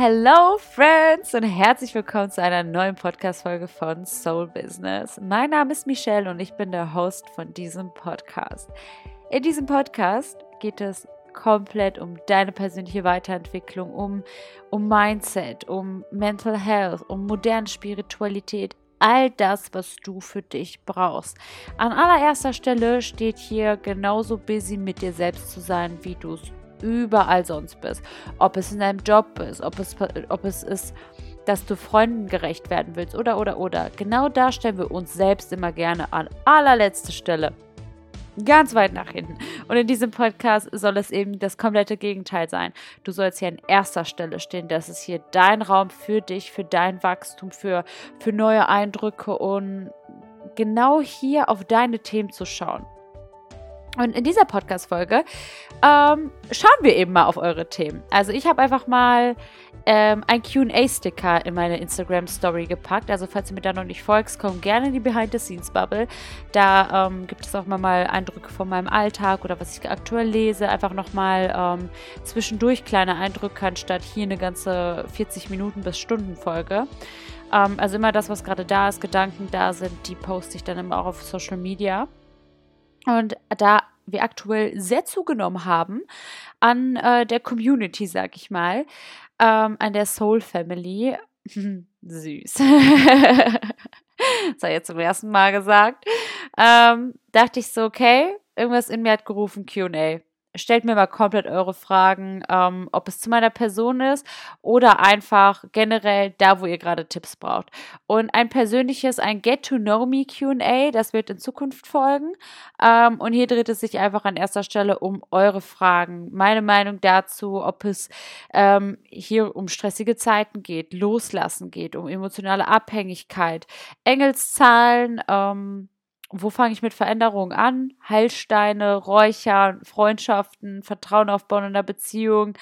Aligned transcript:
Hello 0.00 0.58
Friends 0.58 1.34
und 1.34 1.42
herzlich 1.42 1.92
willkommen 1.92 2.30
zu 2.30 2.40
einer 2.40 2.62
neuen 2.62 2.94
Podcast-Folge 2.94 3.66
von 3.66 4.06
Soul 4.06 4.46
Business. 4.46 5.18
Mein 5.20 5.50
Name 5.50 5.72
ist 5.72 5.88
Michelle 5.88 6.30
und 6.30 6.38
ich 6.38 6.52
bin 6.52 6.70
der 6.70 6.94
Host 6.94 7.28
von 7.30 7.52
diesem 7.52 7.92
Podcast. 7.94 8.70
In 9.32 9.42
diesem 9.42 9.66
Podcast 9.66 10.38
geht 10.60 10.80
es 10.80 11.08
komplett 11.32 11.98
um 11.98 12.16
deine 12.28 12.52
persönliche 12.52 13.02
Weiterentwicklung, 13.02 13.92
um, 13.92 14.22
um 14.70 14.86
Mindset, 14.86 15.64
um 15.68 16.04
Mental 16.12 16.56
Health, 16.56 17.02
um 17.08 17.26
moderne 17.26 17.66
Spiritualität, 17.66 18.76
all 19.00 19.30
das, 19.30 19.74
was 19.74 19.96
du 20.04 20.20
für 20.20 20.42
dich 20.42 20.84
brauchst. 20.84 21.36
An 21.76 21.90
allererster 21.90 22.52
Stelle 22.52 23.02
steht 23.02 23.38
hier 23.38 23.76
genauso 23.76 24.38
busy 24.38 24.76
mit 24.76 25.02
dir 25.02 25.12
selbst 25.12 25.50
zu 25.50 25.58
sein, 25.58 25.98
wie 26.02 26.14
du 26.14 26.34
es 26.34 26.52
überall 26.82 27.44
sonst 27.44 27.80
bist. 27.80 28.02
Ob 28.38 28.56
es 28.56 28.72
in 28.72 28.80
deinem 28.80 29.00
Job 29.06 29.38
ist, 29.38 29.60
ob 29.60 29.78
es, 29.78 29.96
ob 30.28 30.44
es 30.44 30.62
ist, 30.62 30.94
dass 31.46 31.64
du 31.64 31.76
Freunden 31.76 32.26
gerecht 32.26 32.68
werden 32.70 32.94
willst 32.94 33.14
oder, 33.14 33.38
oder, 33.38 33.58
oder. 33.58 33.90
Genau 33.96 34.28
da 34.28 34.52
stellen 34.52 34.78
wir 34.78 34.90
uns 34.90 35.14
selbst 35.14 35.52
immer 35.52 35.72
gerne 35.72 36.12
an 36.12 36.28
allerletzte 36.44 37.12
Stelle. 37.12 37.52
Ganz 38.44 38.74
weit 38.74 38.92
nach 38.92 39.10
hinten. 39.10 39.36
Und 39.66 39.76
in 39.76 39.86
diesem 39.86 40.10
Podcast 40.10 40.68
soll 40.72 40.96
es 40.96 41.10
eben 41.10 41.38
das 41.38 41.58
komplette 41.58 41.96
Gegenteil 41.96 42.48
sein. 42.48 42.72
Du 43.02 43.10
sollst 43.10 43.40
hier 43.40 43.48
an 43.48 43.58
erster 43.66 44.04
Stelle 44.04 44.38
stehen. 44.38 44.68
Das 44.68 44.88
ist 44.88 45.02
hier 45.02 45.20
dein 45.32 45.62
Raum 45.62 45.90
für 45.90 46.20
dich, 46.20 46.52
für 46.52 46.64
dein 46.64 47.02
Wachstum, 47.02 47.50
für, 47.50 47.84
für 48.20 48.32
neue 48.32 48.68
Eindrücke 48.68 49.36
und 49.36 49.90
genau 50.54 51.00
hier 51.00 51.48
auf 51.48 51.64
deine 51.64 51.98
Themen 52.00 52.30
zu 52.30 52.44
schauen. 52.44 52.86
Und 53.96 54.14
in 54.14 54.24
dieser 54.24 54.44
Podcast-Folge 54.44 55.24
ähm, 55.82 56.30
schauen 56.52 56.78
wir 56.82 56.94
eben 56.96 57.12
mal 57.12 57.24
auf 57.24 57.36
eure 57.36 57.68
Themen. 57.68 58.02
Also 58.10 58.32
ich 58.32 58.46
habe 58.46 58.62
einfach 58.62 58.86
mal 58.86 59.34
ähm, 59.86 60.22
ein 60.26 60.42
QA-Sticker 60.42 61.46
in 61.46 61.54
meine 61.54 61.78
Instagram-Story 61.78 62.66
gepackt. 62.66 63.10
Also 63.10 63.26
falls 63.26 63.48
du 63.48 63.54
mir 63.54 63.60
da 63.60 63.72
noch 63.72 63.84
nicht 63.84 64.02
folgst, 64.02 64.38
komm 64.38 64.60
gerne 64.60 64.88
in 64.88 64.92
die 64.92 65.00
Behind-the-Scenes-Bubble. 65.00 66.06
Da 66.52 67.06
ähm, 67.06 67.26
gibt 67.26 67.46
es 67.46 67.54
auch 67.54 67.66
mal, 67.66 67.78
mal 67.78 68.06
Eindrücke 68.06 68.50
von 68.50 68.68
meinem 68.68 68.88
Alltag 68.88 69.44
oder 69.44 69.58
was 69.58 69.78
ich 69.78 69.90
aktuell 69.90 70.28
lese. 70.28 70.68
Einfach 70.68 70.92
nochmal 70.92 71.52
ähm, 71.56 71.88
zwischendurch 72.22 72.84
kleine 72.84 73.16
Eindrücke, 73.16 73.66
anstatt 73.66 74.02
hier 74.02 74.24
eine 74.24 74.36
ganze 74.36 75.06
40 75.12 75.48
Minuten 75.48 75.82
bis 75.82 75.98
Stunden 75.98 76.36
Folge. 76.36 76.86
Ähm, 77.52 77.74
also 77.78 77.96
immer 77.96 78.12
das, 78.12 78.28
was 78.28 78.44
gerade 78.44 78.64
da 78.64 78.88
ist, 78.88 79.00
Gedanken 79.00 79.48
da 79.50 79.72
sind, 79.72 80.06
die 80.06 80.14
poste 80.14 80.56
ich 80.56 80.64
dann 80.64 80.78
immer 80.78 80.98
auch 80.98 81.06
auf 81.06 81.22
Social 81.22 81.56
Media. 81.56 82.08
Und 83.08 83.36
da 83.56 83.84
wir 84.06 84.22
aktuell 84.22 84.78
sehr 84.78 85.04
zugenommen 85.04 85.64
haben 85.64 86.02
an 86.60 86.96
äh, 86.96 87.24
der 87.26 87.40
Community, 87.40 88.06
sag 88.06 88.36
ich 88.36 88.50
mal, 88.50 88.86
ähm, 89.38 89.76
an 89.78 89.92
der 89.92 90.06
Soul 90.06 90.40
Family. 90.40 91.16
Süß. 92.02 92.54
das 92.54 92.62
habe 94.62 94.68
ich 94.68 94.68
jetzt 94.68 94.86
zum 94.88 94.98
ersten 94.98 95.30
Mal 95.30 95.52
gesagt. 95.52 96.04
Ähm, 96.58 97.14
dachte 97.32 97.60
ich 97.60 97.72
so, 97.72 97.84
okay, 97.84 98.36
irgendwas 98.56 98.90
in 98.90 99.02
mir 99.02 99.12
hat 99.12 99.24
gerufen, 99.24 99.64
QA 99.64 100.20
stellt 100.58 100.84
mir 100.84 100.94
mal 100.94 101.06
komplett 101.06 101.46
eure 101.46 101.74
Fragen, 101.74 102.42
ähm, 102.48 102.88
ob 102.92 103.08
es 103.08 103.20
zu 103.20 103.30
meiner 103.30 103.50
Person 103.50 104.00
ist 104.00 104.26
oder 104.62 105.00
einfach 105.00 105.64
generell 105.72 106.34
da, 106.38 106.60
wo 106.60 106.66
ihr 106.66 106.78
gerade 106.78 107.06
Tipps 107.06 107.36
braucht. 107.36 107.70
Und 108.06 108.30
ein 108.34 108.48
persönliches, 108.48 109.18
ein 109.18 109.42
Get 109.42 109.64
to 109.64 109.76
Know 109.76 110.06
Me 110.06 110.24
QA, 110.24 110.90
das 110.90 111.12
wird 111.12 111.30
in 111.30 111.38
Zukunft 111.38 111.86
folgen. 111.86 112.34
Ähm, 112.82 113.20
und 113.20 113.32
hier 113.32 113.46
dreht 113.46 113.68
es 113.68 113.80
sich 113.80 113.98
einfach 113.98 114.24
an 114.24 114.36
erster 114.36 114.62
Stelle 114.62 114.98
um 114.98 115.22
eure 115.30 115.60
Fragen. 115.60 116.28
Meine 116.32 116.62
Meinung 116.62 117.00
dazu, 117.00 117.62
ob 117.62 117.84
es 117.84 118.08
ähm, 118.52 118.98
hier 119.04 119.54
um 119.56 119.68
stressige 119.68 120.16
Zeiten 120.16 120.62
geht, 120.62 120.92
loslassen 120.92 121.70
geht, 121.70 121.96
um 121.96 122.08
emotionale 122.08 122.68
Abhängigkeit, 122.68 123.66
Engelszahlen, 124.04 125.20
ähm, 125.28 125.88
wo 126.30 126.50
fange 126.50 126.72
ich 126.72 126.82
mit 126.82 126.94
Veränderungen 126.94 127.52
an? 127.52 127.94
Heilsteine, 128.08 128.96
Räuchern, 128.96 129.80
Freundschaften, 129.84 130.82
Vertrauen 130.82 131.30
aufbauen 131.30 131.64
in 131.64 131.72
der 131.72 131.82
Beziehung. 131.82 132.54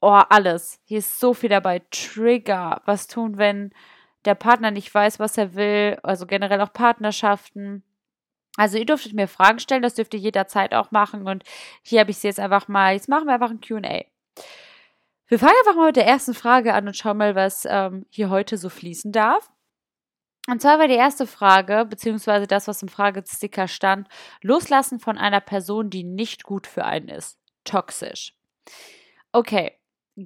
Oh, 0.00 0.22
alles. 0.28 0.80
Hier 0.84 0.98
ist 0.98 1.20
so 1.20 1.32
viel 1.32 1.48
dabei. 1.48 1.82
Trigger. 1.90 2.82
Was 2.84 3.06
tun, 3.06 3.38
wenn 3.38 3.72
der 4.24 4.34
Partner 4.34 4.70
nicht 4.70 4.92
weiß, 4.92 5.20
was 5.20 5.38
er 5.38 5.54
will? 5.54 5.98
Also 6.02 6.26
generell 6.26 6.60
auch 6.60 6.72
Partnerschaften. 6.72 7.84
Also 8.56 8.78
ihr 8.78 8.86
dürftet 8.86 9.12
mir 9.12 9.28
Fragen 9.28 9.58
stellen, 9.58 9.82
das 9.82 9.94
dürft 9.94 10.14
ihr 10.14 10.20
jederzeit 10.20 10.74
auch 10.74 10.90
machen. 10.90 11.26
Und 11.28 11.44
hier 11.82 12.00
habe 12.00 12.10
ich 12.10 12.18
sie 12.18 12.26
jetzt 12.26 12.40
einfach 12.40 12.68
mal, 12.68 12.94
jetzt 12.94 13.08
machen 13.08 13.26
wir 13.26 13.34
einfach 13.34 13.50
ein 13.50 13.60
QA. 13.60 14.04
Wir 15.28 15.38
fangen 15.38 15.54
einfach 15.60 15.76
mal 15.76 15.86
mit 15.86 15.96
der 15.96 16.06
ersten 16.06 16.34
Frage 16.34 16.72
an 16.74 16.86
und 16.86 16.96
schauen 16.96 17.18
mal, 17.18 17.34
was 17.34 17.66
ähm, 17.68 18.06
hier 18.10 18.30
heute 18.30 18.56
so 18.56 18.68
fließen 18.68 19.12
darf. 19.12 19.50
Und 20.48 20.62
zwar 20.62 20.78
war 20.78 20.86
die 20.86 20.94
erste 20.94 21.26
Frage, 21.26 21.84
beziehungsweise 21.88 22.46
das, 22.46 22.68
was 22.68 22.82
im 22.82 22.88
Fragesticker 22.88 23.66
stand, 23.66 24.08
loslassen 24.42 25.00
von 25.00 25.18
einer 25.18 25.40
Person, 25.40 25.90
die 25.90 26.04
nicht 26.04 26.44
gut 26.44 26.66
für 26.66 26.84
einen 26.84 27.08
ist. 27.08 27.38
Toxisch. 27.64 28.32
Okay, 29.32 29.78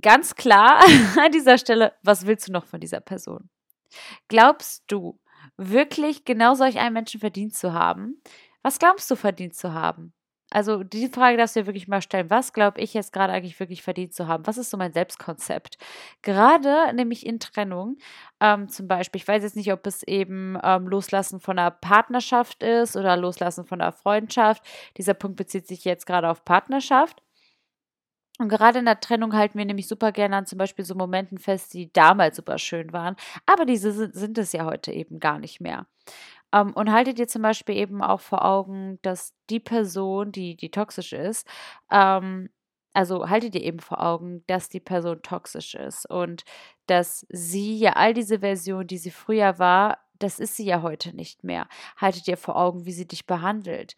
ganz 0.02 0.34
klar 0.34 0.82
an 1.18 1.32
dieser 1.32 1.56
Stelle, 1.58 1.94
was 2.02 2.26
willst 2.26 2.48
du 2.48 2.52
noch 2.52 2.66
von 2.66 2.80
dieser 2.80 3.00
Person? 3.00 3.48
Glaubst 4.28 4.84
du 4.88 5.18
wirklich 5.56 6.24
genau 6.24 6.54
solch 6.54 6.78
einen 6.78 6.94
Menschen 6.94 7.20
verdient 7.20 7.54
zu 7.54 7.72
haben? 7.72 8.22
Was 8.62 8.78
glaubst 8.78 9.10
du 9.10 9.16
verdient 9.16 9.54
zu 9.54 9.72
haben? 9.72 10.12
Also 10.50 10.82
die 10.82 11.08
Frage 11.08 11.36
darfst 11.36 11.54
du 11.54 11.60
dir 11.60 11.66
wirklich 11.66 11.86
mal 11.86 12.02
stellen. 12.02 12.28
Was 12.28 12.52
glaube 12.52 12.80
ich 12.80 12.92
jetzt 12.92 13.12
gerade 13.12 13.32
eigentlich 13.32 13.58
wirklich 13.60 13.82
verdient 13.82 14.12
zu 14.12 14.26
haben? 14.26 14.46
Was 14.46 14.58
ist 14.58 14.70
so 14.70 14.76
mein 14.76 14.92
Selbstkonzept? 14.92 15.78
Gerade 16.22 16.92
nämlich 16.92 17.24
in 17.24 17.38
Trennung, 17.38 17.98
ähm, 18.40 18.68
zum 18.68 18.88
Beispiel, 18.88 19.20
ich 19.20 19.28
weiß 19.28 19.44
jetzt 19.44 19.54
nicht, 19.56 19.72
ob 19.72 19.86
es 19.86 20.02
eben 20.02 20.58
ähm, 20.62 20.88
Loslassen 20.88 21.38
von 21.38 21.58
einer 21.58 21.70
Partnerschaft 21.70 22.64
ist 22.64 22.96
oder 22.96 23.16
Loslassen 23.16 23.64
von 23.64 23.80
einer 23.80 23.92
Freundschaft. 23.92 24.64
Dieser 24.96 25.14
Punkt 25.14 25.36
bezieht 25.36 25.68
sich 25.68 25.84
jetzt 25.84 26.04
gerade 26.06 26.28
auf 26.28 26.44
Partnerschaft. 26.44 27.22
Und 28.40 28.48
gerade 28.48 28.78
in 28.78 28.86
der 28.86 28.98
Trennung 29.00 29.34
halten 29.34 29.58
wir 29.58 29.66
nämlich 29.66 29.86
super 29.86 30.12
gerne 30.12 30.34
an 30.38 30.46
zum 30.46 30.56
Beispiel 30.56 30.84
so 30.84 30.94
Momenten 30.94 31.36
fest, 31.36 31.74
die 31.74 31.92
damals 31.92 32.36
super 32.36 32.56
schön 32.56 32.90
waren. 32.92 33.16
Aber 33.44 33.66
diese 33.66 33.92
sind 33.92 34.38
es 34.38 34.52
ja 34.52 34.64
heute 34.64 34.92
eben 34.92 35.20
gar 35.20 35.38
nicht 35.38 35.60
mehr. 35.60 35.86
Ähm, 36.52 36.72
und 36.74 36.92
haltet 36.92 37.18
dir 37.18 37.28
zum 37.28 37.42
Beispiel 37.42 37.76
eben 37.76 38.02
auch 38.02 38.20
vor 38.20 38.44
Augen, 38.44 38.98
dass 39.02 39.34
die 39.50 39.60
Person, 39.60 40.32
die, 40.32 40.56
die 40.56 40.70
toxisch 40.70 41.12
ist, 41.12 41.46
ähm, 41.90 42.50
also 42.92 43.28
haltet 43.30 43.54
dir 43.54 43.62
eben 43.62 43.78
vor 43.80 44.00
Augen, 44.04 44.42
dass 44.48 44.68
die 44.68 44.80
Person 44.80 45.22
toxisch 45.22 45.74
ist 45.74 46.10
und 46.10 46.44
dass 46.86 47.24
sie 47.30 47.76
ja 47.78 47.92
all 47.94 48.14
diese 48.14 48.40
Version, 48.40 48.86
die 48.86 48.98
sie 48.98 49.12
früher 49.12 49.58
war, 49.58 49.98
das 50.18 50.40
ist 50.40 50.56
sie 50.56 50.64
ja 50.66 50.82
heute 50.82 51.14
nicht 51.16 51.44
mehr. 51.44 51.68
Haltet 51.96 52.26
dir 52.26 52.36
vor 52.36 52.56
Augen, 52.56 52.84
wie 52.86 52.92
sie 52.92 53.06
dich 53.06 53.26
behandelt. 53.26 53.94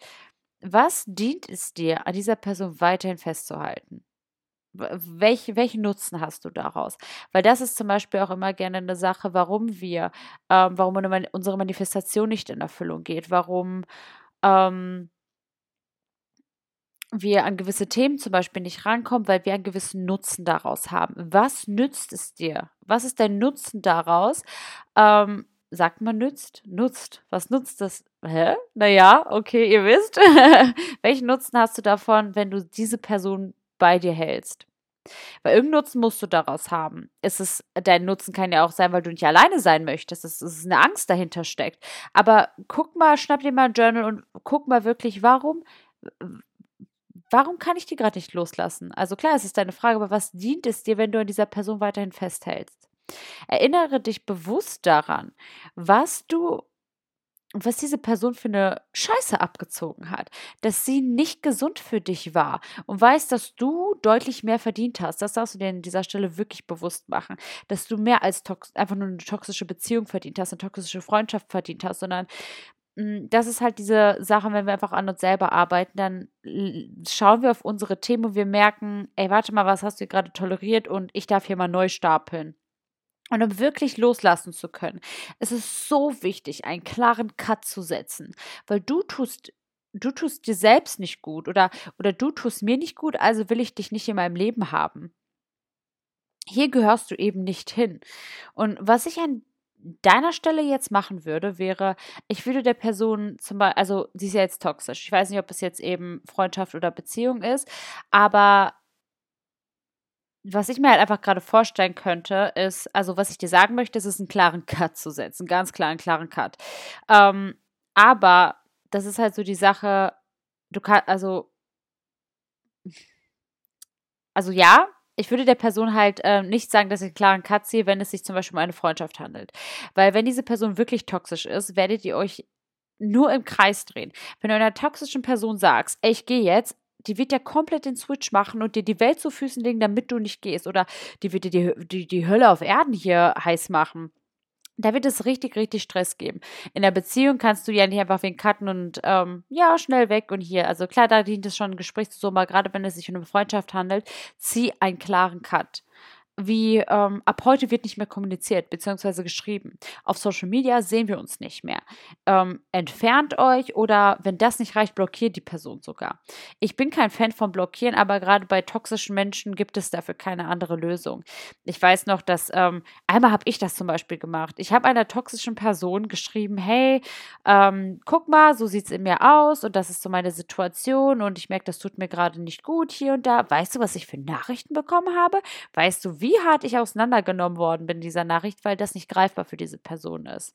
Was 0.60 1.04
dient 1.06 1.48
es 1.48 1.74
dir, 1.74 2.06
an 2.06 2.12
dieser 2.14 2.36
Person 2.36 2.80
weiterhin 2.80 3.18
festzuhalten? 3.18 4.04
Welch, 4.74 5.54
welchen 5.54 5.82
Nutzen 5.82 6.20
hast 6.20 6.44
du 6.44 6.50
daraus? 6.50 6.96
Weil 7.32 7.42
das 7.42 7.60
ist 7.60 7.76
zum 7.76 7.88
Beispiel 7.88 8.20
auch 8.20 8.30
immer 8.30 8.52
gerne 8.52 8.78
eine 8.78 8.96
Sache, 8.96 9.34
warum 9.34 9.80
wir, 9.80 10.10
ähm, 10.50 10.78
warum 10.78 10.96
unsere 11.32 11.58
Manifestation 11.58 12.28
nicht 12.28 12.50
in 12.50 12.60
Erfüllung 12.60 13.04
geht, 13.04 13.30
warum 13.30 13.84
ähm, 14.42 15.10
wir 17.12 17.44
an 17.44 17.56
gewisse 17.58 17.88
Themen 17.88 18.18
zum 18.18 18.32
Beispiel 18.32 18.62
nicht 18.62 18.86
rankommen, 18.86 19.28
weil 19.28 19.44
wir 19.44 19.52
einen 19.52 19.64
gewissen 19.64 20.06
Nutzen 20.06 20.44
daraus 20.44 20.90
haben. 20.90 21.14
Was 21.16 21.68
nützt 21.68 22.12
es 22.12 22.34
dir? 22.34 22.70
Was 22.80 23.04
ist 23.04 23.20
dein 23.20 23.38
Nutzen 23.38 23.82
daraus? 23.82 24.42
Ähm, 24.96 25.46
sagt 25.70 26.00
man 26.00 26.16
nützt? 26.18 26.62
Nutzt. 26.66 27.22
Was 27.30 27.50
nutzt 27.50 27.82
das? 27.82 28.04
Hä? 28.24 28.54
Naja, 28.74 29.26
okay, 29.28 29.70
ihr 29.70 29.84
wisst. 29.84 30.16
Welchen 31.02 31.26
Nutzen 31.26 31.58
hast 31.58 31.76
du 31.76 31.82
davon, 31.82 32.34
wenn 32.34 32.50
du 32.50 32.64
diese 32.64 32.98
Person 32.98 33.54
bei 33.82 33.98
dir 33.98 34.12
hältst. 34.12 34.68
Weil 35.42 35.56
irgendeinen 35.56 35.80
Nutzen 35.80 36.00
musst 36.00 36.22
du 36.22 36.28
daraus 36.28 36.70
haben. 36.70 37.10
Es 37.20 37.40
ist, 37.40 37.64
dein 37.74 38.04
Nutzen 38.04 38.32
kann 38.32 38.52
ja 38.52 38.64
auch 38.64 38.70
sein, 38.70 38.92
weil 38.92 39.02
du 39.02 39.10
nicht 39.10 39.26
alleine 39.26 39.58
sein 39.58 39.84
möchtest. 39.84 40.24
Es 40.24 40.40
ist 40.40 40.64
eine 40.64 40.80
Angst 40.80 41.10
dahinter 41.10 41.42
steckt. 41.42 41.84
Aber 42.12 42.50
guck 42.68 42.94
mal, 42.94 43.16
schnapp 43.16 43.40
dir 43.40 43.50
mal 43.50 43.64
ein 43.64 43.72
Journal 43.72 44.04
und 44.04 44.24
guck 44.44 44.68
mal 44.68 44.84
wirklich, 44.84 45.24
warum, 45.24 45.64
warum 47.28 47.58
kann 47.58 47.76
ich 47.76 47.86
die 47.86 47.96
gerade 47.96 48.16
nicht 48.16 48.34
loslassen? 48.34 48.92
Also 48.92 49.16
klar, 49.16 49.34
es 49.34 49.44
ist 49.44 49.58
deine 49.58 49.72
Frage, 49.72 49.96
aber 49.96 50.10
was 50.10 50.30
dient 50.30 50.64
es 50.68 50.84
dir, 50.84 50.96
wenn 50.96 51.10
du 51.10 51.18
an 51.18 51.26
dieser 51.26 51.46
Person 51.46 51.80
weiterhin 51.80 52.12
festhältst? 52.12 52.88
Erinnere 53.48 53.98
dich 53.98 54.24
bewusst 54.24 54.86
daran, 54.86 55.32
was 55.74 56.24
du 56.28 56.62
was 57.54 57.76
diese 57.76 57.98
Person 57.98 58.34
für 58.34 58.48
eine 58.48 58.82
Scheiße 58.94 59.40
abgezogen 59.40 60.10
hat, 60.10 60.30
dass 60.62 60.84
sie 60.84 61.00
nicht 61.00 61.42
gesund 61.42 61.78
für 61.78 62.00
dich 62.00 62.34
war 62.34 62.60
und 62.86 63.00
weißt, 63.00 63.30
dass 63.30 63.54
du 63.54 63.94
deutlich 64.02 64.42
mehr 64.42 64.58
verdient 64.58 65.00
hast. 65.00 65.22
Das 65.22 65.34
darfst 65.34 65.54
du 65.54 65.58
dir 65.58 65.68
an 65.68 65.82
dieser 65.82 66.04
Stelle 66.04 66.36
wirklich 66.38 66.66
bewusst 66.66 67.08
machen, 67.08 67.36
dass 67.68 67.86
du 67.86 67.96
mehr 67.98 68.22
als 68.22 68.42
einfach 68.74 68.96
nur 68.96 69.08
eine 69.08 69.18
toxische 69.18 69.66
Beziehung 69.66 70.06
verdient 70.06 70.38
hast, 70.38 70.52
eine 70.52 70.58
toxische 70.58 71.02
Freundschaft 71.02 71.50
verdient 71.50 71.84
hast, 71.84 72.00
sondern 72.00 72.26
hm, 72.96 73.28
das 73.30 73.46
ist 73.46 73.60
halt 73.60 73.78
diese 73.78 74.16
Sache, 74.20 74.52
wenn 74.52 74.66
wir 74.66 74.72
einfach 74.74 74.92
an 74.92 75.08
uns 75.08 75.20
selber 75.20 75.52
arbeiten, 75.52 75.92
dann 75.96 76.28
schauen 77.08 77.42
wir 77.42 77.50
auf 77.50 77.62
unsere 77.62 78.00
Themen 78.00 78.26
und 78.26 78.34
wir 78.34 78.46
merken, 78.46 79.08
ey, 79.16 79.30
warte 79.30 79.52
mal, 79.54 79.64
was 79.66 79.82
hast 79.82 80.00
du 80.00 80.06
gerade 80.06 80.32
toleriert 80.32 80.88
und 80.88 81.10
ich 81.14 81.26
darf 81.26 81.46
hier 81.46 81.56
mal 81.56 81.68
neu 81.68 81.88
stapeln. 81.88 82.54
Und 83.32 83.42
um 83.42 83.58
wirklich 83.58 83.96
loslassen 83.96 84.52
zu 84.52 84.68
können, 84.68 85.00
ist 85.38 85.52
es 85.52 85.88
so 85.88 86.22
wichtig, 86.22 86.66
einen 86.66 86.84
klaren 86.84 87.34
Cut 87.38 87.64
zu 87.64 87.80
setzen, 87.80 88.34
weil 88.66 88.80
du 88.80 89.02
tust 89.02 89.54
du 89.94 90.10
tust 90.10 90.46
dir 90.46 90.54
selbst 90.54 91.00
nicht 91.00 91.22
gut 91.22 91.48
oder 91.48 91.70
oder 91.98 92.12
du 92.12 92.30
tust 92.30 92.62
mir 92.62 92.76
nicht 92.76 92.94
gut, 92.94 93.16
also 93.16 93.48
will 93.48 93.60
ich 93.60 93.74
dich 93.74 93.90
nicht 93.90 94.06
in 94.06 94.16
meinem 94.16 94.36
Leben 94.36 94.70
haben. 94.70 95.14
Hier 96.46 96.70
gehörst 96.70 97.10
du 97.10 97.14
eben 97.14 97.42
nicht 97.42 97.70
hin. 97.70 98.00
Und 98.52 98.76
was 98.82 99.06
ich 99.06 99.18
an 99.18 99.42
deiner 100.02 100.32
Stelle 100.32 100.60
jetzt 100.60 100.90
machen 100.90 101.24
würde, 101.24 101.58
wäre, 101.58 101.96
ich 102.28 102.44
würde 102.44 102.62
der 102.62 102.74
Person 102.74 103.38
zum 103.38 103.58
Beispiel, 103.58 103.78
also 103.78 104.08
sie 104.12 104.26
ist 104.26 104.34
ja 104.34 104.42
jetzt 104.42 104.60
toxisch. 104.60 105.04
Ich 105.04 105.12
weiß 105.12 105.30
nicht, 105.30 105.38
ob 105.38 105.50
es 105.50 105.62
jetzt 105.62 105.80
eben 105.80 106.20
Freundschaft 106.30 106.74
oder 106.74 106.90
Beziehung 106.90 107.42
ist, 107.42 107.66
aber 108.10 108.74
was 110.44 110.68
ich 110.68 110.78
mir 110.78 110.90
halt 110.90 111.00
einfach 111.00 111.20
gerade 111.20 111.40
vorstellen 111.40 111.94
könnte, 111.94 112.52
ist, 112.56 112.92
also 112.94 113.16
was 113.16 113.30
ich 113.30 113.38
dir 113.38 113.48
sagen 113.48 113.74
möchte, 113.74 113.98
ist, 113.98 114.04
ist 114.06 114.18
einen 114.20 114.28
klaren 114.28 114.66
Cut 114.66 114.96
zu 114.96 115.10
setzen. 115.10 115.46
Ganz 115.46 115.72
klar 115.72 115.90
einen 115.90 115.98
klaren 115.98 116.30
Cut. 116.30 116.56
Ähm, 117.08 117.54
aber 117.94 118.56
das 118.90 119.04
ist 119.04 119.18
halt 119.18 119.34
so 119.34 119.42
die 119.42 119.54
Sache, 119.54 120.12
du 120.70 120.80
kannst, 120.80 121.08
also, 121.08 121.52
also 124.34 124.50
ja, 124.50 124.88
ich 125.16 125.30
würde 125.30 125.44
der 125.44 125.54
Person 125.54 125.94
halt 125.94 126.20
äh, 126.24 126.42
nicht 126.42 126.70
sagen, 126.70 126.88
dass 126.88 127.02
ich 127.02 127.08
einen 127.08 127.14
klaren 127.14 127.42
Cut 127.42 127.66
ziehe, 127.66 127.86
wenn 127.86 128.00
es 128.00 128.10
sich 128.10 128.24
zum 128.24 128.34
Beispiel 128.34 128.56
um 128.56 128.62
eine 128.62 128.72
Freundschaft 128.72 129.20
handelt. 129.20 129.52
Weil 129.94 130.14
wenn 130.14 130.24
diese 130.24 130.42
Person 130.42 130.78
wirklich 130.78 131.06
toxisch 131.06 131.46
ist, 131.46 131.76
werdet 131.76 132.04
ihr 132.04 132.16
euch 132.16 132.44
nur 132.98 133.32
im 133.32 133.44
Kreis 133.44 133.84
drehen. 133.84 134.12
Wenn 134.40 134.48
du 134.48 134.54
einer 134.54 134.74
toxischen 134.74 135.22
Person 135.22 135.58
sagst, 135.58 135.98
ey, 136.02 136.10
ich 136.10 136.26
gehe 136.26 136.42
jetzt, 136.42 136.76
die 137.06 137.18
wird 137.18 137.32
ja 137.32 137.38
komplett 137.38 137.84
den 137.84 137.96
Switch 137.96 138.32
machen 138.32 138.62
und 138.62 138.76
dir 138.76 138.82
die 138.82 139.00
Welt 139.00 139.20
zu 139.20 139.30
Füßen 139.30 139.62
legen, 139.62 139.80
damit 139.80 140.10
du 140.10 140.18
nicht 140.18 140.42
gehst. 140.42 140.66
Oder 140.66 140.86
die 141.22 141.32
wird 141.32 141.44
dir 141.44 141.50
die, 141.50 141.86
die, 141.86 142.06
die 142.06 142.26
Hölle 142.26 142.50
auf 142.50 142.60
Erden 142.60 142.92
hier 142.92 143.34
heiß 143.42 143.68
machen. 143.68 144.12
Da 144.78 144.94
wird 144.94 145.04
es 145.04 145.26
richtig, 145.26 145.54
richtig 145.56 145.82
Stress 145.82 146.16
geben. 146.16 146.40
In 146.72 146.82
der 146.82 146.90
Beziehung 146.90 147.38
kannst 147.38 147.68
du 147.68 147.72
ja 147.72 147.86
nicht 147.86 148.00
einfach 148.00 148.22
wen 148.22 148.36
cutten 148.36 148.68
und 148.68 149.00
ähm, 149.04 149.44
ja, 149.48 149.78
schnell 149.78 150.08
weg 150.08 150.32
und 150.32 150.40
hier. 150.40 150.66
Also 150.66 150.86
klar, 150.86 151.08
da 151.08 151.22
dient 151.22 151.44
es 151.44 151.56
schon 151.56 151.72
ein 151.72 151.76
Gespräch 151.76 152.10
zu 152.10 152.18
so, 152.18 152.28
aber 152.28 152.46
gerade 152.46 152.72
wenn 152.72 152.84
es 152.84 152.94
sich 152.94 153.08
um 153.08 153.16
eine 153.16 153.26
Freundschaft 153.26 153.74
handelt, 153.74 154.10
zieh 154.38 154.72
einen 154.80 154.98
klaren 154.98 155.42
Cut 155.42 155.82
wie 156.40 156.78
ähm, 156.78 157.22
ab 157.24 157.42
heute 157.44 157.70
wird 157.70 157.84
nicht 157.84 157.98
mehr 157.98 158.06
kommuniziert 158.06 158.70
bzw. 158.70 159.22
geschrieben. 159.22 159.78
Auf 160.04 160.18
Social 160.18 160.48
Media 160.48 160.80
sehen 160.80 161.08
wir 161.08 161.18
uns 161.18 161.40
nicht 161.40 161.62
mehr. 161.62 161.82
Ähm, 162.26 162.60
entfernt 162.72 163.38
euch 163.38 163.76
oder 163.76 164.18
wenn 164.22 164.38
das 164.38 164.58
nicht 164.58 164.74
reicht, 164.74 164.94
blockiert 164.94 165.36
die 165.36 165.40
Person 165.40 165.82
sogar. 165.82 166.20
Ich 166.58 166.76
bin 166.76 166.90
kein 166.90 167.10
Fan 167.10 167.32
von 167.32 167.52
Blockieren, 167.52 167.94
aber 167.94 168.18
gerade 168.20 168.46
bei 168.46 168.62
toxischen 168.62 169.14
Menschen 169.14 169.54
gibt 169.54 169.76
es 169.76 169.90
dafür 169.90 170.14
keine 170.14 170.48
andere 170.48 170.76
Lösung. 170.76 171.22
Ich 171.64 171.80
weiß 171.80 172.06
noch, 172.06 172.22
dass 172.22 172.50
ähm, 172.54 172.82
einmal 173.06 173.30
habe 173.30 173.44
ich 173.46 173.58
das 173.58 173.74
zum 173.74 173.86
Beispiel 173.86 174.18
gemacht. 174.18 174.54
Ich 174.58 174.72
habe 174.72 174.88
einer 174.88 175.08
toxischen 175.08 175.54
Person 175.54 176.08
geschrieben, 176.08 176.56
hey, 176.56 177.02
ähm, 177.44 178.00
guck 178.06 178.28
mal, 178.28 178.56
so 178.56 178.66
sieht 178.66 178.86
es 178.86 178.90
in 178.90 179.02
mir 179.02 179.20
aus 179.20 179.64
und 179.64 179.76
das 179.76 179.90
ist 179.90 180.02
so 180.02 180.08
meine 180.08 180.30
Situation 180.30 181.20
und 181.20 181.38
ich 181.38 181.50
merke, 181.50 181.66
das 181.66 181.78
tut 181.78 181.98
mir 181.98 182.08
gerade 182.08 182.40
nicht 182.40 182.62
gut 182.62 182.90
hier 182.90 183.14
und 183.14 183.26
da. 183.26 183.48
Weißt 183.50 183.74
du, 183.74 183.80
was 183.80 183.96
ich 183.96 184.06
für 184.06 184.18
Nachrichten 184.18 184.72
bekommen 184.72 185.14
habe? 185.16 185.38
Weißt 185.74 186.04
du, 186.04 186.20
wie 186.20 186.31
hart 186.40 186.64
ich 186.64 186.78
auseinandergenommen 186.78 187.58
worden 187.58 187.86
bin 187.86 187.98
in 187.98 188.02
dieser 188.02 188.24
Nachricht, 188.24 188.64
weil 188.64 188.76
das 188.76 188.94
nicht 188.94 189.08
greifbar 189.08 189.44
für 189.44 189.56
diese 189.56 189.78
Person 189.78 190.26
ist. 190.26 190.54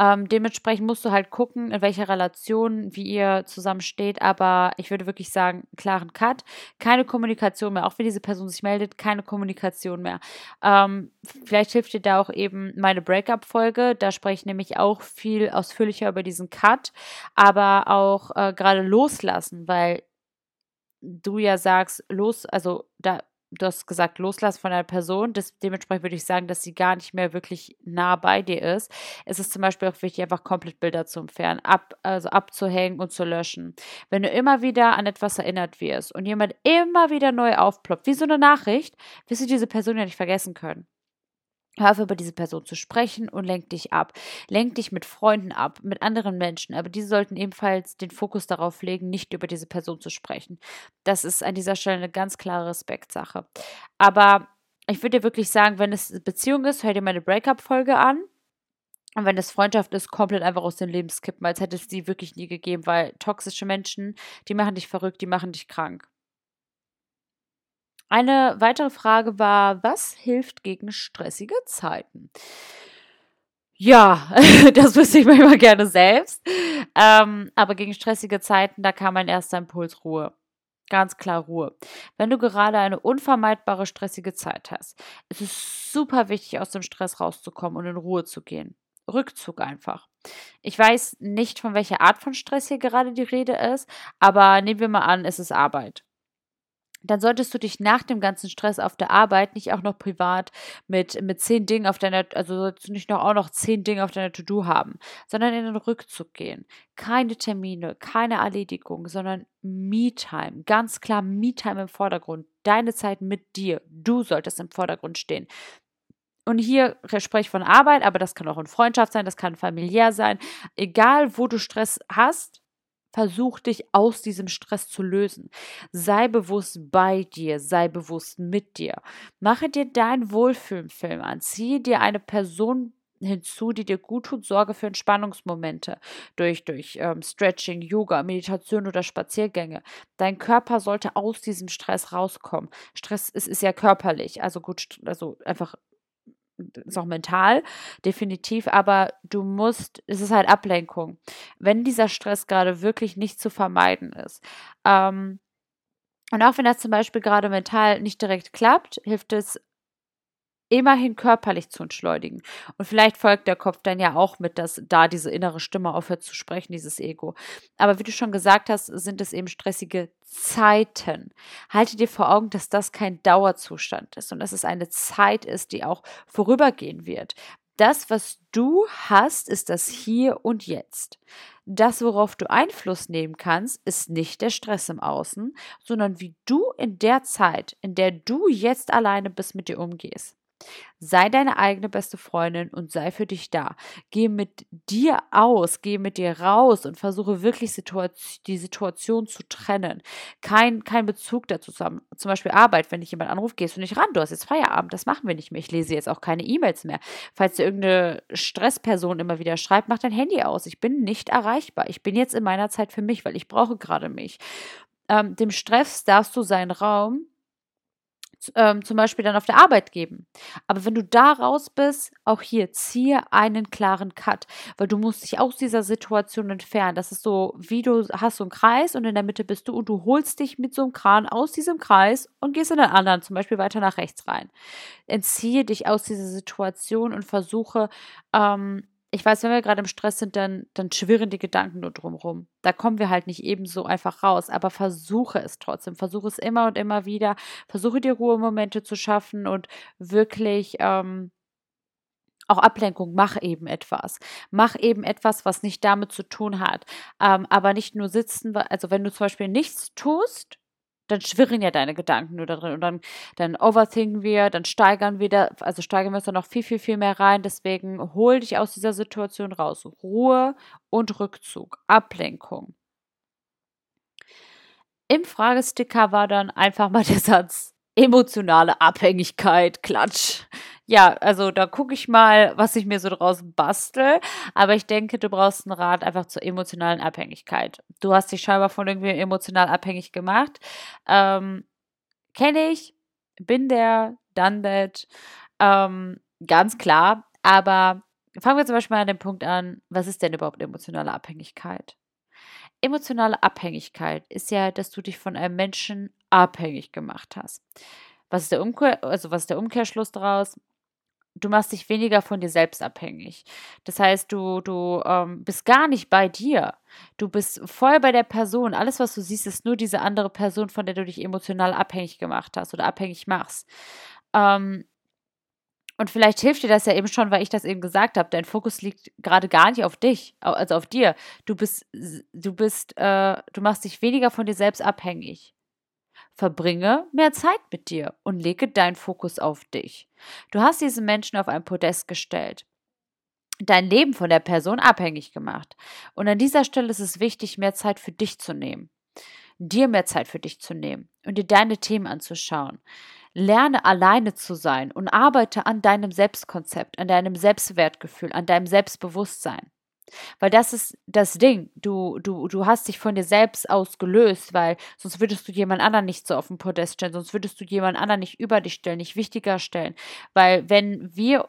Ähm, 0.00 0.28
dementsprechend 0.30 0.86
musst 0.86 1.04
du 1.04 1.10
halt 1.10 1.28
gucken, 1.28 1.72
in 1.72 1.82
welcher 1.82 2.08
Relation, 2.08 2.96
wie 2.96 3.02
ihr 3.02 3.44
zusammen 3.44 3.82
steht. 3.82 4.22
Aber 4.22 4.72
ich 4.78 4.90
würde 4.90 5.04
wirklich 5.04 5.28
sagen, 5.30 5.68
klaren 5.76 6.14
Cut. 6.14 6.42
Keine 6.78 7.04
Kommunikation 7.04 7.74
mehr. 7.74 7.86
Auch 7.86 7.98
wenn 7.98 8.06
diese 8.06 8.20
Person 8.20 8.48
sich 8.48 8.62
meldet, 8.62 8.96
keine 8.96 9.22
Kommunikation 9.22 10.00
mehr. 10.00 10.18
Ähm, 10.62 11.12
vielleicht 11.44 11.72
hilft 11.72 11.92
dir 11.92 12.00
da 12.00 12.18
auch 12.18 12.30
eben 12.30 12.72
meine 12.76 13.02
Breakup-Folge. 13.02 13.94
Da 13.94 14.10
spreche 14.10 14.40
ich 14.40 14.46
nämlich 14.46 14.78
auch 14.78 15.02
viel 15.02 15.50
ausführlicher 15.50 16.08
über 16.08 16.22
diesen 16.22 16.48
Cut. 16.48 16.92
Aber 17.34 17.88
auch 17.88 18.30
äh, 18.34 18.54
gerade 18.54 18.80
loslassen, 18.80 19.68
weil 19.68 20.02
du 21.02 21.36
ja 21.36 21.58
sagst, 21.58 22.04
los, 22.08 22.46
also 22.46 22.88
da 22.98 23.20
du 23.50 23.66
hast 23.66 23.86
gesagt, 23.86 24.18
loslassen 24.18 24.60
von 24.60 24.72
einer 24.72 24.84
Person. 24.84 25.32
Das, 25.32 25.58
dementsprechend 25.58 26.02
würde 26.04 26.16
ich 26.16 26.24
sagen, 26.24 26.46
dass 26.46 26.62
sie 26.62 26.74
gar 26.74 26.96
nicht 26.96 27.14
mehr 27.14 27.32
wirklich 27.32 27.76
nah 27.84 28.16
bei 28.16 28.42
dir 28.42 28.62
ist. 28.62 28.92
Es 29.24 29.38
ist 29.38 29.52
zum 29.52 29.62
Beispiel 29.62 29.88
auch 29.88 30.02
wichtig, 30.02 30.22
einfach 30.22 30.44
komplett 30.44 30.80
Bilder 30.80 31.06
zu 31.06 31.20
entfernen, 31.20 31.60
ab, 31.60 31.94
also 32.02 32.28
abzuhängen 32.30 33.00
und 33.00 33.12
zu 33.12 33.24
löschen. 33.24 33.74
Wenn 34.08 34.22
du 34.22 34.28
immer 34.28 34.62
wieder 34.62 34.96
an 34.96 35.06
etwas 35.06 35.38
erinnert 35.38 35.80
wirst 35.80 36.14
und 36.14 36.26
jemand 36.26 36.54
immer 36.62 37.10
wieder 37.10 37.32
neu 37.32 37.56
aufploppt, 37.56 38.06
wie 38.06 38.14
so 38.14 38.24
eine 38.24 38.38
Nachricht, 38.38 38.96
wirst 39.28 39.42
du 39.42 39.46
diese 39.46 39.66
Person 39.66 39.98
ja 39.98 40.04
nicht 40.04 40.16
vergessen 40.16 40.54
können. 40.54 40.86
Hör 41.80 41.92
auf, 41.92 41.98
über 41.98 42.14
diese 42.14 42.32
Person 42.32 42.66
zu 42.66 42.74
sprechen 42.74 43.30
und 43.30 43.44
lenk 43.44 43.70
dich 43.70 43.90
ab. 43.90 44.12
Lenk 44.48 44.74
dich 44.74 44.92
mit 44.92 45.06
Freunden 45.06 45.50
ab, 45.50 45.80
mit 45.82 46.02
anderen 46.02 46.36
Menschen. 46.36 46.74
Aber 46.74 46.90
diese 46.90 47.08
sollten 47.08 47.36
ebenfalls 47.36 47.96
den 47.96 48.10
Fokus 48.10 48.46
darauf 48.46 48.82
legen, 48.82 49.08
nicht 49.08 49.32
über 49.32 49.46
diese 49.46 49.66
Person 49.66 49.98
zu 49.98 50.10
sprechen. 50.10 50.58
Das 51.04 51.24
ist 51.24 51.42
an 51.42 51.54
dieser 51.54 51.76
Stelle 51.76 51.96
eine 51.96 52.10
ganz 52.10 52.36
klare 52.36 52.68
Respektsache. 52.68 53.46
Aber 53.96 54.48
ich 54.86 55.02
würde 55.02 55.18
dir 55.18 55.22
wirklich 55.22 55.48
sagen, 55.48 55.78
wenn 55.78 55.92
es 55.94 56.20
Beziehung 56.22 56.66
ist, 56.66 56.84
hör 56.84 56.92
dir 56.92 57.00
meine 57.00 57.22
Breakup-Folge 57.22 57.96
an. 57.96 58.24
Und 59.14 59.24
wenn 59.24 59.38
es 59.38 59.50
Freundschaft 59.50 59.94
ist, 59.94 60.10
komplett 60.10 60.42
einfach 60.42 60.62
aus 60.62 60.76
dem 60.76 60.90
Leben 60.90 61.08
skippen, 61.08 61.46
als 61.46 61.60
hätte 61.60 61.76
es 61.76 61.88
die 61.88 62.06
wirklich 62.06 62.36
nie 62.36 62.46
gegeben, 62.46 62.84
weil 62.86 63.14
toxische 63.18 63.64
Menschen, 63.64 64.16
die 64.48 64.54
machen 64.54 64.74
dich 64.74 64.86
verrückt, 64.86 65.22
die 65.22 65.26
machen 65.26 65.52
dich 65.52 65.66
krank. 65.66 66.09
Eine 68.10 68.56
weitere 68.58 68.90
Frage 68.90 69.38
war, 69.38 69.84
was 69.84 70.12
hilft 70.12 70.64
gegen 70.64 70.90
stressige 70.90 71.54
Zeiten? 71.64 72.28
Ja, 73.76 74.28
das 74.74 74.96
wüsste 74.96 75.20
ich 75.20 75.26
manchmal 75.26 75.58
gerne 75.58 75.86
selbst. 75.86 76.42
Ähm, 76.96 77.52
aber 77.54 77.76
gegen 77.76 77.94
stressige 77.94 78.40
Zeiten, 78.40 78.82
da 78.82 78.90
kam 78.90 79.14
mein 79.14 79.28
erster 79.28 79.58
Impuls 79.58 80.04
Ruhe. 80.04 80.34
Ganz 80.90 81.18
klar 81.18 81.44
Ruhe. 81.44 81.76
Wenn 82.18 82.30
du 82.30 82.38
gerade 82.38 82.78
eine 82.78 82.98
unvermeidbare 82.98 83.86
stressige 83.86 84.34
Zeit 84.34 84.72
hast, 84.72 85.00
ist 85.28 85.40
es 85.40 85.92
super 85.92 86.28
wichtig, 86.28 86.58
aus 86.58 86.70
dem 86.70 86.82
Stress 86.82 87.20
rauszukommen 87.20 87.78
und 87.78 87.86
in 87.86 87.96
Ruhe 87.96 88.24
zu 88.24 88.42
gehen. 88.42 88.74
Rückzug 89.06 89.60
einfach. 89.60 90.08
Ich 90.62 90.76
weiß 90.76 91.18
nicht, 91.20 91.60
von 91.60 91.74
welcher 91.74 92.00
Art 92.00 92.18
von 92.18 92.34
Stress 92.34 92.66
hier 92.66 92.78
gerade 92.78 93.12
die 93.12 93.22
Rede 93.22 93.52
ist, 93.52 93.88
aber 94.18 94.60
nehmen 94.62 94.80
wir 94.80 94.88
mal 94.88 95.00
an, 95.00 95.24
es 95.24 95.38
ist 95.38 95.52
Arbeit 95.52 96.04
dann 97.02 97.20
solltest 97.20 97.52
du 97.54 97.58
dich 97.58 97.80
nach 97.80 98.02
dem 98.02 98.20
ganzen 98.20 98.50
Stress 98.50 98.78
auf 98.78 98.96
der 98.96 99.10
Arbeit 99.10 99.54
nicht 99.54 99.72
auch 99.72 99.82
noch 99.82 99.98
privat 99.98 100.52
mit, 100.86 101.20
mit 101.22 101.40
zehn 101.40 101.66
Dingen 101.66 101.86
auf 101.86 101.98
deiner, 101.98 102.26
also 102.34 102.56
solltest 102.56 102.88
du 102.88 102.92
nicht 102.92 103.08
noch 103.08 103.22
auch 103.24 103.34
noch 103.34 103.50
zehn 103.50 103.84
Dinge 103.84 104.04
auf 104.04 104.10
deiner 104.10 104.32
To-Do 104.32 104.66
haben, 104.66 104.98
sondern 105.26 105.54
in 105.54 105.64
den 105.64 105.76
Rückzug 105.76 106.34
gehen. 106.34 106.66
Keine 106.96 107.36
Termine, 107.36 107.94
keine 107.94 108.34
Erledigung, 108.34 109.08
sondern 109.08 109.46
Me-Time. 109.62 110.62
Ganz 110.64 111.00
klar 111.00 111.22
Me-Time 111.22 111.82
im 111.82 111.88
Vordergrund. 111.88 112.46
Deine 112.62 112.92
Zeit 112.92 113.20
mit 113.22 113.56
dir. 113.56 113.80
Du 113.88 114.22
solltest 114.22 114.60
im 114.60 114.70
Vordergrund 114.70 115.16
stehen. 115.16 115.46
Und 116.44 116.58
hier 116.58 116.96
spreche 117.04 117.42
ich 117.42 117.50
von 117.50 117.62
Arbeit, 117.62 118.02
aber 118.02 118.18
das 118.18 118.34
kann 118.34 118.48
auch 118.48 118.58
in 118.58 118.66
Freundschaft 118.66 119.12
sein, 119.12 119.24
das 119.24 119.36
kann 119.36 119.56
familiär 119.56 120.12
sein. 120.12 120.38
Egal, 120.74 121.36
wo 121.38 121.46
du 121.46 121.58
Stress 121.58 122.00
hast, 122.10 122.59
Versuch 123.12 123.58
dich 123.60 123.86
aus 123.92 124.22
diesem 124.22 124.48
Stress 124.48 124.88
zu 124.88 125.02
lösen. 125.02 125.50
Sei 125.92 126.28
bewusst 126.28 126.90
bei 126.90 127.24
dir, 127.24 127.60
sei 127.60 127.88
bewusst 127.88 128.38
mit 128.38 128.78
dir. 128.78 129.02
Mache 129.40 129.68
dir 129.68 129.84
deinen 129.84 130.30
Wohlfühlfilm 130.30 131.20
an. 131.20 131.40
Ziehe 131.40 131.80
dir 131.80 132.00
eine 132.00 132.20
Person 132.20 132.92
hinzu, 133.20 133.72
die 133.72 133.84
dir 133.84 133.98
gut 133.98 134.26
tut, 134.26 134.46
sorge 134.46 134.74
für 134.74 134.86
Entspannungsmomente 134.86 135.98
durch, 136.36 136.64
durch 136.64 136.98
ähm, 137.00 137.22
Stretching, 137.22 137.82
Yoga, 137.82 138.22
Meditation 138.22 138.86
oder 138.86 139.02
Spaziergänge. 139.02 139.82
Dein 140.16 140.38
Körper 140.38 140.80
sollte 140.80 141.16
aus 141.16 141.40
diesem 141.40 141.68
Stress 141.68 142.12
rauskommen. 142.12 142.70
Stress 142.94 143.28
ist, 143.28 143.48
ist 143.48 143.62
ja 143.62 143.72
körperlich, 143.72 144.42
also 144.42 144.60
gut, 144.60 145.00
also 145.04 145.36
einfach 145.44 145.74
ist 146.60 146.98
auch 146.98 147.04
mental, 147.04 147.62
definitiv, 148.04 148.68
aber 148.68 149.12
du 149.22 149.42
musst, 149.42 150.02
es 150.06 150.20
ist 150.20 150.30
halt 150.30 150.48
Ablenkung. 150.48 151.18
Wenn 151.58 151.84
dieser 151.84 152.08
Stress 152.08 152.46
gerade 152.46 152.82
wirklich 152.82 153.16
nicht 153.16 153.40
zu 153.40 153.50
vermeiden 153.50 154.12
ist. 154.12 154.42
Ähm, 154.84 155.40
und 156.32 156.42
auch 156.42 156.58
wenn 156.58 156.64
das 156.64 156.78
zum 156.78 156.90
Beispiel 156.90 157.20
gerade 157.20 157.48
mental 157.48 158.00
nicht 158.00 158.22
direkt 158.22 158.52
klappt, 158.52 159.00
hilft 159.04 159.32
es 159.32 159.60
immerhin 160.70 161.16
körperlich 161.16 161.68
zu 161.68 161.82
entschleunigen. 161.82 162.42
Und 162.78 162.86
vielleicht 162.86 163.18
folgt 163.18 163.46
der 163.46 163.56
Kopf 163.56 163.80
dann 163.82 164.00
ja 164.00 164.14
auch 164.14 164.38
mit, 164.38 164.56
dass 164.56 164.80
da 164.88 165.08
diese 165.08 165.30
innere 165.30 165.60
Stimme 165.60 165.92
aufhört 165.92 166.22
zu 166.22 166.34
sprechen, 166.34 166.72
dieses 166.72 166.98
Ego. 166.98 167.34
Aber 167.76 167.98
wie 167.98 168.04
du 168.04 168.12
schon 168.12 168.32
gesagt 168.32 168.70
hast, 168.70 168.86
sind 168.86 169.20
es 169.20 169.34
eben 169.34 169.48
stressige 169.48 170.08
Zeiten. 170.22 171.30
Halte 171.68 171.96
dir 171.96 172.08
vor 172.08 172.30
Augen, 172.30 172.50
dass 172.50 172.68
das 172.68 172.92
kein 172.92 173.22
Dauerzustand 173.22 174.16
ist 174.16 174.32
und 174.32 174.38
dass 174.38 174.52
es 174.52 174.64
eine 174.64 174.88
Zeit 174.88 175.44
ist, 175.44 175.72
die 175.72 175.84
auch 175.84 176.02
vorübergehen 176.26 177.04
wird. 177.04 177.34
Das, 177.76 178.10
was 178.10 178.38
du 178.52 178.86
hast, 179.08 179.48
ist 179.48 179.70
das 179.70 179.88
Hier 179.88 180.44
und 180.44 180.66
Jetzt. 180.66 181.18
Das, 181.64 182.02
worauf 182.02 182.36
du 182.36 182.48
Einfluss 182.50 183.08
nehmen 183.08 183.36
kannst, 183.36 183.80
ist 183.86 184.10
nicht 184.10 184.40
der 184.42 184.50
Stress 184.50 184.88
im 184.88 185.00
Außen, 185.00 185.54
sondern 185.82 186.20
wie 186.20 186.34
du 186.44 186.72
in 186.76 186.98
der 186.98 187.22
Zeit, 187.22 187.76
in 187.80 187.94
der 187.94 188.10
du 188.10 188.48
jetzt 188.48 188.92
alleine 188.92 189.30
bist, 189.30 189.54
mit 189.54 189.68
dir 189.68 189.78
umgehst. 189.78 190.36
Sei 190.98 191.30
deine 191.30 191.56
eigene 191.56 191.88
beste 191.88 192.18
Freundin 192.18 192.68
und 192.68 192.92
sei 192.92 193.10
für 193.10 193.26
dich 193.26 193.50
da. 193.50 193.74
Geh 194.10 194.28
mit 194.28 194.66
dir 194.70 195.18
aus, 195.30 195.80
geh 195.80 195.96
mit 195.96 196.18
dir 196.18 196.40
raus 196.40 196.84
und 196.84 196.98
versuche 196.98 197.42
wirklich 197.42 197.72
Situation, 197.72 198.42
die 198.46 198.58
Situation 198.58 199.26
zu 199.26 199.42
trennen. 199.48 200.02
Kein, 200.42 200.84
kein 200.84 201.06
Bezug 201.06 201.48
dazu 201.48 201.72
zu 201.72 201.84
haben. 201.84 202.02
Zum 202.16 202.28
Beispiel 202.28 202.52
Arbeit, 202.52 202.92
wenn 202.92 203.00
dich 203.00 203.12
jemand 203.12 203.30
anruft, 203.30 203.56
gehst 203.56 203.76
du 203.76 203.80
nicht 203.80 203.96
ran. 203.96 204.08
Du 204.12 204.20
hast 204.20 204.30
jetzt 204.30 204.44
Feierabend, 204.44 204.92
das 204.92 205.06
machen 205.06 205.26
wir 205.26 205.34
nicht 205.34 205.52
mehr. 205.52 205.60
Ich 205.60 205.70
lese 205.70 205.94
jetzt 205.94 206.08
auch 206.08 206.20
keine 206.20 206.42
E-Mails 206.42 206.84
mehr. 206.84 207.00
Falls 207.32 207.56
dir 207.56 207.64
irgendeine 207.64 208.22
Stressperson 208.32 209.20
immer 209.20 209.38
wieder 209.38 209.56
schreibt, 209.56 209.88
mach 209.88 209.98
dein 209.98 210.12
Handy 210.12 210.42
aus. 210.42 210.66
Ich 210.66 210.80
bin 210.80 211.00
nicht 211.00 211.30
erreichbar. 211.30 211.88
Ich 211.88 212.02
bin 212.02 212.14
jetzt 212.14 212.34
in 212.34 212.44
meiner 212.44 212.68
Zeit 212.68 212.92
für 212.92 213.02
mich, 213.02 213.24
weil 213.24 213.36
ich 213.36 213.48
brauche 213.48 213.78
gerade 213.78 214.10
mich. 214.10 214.38
Ähm, 215.08 215.34
dem 215.34 215.50
Stress 215.50 216.04
darfst 216.04 216.36
du 216.36 216.42
seinen 216.42 216.70
Raum 216.70 217.26
ähm, 218.54 218.84
zum 218.84 218.96
Beispiel 218.96 219.24
dann 219.24 219.36
auf 219.36 219.46
der 219.46 219.58
Arbeit 219.58 219.92
geben. 219.92 220.26
Aber 220.66 220.84
wenn 220.84 220.94
du 220.94 221.04
da 221.04 221.32
raus 221.32 221.70
bist, 221.70 222.12
auch 222.24 222.42
hier, 222.42 222.72
ziehe 222.72 223.20
einen 223.32 223.70
klaren 223.70 224.14
Cut, 224.14 224.46
weil 224.76 224.88
du 224.88 224.98
musst 224.98 225.22
dich 225.22 225.38
aus 225.38 225.56
dieser 225.56 225.82
Situation 225.82 226.50
entfernen. 226.50 226.94
Das 226.94 227.12
ist 227.12 227.22
so, 227.22 227.54
wie 227.56 227.82
du 227.82 228.06
hast 228.08 228.36
so 228.36 228.44
einen 228.44 228.50
Kreis 228.50 228.94
und 228.94 229.04
in 229.04 229.14
der 229.14 229.24
Mitte 229.24 229.44
bist 229.44 229.68
du 229.68 229.74
und 229.74 229.88
du 229.88 230.04
holst 230.04 230.40
dich 230.40 230.58
mit 230.58 230.74
so 230.74 230.82
einem 230.82 230.92
Kran 230.92 231.26
aus 231.26 231.52
diesem 231.52 231.78
Kreis 231.78 232.28
und 232.40 232.52
gehst 232.52 232.70
in 232.70 232.78
den 232.78 232.86
anderen, 232.86 233.22
zum 233.22 233.34
Beispiel 233.34 233.58
weiter 233.58 233.80
nach 233.80 233.96
rechts 233.96 234.26
rein. 234.26 234.50
Entziehe 235.06 235.64
dich 235.64 235.86
aus 235.86 236.02
dieser 236.02 236.26
Situation 236.26 237.12
und 237.12 237.24
versuche, 237.24 237.88
ähm, 238.32 238.84
ich 239.12 239.24
weiß, 239.24 239.42
wenn 239.42 239.50
wir 239.50 239.62
gerade 239.62 239.80
im 239.80 239.86
Stress 239.86 240.18
sind, 240.18 240.36
dann, 240.36 240.66
dann 240.74 240.92
schwirren 240.92 241.30
die 241.30 241.38
Gedanken 241.38 241.80
nur 241.80 241.90
drumherum. 241.90 242.46
Da 242.62 242.72
kommen 242.72 242.98
wir 242.98 243.10
halt 243.10 243.26
nicht 243.26 243.42
eben 243.42 243.66
so 243.66 243.84
einfach 243.84 244.22
raus, 244.22 244.48
aber 244.50 244.70
versuche 244.70 245.40
es 245.40 245.58
trotzdem. 245.58 245.96
Versuche 245.96 246.28
es 246.28 246.38
immer 246.38 246.66
und 246.68 246.78
immer 246.78 247.06
wieder. 247.06 247.34
Versuche 247.68 248.00
dir 248.00 248.12
Ruhemomente 248.12 248.82
zu 248.84 248.94
schaffen 248.94 249.48
und 249.48 249.66
wirklich 249.98 250.76
ähm, 250.78 251.32
auch 252.46 252.58
Ablenkung. 252.58 253.14
Mach 253.14 253.36
eben 253.42 253.66
etwas. 253.66 254.18
Mach 254.52 254.76
eben 254.78 255.02
etwas, 255.02 255.44
was 255.44 255.64
nicht 255.64 255.84
damit 255.84 256.12
zu 256.12 256.22
tun 256.22 256.60
hat. 256.60 256.86
Ähm, 257.20 257.46
aber 257.50 257.74
nicht 257.74 257.96
nur 257.96 258.08
sitzen, 258.08 258.56
also 258.56 258.90
wenn 258.90 259.02
du 259.02 259.10
zum 259.10 259.24
Beispiel 259.24 259.48
nichts 259.48 259.92
tust, 259.94 260.59
dann 261.10 261.20
schwirren 261.20 261.62
ja 261.62 261.70
deine 261.70 261.94
Gedanken 261.94 262.36
nur 262.36 262.46
da 262.46 262.56
drin 262.56 262.72
und 262.72 262.80
dann, 262.80 263.00
dann 263.36 263.56
overthinken 263.56 264.22
wir, 264.22 264.50
dann 264.50 264.64
steigern 264.64 265.18
wir 265.18 265.28
da, 265.28 265.50
also 265.60 265.82
steigern 265.82 266.12
wir 266.12 266.16
uns 266.16 266.24
dann 266.24 266.34
noch 266.34 266.46
viel, 266.46 266.62
viel, 266.62 266.78
viel 266.78 266.96
mehr 266.96 267.18
rein. 267.20 267.42
Deswegen 267.42 268.14
hol 268.14 268.40
dich 268.40 268.58
aus 268.58 268.72
dieser 268.74 268.92
Situation 268.92 269.52
raus. 269.52 269.84
Ruhe 270.02 270.54
und 270.90 271.20
Rückzug, 271.20 271.78
Ablenkung. 271.86 272.74
Im 275.08 275.24
Fragesticker 275.24 276.12
war 276.12 276.28
dann 276.28 276.50
einfach 276.50 276.88
mal 276.90 277.02
der 277.04 277.18
Satz 277.18 277.69
emotionale 277.96 278.80
Abhängigkeit, 278.80 279.82
Klatsch 279.82 280.44
ja, 280.90 281.12
also 281.20 281.52
da 281.52 281.68
gucke 281.68 281.94
ich 281.94 282.08
mal, 282.08 282.52
was 282.56 282.74
ich 282.74 282.84
mir 282.84 282.98
so 282.98 283.10
draus 283.10 283.42
bastel. 283.44 284.18
Aber 284.54 284.74
ich 284.74 284.86
denke, 284.86 285.20
du 285.20 285.28
brauchst 285.28 285.64
einen 285.64 285.72
Rat 285.78 286.02
einfach 286.02 286.26
zur 286.26 286.42
emotionalen 286.42 287.00
Abhängigkeit. 287.00 287.78
Du 288.00 288.12
hast 288.12 288.32
dich 288.32 288.42
scheinbar 288.42 288.70
von 288.70 288.88
irgendwie 288.88 289.10
emotional 289.10 289.68
abhängig 289.68 290.10
gemacht. 290.10 290.58
Ähm, 291.06 291.64
Kenne 292.34 292.70
ich, 292.70 292.92
bin 293.40 293.68
der, 293.68 294.16
done 294.34 294.62
that. 294.62 295.06
Ähm, 295.60 296.18
ganz 296.44 296.76
klar. 296.76 297.30
Aber 297.42 298.02
fangen 298.40 298.58
wir 298.58 298.66
zum 298.66 298.74
Beispiel 298.74 298.96
mal 298.96 299.02
an 299.02 299.06
dem 299.06 299.18
Punkt 299.18 299.44
an, 299.44 299.82
was 299.90 300.08
ist 300.08 300.22
denn 300.22 300.32
überhaupt 300.32 300.60
emotionale 300.60 301.12
Abhängigkeit? 301.12 301.96
Emotionale 302.80 303.40
Abhängigkeit 303.44 304.24
ist 304.28 304.50
ja, 304.50 304.72
dass 304.72 304.90
du 304.90 305.02
dich 305.02 305.18
von 305.18 305.36
einem 305.36 305.54
Menschen 305.54 306.12
abhängig 306.30 306.92
gemacht 306.92 307.36
hast. 307.36 307.62
Was 308.30 308.42
ist 308.44 308.52
der 308.52 308.62
Umkehr, 308.62 309.02
also 309.04 309.30
was 309.30 309.42
ist 309.42 309.50
der 309.50 309.58
Umkehrschluss 309.58 310.12
daraus? 310.12 310.56
du 311.34 311.48
machst 311.48 311.72
dich 311.72 311.88
weniger 311.88 312.22
von 312.22 312.40
dir 312.40 312.48
selbst 312.48 312.82
abhängig. 312.82 313.44
Das 313.84 313.98
heißt, 313.98 314.30
du, 314.32 314.60
du 314.60 315.02
ähm, 315.04 315.44
bist 315.44 315.64
gar 315.64 315.88
nicht 315.88 316.10
bei 316.10 316.28
dir. 316.28 316.74
Du 317.16 317.28
bist 317.28 317.60
voll 317.68 318.00
bei 318.00 318.12
der 318.12 318.24
Person. 318.24 318.74
Alles, 318.74 319.00
was 319.00 319.14
du 319.14 319.22
siehst, 319.22 319.46
ist 319.46 319.64
nur 319.64 319.76
diese 319.76 320.00
andere 320.00 320.30
Person, 320.30 320.68
von 320.68 320.86
der 320.86 320.94
du 320.94 321.04
dich 321.04 321.22
emotional 321.22 321.72
abhängig 321.72 322.18
gemacht 322.18 322.56
hast 322.56 322.74
oder 322.74 322.84
abhängig 322.84 323.26
machst. 323.26 323.68
Ähm, 324.34 324.84
und 325.98 326.10
vielleicht 326.10 326.40
hilft 326.40 326.62
dir 326.62 326.68
das 326.68 326.86
ja 326.86 326.94
eben 326.94 327.08
schon, 327.08 327.30
weil 327.30 327.42
ich 327.42 327.50
das 327.50 327.64
eben 327.64 327.82
gesagt 327.82 328.16
habe. 328.16 328.30
Dein 328.30 328.46
Fokus 328.46 328.80
liegt 328.80 329.12
gerade 329.18 329.48
gar 329.48 329.70
nicht 329.70 329.84
auf 329.84 329.96
dich, 329.96 330.34
also 330.40 330.74
auf 330.74 330.86
dir. 330.86 331.14
Du 331.44 331.54
bist, 331.54 331.86
du 332.32 332.54
bist, 332.54 332.96
äh, 332.96 333.36
du 333.52 333.60
machst 333.60 333.84
dich 333.84 334.00
weniger 334.00 334.30
von 334.30 334.46
dir 334.46 334.54
selbst 334.54 334.80
abhängig. 334.80 335.54
Verbringe 336.34 337.06
mehr 337.12 337.32
Zeit 337.32 337.60
mit 337.70 337.90
dir 337.90 338.14
und 338.22 338.40
lege 338.40 338.68
deinen 338.68 338.96
Fokus 338.96 339.38
auf 339.38 339.64
dich. 339.66 340.08
Du 340.50 340.60
hast 340.60 340.80
diesen 340.80 341.04
Menschen 341.04 341.36
auf 341.36 341.48
ein 341.48 341.64
Podest 341.64 342.08
gestellt 342.08 342.64
dein 343.60 343.88
Leben 343.88 344.14
von 344.14 344.30
der 344.30 344.40
Person 344.40 344.78
abhängig 344.78 345.32
gemacht. 345.32 345.76
Und 346.14 346.28
an 346.28 346.38
dieser 346.38 346.64
Stelle 346.64 346.88
ist 346.88 347.00
es 347.00 347.20
wichtig, 347.20 347.58
mehr 347.58 347.74
Zeit 347.74 348.00
für 348.00 348.12
dich 348.12 348.38
zu 348.38 348.54
nehmen. 348.54 348.90
Dir 349.58 349.88
mehr 349.88 350.06
Zeit 350.06 350.28
für 350.28 350.38
dich 350.38 350.60
zu 350.60 350.74
nehmen 350.74 351.08
und 351.26 351.36
dir 351.36 351.44
deine 351.44 351.76
Themen 351.76 352.06
anzuschauen. 352.06 352.80
Lerne 353.34 353.84
alleine 353.84 354.34
zu 354.34 354.54
sein 354.54 354.90
und 354.90 355.08
arbeite 355.08 355.66
an 355.66 355.82
deinem 355.82 356.10
Selbstkonzept, 356.10 356.98
an 356.98 357.08
deinem 357.08 357.36
Selbstwertgefühl, 357.36 358.32
an 358.32 358.46
deinem 358.46 358.66
Selbstbewusstsein. 358.66 359.70
Weil 360.38 360.50
das 360.50 360.72
ist 360.72 360.98
das 361.06 361.34
Ding. 361.34 361.70
Du, 361.76 362.18
du, 362.18 362.48
du 362.48 362.66
hast 362.66 362.88
dich 362.88 362.98
von 362.98 363.14
dir 363.14 363.24
selbst 363.24 363.68
ausgelöst, 363.68 364.54
weil 364.54 364.76
sonst 364.96 365.20
würdest 365.20 365.46
du 365.48 365.52
jemand 365.52 365.80
anderen 365.80 366.04
nicht 366.06 366.26
so 366.26 366.34
auf 366.36 366.48
den 366.48 366.58
Podest 366.58 366.94
stellen, 366.94 367.12
sonst 367.12 367.32
würdest 367.32 367.60
du 367.60 367.64
jemand 367.64 367.98
anderen 367.98 368.20
nicht 368.20 368.40
über 368.40 368.60
dich 368.60 368.74
stellen, 368.74 368.98
nicht 368.98 369.16
wichtiger 369.16 369.58
stellen. 369.58 369.94
Weil 370.34 370.68
wenn 370.68 371.14
wir 371.14 371.48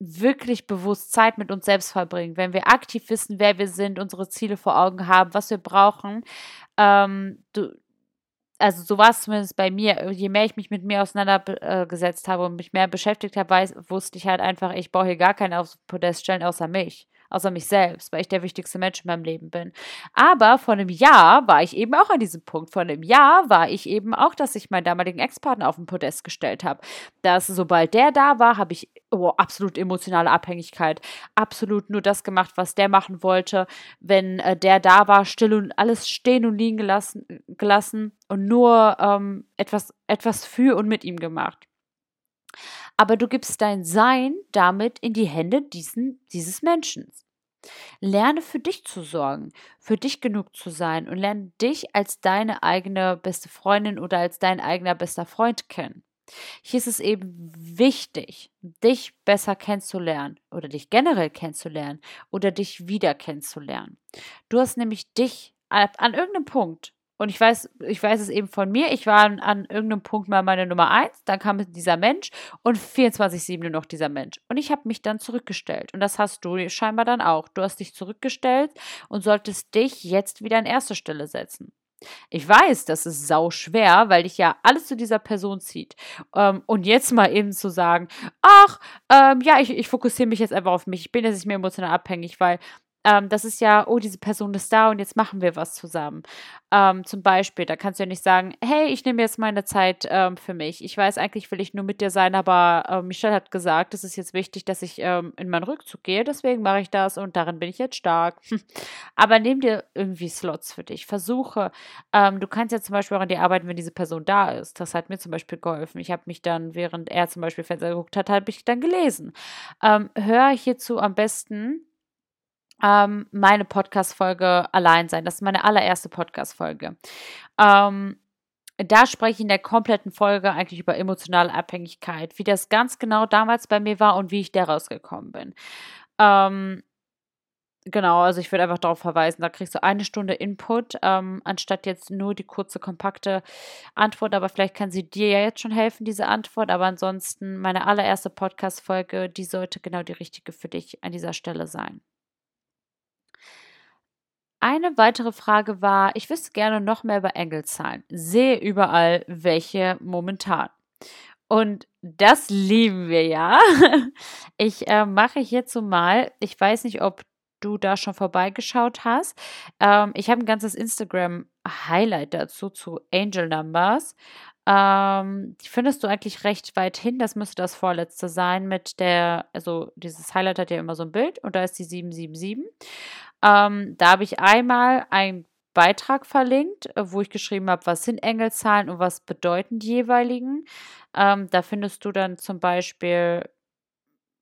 wirklich 0.00 0.66
bewusst 0.66 1.12
Zeit 1.12 1.36
mit 1.36 1.50
uns 1.52 1.66
selbst 1.66 1.92
verbringen, 1.92 2.36
wenn 2.36 2.54
wir 2.54 2.68
aktiv 2.68 3.10
wissen, 3.10 3.38
wer 3.38 3.58
wir 3.58 3.68
sind, 3.68 3.98
unsere 3.98 4.28
Ziele 4.28 4.56
vor 4.56 4.78
Augen 4.78 5.06
haben, 5.06 5.34
was 5.34 5.50
wir 5.50 5.58
brauchen, 5.58 6.24
ähm, 6.78 7.44
du, 7.52 7.74
also 8.60 8.82
so 8.82 8.98
war 8.98 9.10
es 9.10 9.22
zumindest 9.22 9.56
bei 9.56 9.70
mir, 9.70 10.10
je 10.12 10.28
mehr 10.28 10.44
ich 10.44 10.56
mich 10.56 10.70
mit 10.70 10.84
mir 10.84 11.02
auseinandergesetzt 11.02 12.28
habe 12.28 12.46
und 12.46 12.56
mich 12.56 12.72
mehr 12.72 12.88
beschäftigt 12.88 13.36
habe, 13.36 13.50
weiß, 13.50 13.74
wusste 13.88 14.18
ich 14.18 14.26
halt 14.26 14.40
einfach, 14.40 14.72
ich 14.74 14.92
brauche 14.92 15.06
hier 15.06 15.16
gar 15.16 15.34
keinen 15.34 15.54
aufs 15.54 15.78
Podest 15.86 16.22
stellen, 16.22 16.42
außer 16.42 16.68
mich 16.68 17.06
außer 17.30 17.50
mich 17.50 17.66
selbst, 17.66 18.12
weil 18.12 18.20
ich 18.20 18.28
der 18.28 18.42
wichtigste 18.42 18.78
Mensch 18.78 19.04
in 19.04 19.08
meinem 19.08 19.24
Leben 19.24 19.50
bin. 19.50 19.72
Aber 20.12 20.58
vor 20.58 20.74
einem 20.74 20.88
Jahr 20.88 21.46
war 21.48 21.62
ich 21.62 21.76
eben 21.76 21.94
auch 21.94 22.10
an 22.10 22.20
diesem 22.20 22.42
Punkt. 22.42 22.72
Vor 22.72 22.82
einem 22.82 23.02
Jahr 23.02 23.48
war 23.48 23.70
ich 23.70 23.88
eben 23.88 24.14
auch, 24.14 24.34
dass 24.34 24.54
ich 24.54 24.70
meinen 24.70 24.84
damaligen 24.84 25.18
Ex-Partner 25.18 25.68
auf 25.68 25.76
den 25.76 25.86
Podest 25.86 26.24
gestellt 26.24 26.64
habe. 26.64 26.80
Dass 27.22 27.46
sobald 27.46 27.94
der 27.94 28.12
da 28.12 28.38
war, 28.38 28.56
habe 28.56 28.72
ich 28.72 28.90
oh, 29.10 29.28
absolut 29.36 29.78
emotionale 29.78 30.30
Abhängigkeit, 30.30 31.00
absolut 31.34 31.90
nur 31.90 32.02
das 32.02 32.24
gemacht, 32.24 32.52
was 32.56 32.74
der 32.74 32.88
machen 32.88 33.22
wollte. 33.22 33.66
Wenn 34.00 34.38
äh, 34.40 34.56
der 34.56 34.80
da 34.80 35.08
war, 35.08 35.24
still 35.24 35.54
und 35.54 35.72
alles 35.78 36.08
stehen 36.08 36.44
und 36.44 36.58
liegen 36.58 36.76
gelassen, 36.76 37.26
gelassen 37.48 38.12
und 38.28 38.46
nur 38.46 38.96
ähm, 39.00 39.46
etwas, 39.56 39.94
etwas 40.06 40.44
für 40.44 40.76
und 40.76 40.88
mit 40.88 41.04
ihm 41.04 41.16
gemacht 41.16 41.69
aber 42.96 43.16
du 43.16 43.28
gibst 43.28 43.60
dein 43.60 43.84
Sein 43.84 44.34
damit 44.52 44.98
in 45.00 45.12
die 45.12 45.26
Hände 45.26 45.62
diesen, 45.62 46.20
dieses 46.32 46.62
Menschen. 46.62 47.12
Lerne 48.00 48.40
für 48.40 48.58
dich 48.58 48.84
zu 48.84 49.02
sorgen, 49.02 49.52
für 49.78 49.96
dich 49.96 50.20
genug 50.20 50.56
zu 50.56 50.70
sein 50.70 51.08
und 51.08 51.18
lerne 51.18 51.52
dich 51.60 51.94
als 51.94 52.20
deine 52.20 52.62
eigene 52.62 53.16
beste 53.16 53.48
Freundin 53.48 53.98
oder 53.98 54.18
als 54.18 54.38
dein 54.38 54.60
eigener 54.60 54.94
bester 54.94 55.26
Freund 55.26 55.68
kennen. 55.68 56.02
Hier 56.62 56.78
ist 56.78 56.86
es 56.86 57.00
eben 57.00 57.52
wichtig, 57.54 58.50
dich 58.62 59.14
besser 59.24 59.56
kennenzulernen 59.56 60.38
oder 60.50 60.68
dich 60.68 60.90
generell 60.90 61.30
kennenzulernen 61.30 62.00
oder 62.30 62.50
dich 62.50 62.88
wieder 62.88 63.14
kennenzulernen. 63.14 63.98
Du 64.48 64.58
hast 64.58 64.76
nämlich 64.76 65.12
dich 65.12 65.54
an 65.68 66.14
irgendeinem 66.14 66.44
Punkt 66.44 66.94
und 67.20 67.28
ich 67.28 67.38
weiß, 67.38 67.68
ich 67.86 68.02
weiß 68.02 68.18
es 68.18 68.30
eben 68.30 68.48
von 68.48 68.72
mir. 68.72 68.94
Ich 68.94 69.06
war 69.06 69.18
an, 69.18 69.40
an 69.40 69.66
irgendeinem 69.66 70.00
Punkt 70.00 70.30
mal 70.30 70.42
meine 70.42 70.64
Nummer 70.64 70.90
eins, 70.90 71.22
dann 71.26 71.38
kam 71.38 71.58
dieser 71.70 71.98
Mensch 71.98 72.30
und 72.62 72.78
24-7 72.78 73.60
nur 73.60 73.68
noch 73.68 73.84
dieser 73.84 74.08
Mensch. 74.08 74.40
Und 74.48 74.56
ich 74.56 74.70
habe 74.72 74.80
mich 74.86 75.02
dann 75.02 75.18
zurückgestellt. 75.18 75.92
Und 75.92 76.00
das 76.00 76.18
hast 76.18 76.46
du 76.46 76.66
scheinbar 76.70 77.04
dann 77.04 77.20
auch. 77.20 77.48
Du 77.48 77.60
hast 77.60 77.78
dich 77.78 77.94
zurückgestellt 77.94 78.70
und 79.10 79.22
solltest 79.22 79.74
dich 79.74 80.02
jetzt 80.02 80.42
wieder 80.42 80.56
an 80.56 80.64
erste 80.64 80.94
Stelle 80.94 81.26
setzen. 81.26 81.74
Ich 82.30 82.48
weiß, 82.48 82.86
das 82.86 83.04
ist 83.04 83.26
sau 83.26 83.50
schwer, 83.50 84.08
weil 84.08 84.22
dich 84.22 84.38
ja 84.38 84.56
alles 84.62 84.86
zu 84.86 84.96
dieser 84.96 85.18
Person 85.18 85.60
zieht. 85.60 85.96
Ähm, 86.34 86.62
und 86.64 86.86
jetzt 86.86 87.12
mal 87.12 87.30
eben 87.30 87.52
zu 87.52 87.68
sagen, 87.68 88.08
ach, 88.40 88.80
ähm, 89.12 89.42
ja, 89.42 89.60
ich, 89.60 89.68
ich 89.68 89.88
fokussiere 89.88 90.26
mich 90.26 90.38
jetzt 90.38 90.54
einfach 90.54 90.72
auf 90.72 90.86
mich. 90.86 91.02
Ich 91.02 91.12
bin 91.12 91.24
jetzt 91.26 91.34
nicht 91.34 91.46
mehr 91.46 91.56
emotional 91.56 91.90
abhängig, 91.90 92.40
weil 92.40 92.58
ähm, 93.04 93.28
das 93.28 93.44
ist 93.44 93.60
ja, 93.60 93.86
oh, 93.86 93.98
diese 93.98 94.18
Person 94.18 94.52
ist 94.54 94.72
da 94.72 94.90
und 94.90 94.98
jetzt 94.98 95.16
machen 95.16 95.40
wir 95.40 95.56
was 95.56 95.74
zusammen. 95.74 96.22
Ähm, 96.70 97.04
zum 97.04 97.22
Beispiel, 97.22 97.64
da 97.64 97.76
kannst 97.76 97.98
du 97.98 98.02
ja 98.04 98.06
nicht 98.06 98.22
sagen, 98.22 98.54
hey, 98.62 98.86
ich 98.88 99.04
nehme 99.04 99.22
jetzt 99.22 99.38
meine 99.38 99.64
Zeit 99.64 100.06
ähm, 100.08 100.36
für 100.36 100.54
mich. 100.54 100.84
Ich 100.84 100.96
weiß, 100.96 101.18
eigentlich 101.18 101.50
will 101.50 101.60
ich 101.60 101.74
nur 101.74 101.84
mit 101.84 102.00
dir 102.00 102.10
sein, 102.10 102.34
aber 102.34 102.84
äh, 102.88 103.02
Michelle 103.02 103.34
hat 103.34 103.50
gesagt, 103.50 103.94
es 103.94 104.04
ist 104.04 104.16
jetzt 104.16 104.34
wichtig, 104.34 104.66
dass 104.66 104.82
ich 104.82 104.96
ähm, 104.98 105.32
in 105.36 105.48
meinen 105.48 105.64
Rückzug 105.64 106.02
gehe, 106.02 106.24
deswegen 106.24 106.62
mache 106.62 106.80
ich 106.80 106.90
das 106.90 107.16
und 107.18 107.36
darin 107.36 107.58
bin 107.58 107.70
ich 107.70 107.78
jetzt 107.78 107.96
stark. 107.96 108.40
aber 109.16 109.38
nimm 109.38 109.60
dir 109.60 109.84
irgendwie 109.94 110.28
Slots 110.28 110.72
für 110.72 110.84
dich. 110.84 111.06
Versuche, 111.06 111.72
ähm, 112.12 112.38
du 112.38 112.46
kannst 112.46 112.72
ja 112.72 112.80
zum 112.80 112.92
Beispiel 112.92 113.16
auch 113.16 113.22
an 113.22 113.28
dir 113.28 113.40
arbeiten, 113.40 113.66
wenn 113.66 113.76
diese 113.76 113.92
Person 113.92 114.24
da 114.24 114.50
ist. 114.52 114.78
Das 114.78 114.94
hat 114.94 115.08
mir 115.08 115.18
zum 115.18 115.32
Beispiel 115.32 115.58
geholfen. 115.58 116.00
Ich 116.00 116.10
habe 116.10 116.22
mich 116.26 116.42
dann, 116.42 116.74
während 116.74 117.08
er 117.10 117.28
zum 117.28 117.42
Beispiel 117.42 117.64
Fenster 117.64 117.88
geguckt 117.88 118.16
hat, 118.16 118.30
habe 118.30 118.50
ich 118.50 118.64
dann 118.64 118.80
gelesen. 118.80 119.32
Ähm, 119.82 120.10
hör 120.14 120.50
hierzu 120.50 120.98
am 120.98 121.14
besten 121.14 121.86
ähm, 122.82 123.26
meine 123.32 123.64
Podcast-Folge 123.64 124.72
allein 124.72 125.08
sein. 125.08 125.24
Das 125.24 125.36
ist 125.36 125.42
meine 125.42 125.64
allererste 125.64 126.08
Podcast-Folge. 126.08 126.96
Ähm, 127.60 128.18
da 128.86 129.06
spreche 129.06 129.32
ich 129.32 129.40
in 129.40 129.48
der 129.48 129.58
kompletten 129.58 130.10
Folge 130.10 130.52
eigentlich 130.52 130.80
über 130.80 130.96
emotionale 130.96 131.52
Abhängigkeit, 131.52 132.38
wie 132.38 132.44
das 132.44 132.68
ganz 132.68 132.98
genau 132.98 133.26
damals 133.26 133.66
bei 133.66 133.80
mir 133.80 134.00
war 134.00 134.16
und 134.16 134.30
wie 134.30 134.40
ich 134.40 134.52
da 134.52 134.64
rausgekommen 134.64 135.32
bin. 135.32 135.54
Ähm, 136.18 136.82
genau, 137.84 138.22
also 138.22 138.40
ich 138.40 138.50
würde 138.50 138.62
einfach 138.62 138.78
darauf 138.78 138.98
verweisen, 139.00 139.42
da 139.42 139.50
kriegst 139.50 139.74
du 139.74 139.82
eine 139.82 140.04
Stunde 140.04 140.34
Input, 140.34 140.94
ähm, 141.02 141.42
anstatt 141.44 141.84
jetzt 141.84 142.10
nur 142.10 142.34
die 142.34 142.44
kurze, 142.44 142.78
kompakte 142.78 143.42
Antwort. 143.94 144.34
Aber 144.34 144.48
vielleicht 144.48 144.74
kann 144.74 144.90
sie 144.90 145.08
dir 145.08 145.28
ja 145.28 145.40
jetzt 145.40 145.60
schon 145.60 145.72
helfen, 145.72 146.04
diese 146.04 146.26
Antwort. 146.26 146.70
Aber 146.70 146.86
ansonsten, 146.86 147.58
meine 147.58 147.86
allererste 147.86 148.30
Podcast-Folge, 148.30 149.28
die 149.28 149.44
sollte 149.44 149.80
genau 149.80 150.02
die 150.02 150.12
richtige 150.12 150.52
für 150.52 150.68
dich 150.68 151.04
an 151.04 151.12
dieser 151.12 151.34
Stelle 151.34 151.66
sein. 151.66 152.00
Eine 154.60 154.96
weitere 154.96 155.32
Frage 155.32 155.80
war, 155.80 156.14
ich 156.14 156.28
wüsste 156.28 156.50
gerne 156.52 156.80
noch 156.80 157.02
mehr 157.02 157.18
über 157.18 157.34
Engelzahlen. 157.34 158.04
Sehe 158.10 158.58
überall 158.58 159.24
welche 159.26 159.96
momentan. 160.00 160.68
Und 161.48 161.88
das 162.02 162.48
lieben 162.50 163.08
wir 163.08 163.26
ja. 163.26 163.58
Ich 164.58 164.86
äh, 164.88 165.06
mache 165.06 165.40
hierzu 165.40 165.80
mal, 165.80 166.30
ich 166.38 166.60
weiß 166.60 166.84
nicht, 166.84 167.00
ob 167.02 167.22
du 167.60 167.78
da 167.78 167.96
schon 167.96 168.14
vorbeigeschaut 168.14 169.04
hast. 169.04 169.38
Ähm, 169.80 170.12
ich 170.14 170.28
habe 170.30 170.42
ein 170.42 170.46
ganzes 170.46 170.74
Instagram-Highlight 170.74 172.34
dazu 172.34 172.70
zu 172.70 173.00
Angel 173.12 173.48
Numbers. 173.48 174.14
Ähm, 174.66 175.56
die 175.62 175.68
findest 175.68 176.04
du 176.04 176.08
eigentlich 176.08 176.44
recht 176.44 176.76
weit 176.76 176.96
hin. 176.96 177.18
Das 177.18 177.36
müsste 177.36 177.56
das 177.62 177.74
vorletzte 177.74 178.28
sein 178.28 178.68
mit 178.68 179.00
der, 179.00 179.46
also 179.52 179.92
dieses 179.96 180.34
Highlight 180.34 180.58
hat 180.58 180.70
ja 180.70 180.78
immer 180.78 180.94
so 180.94 181.04
ein 181.04 181.12
Bild 181.12 181.38
und 181.42 181.56
da 181.56 181.64
ist 181.64 181.78
die 181.78 181.84
777. 181.84 182.70
Ähm, 183.42 183.96
da 183.98 184.12
habe 184.12 184.24
ich 184.24 184.40
einmal 184.40 185.06
einen 185.10 185.46
Beitrag 185.74 186.26
verlinkt, 186.26 186.86
äh, 186.96 187.12
wo 187.12 187.20
ich 187.20 187.30
geschrieben 187.30 187.70
habe, 187.70 187.86
was 187.86 188.04
sind 188.04 188.18
Engelzahlen 188.18 188.90
und 188.90 188.98
was 188.98 189.20
bedeuten 189.20 189.78
die 189.78 189.88
jeweiligen. 189.88 190.64
Ähm, 191.14 191.48
da 191.50 191.62
findest 191.62 192.04
du 192.04 192.12
dann 192.12 192.38
zum 192.38 192.60
Beispiel 192.60 193.44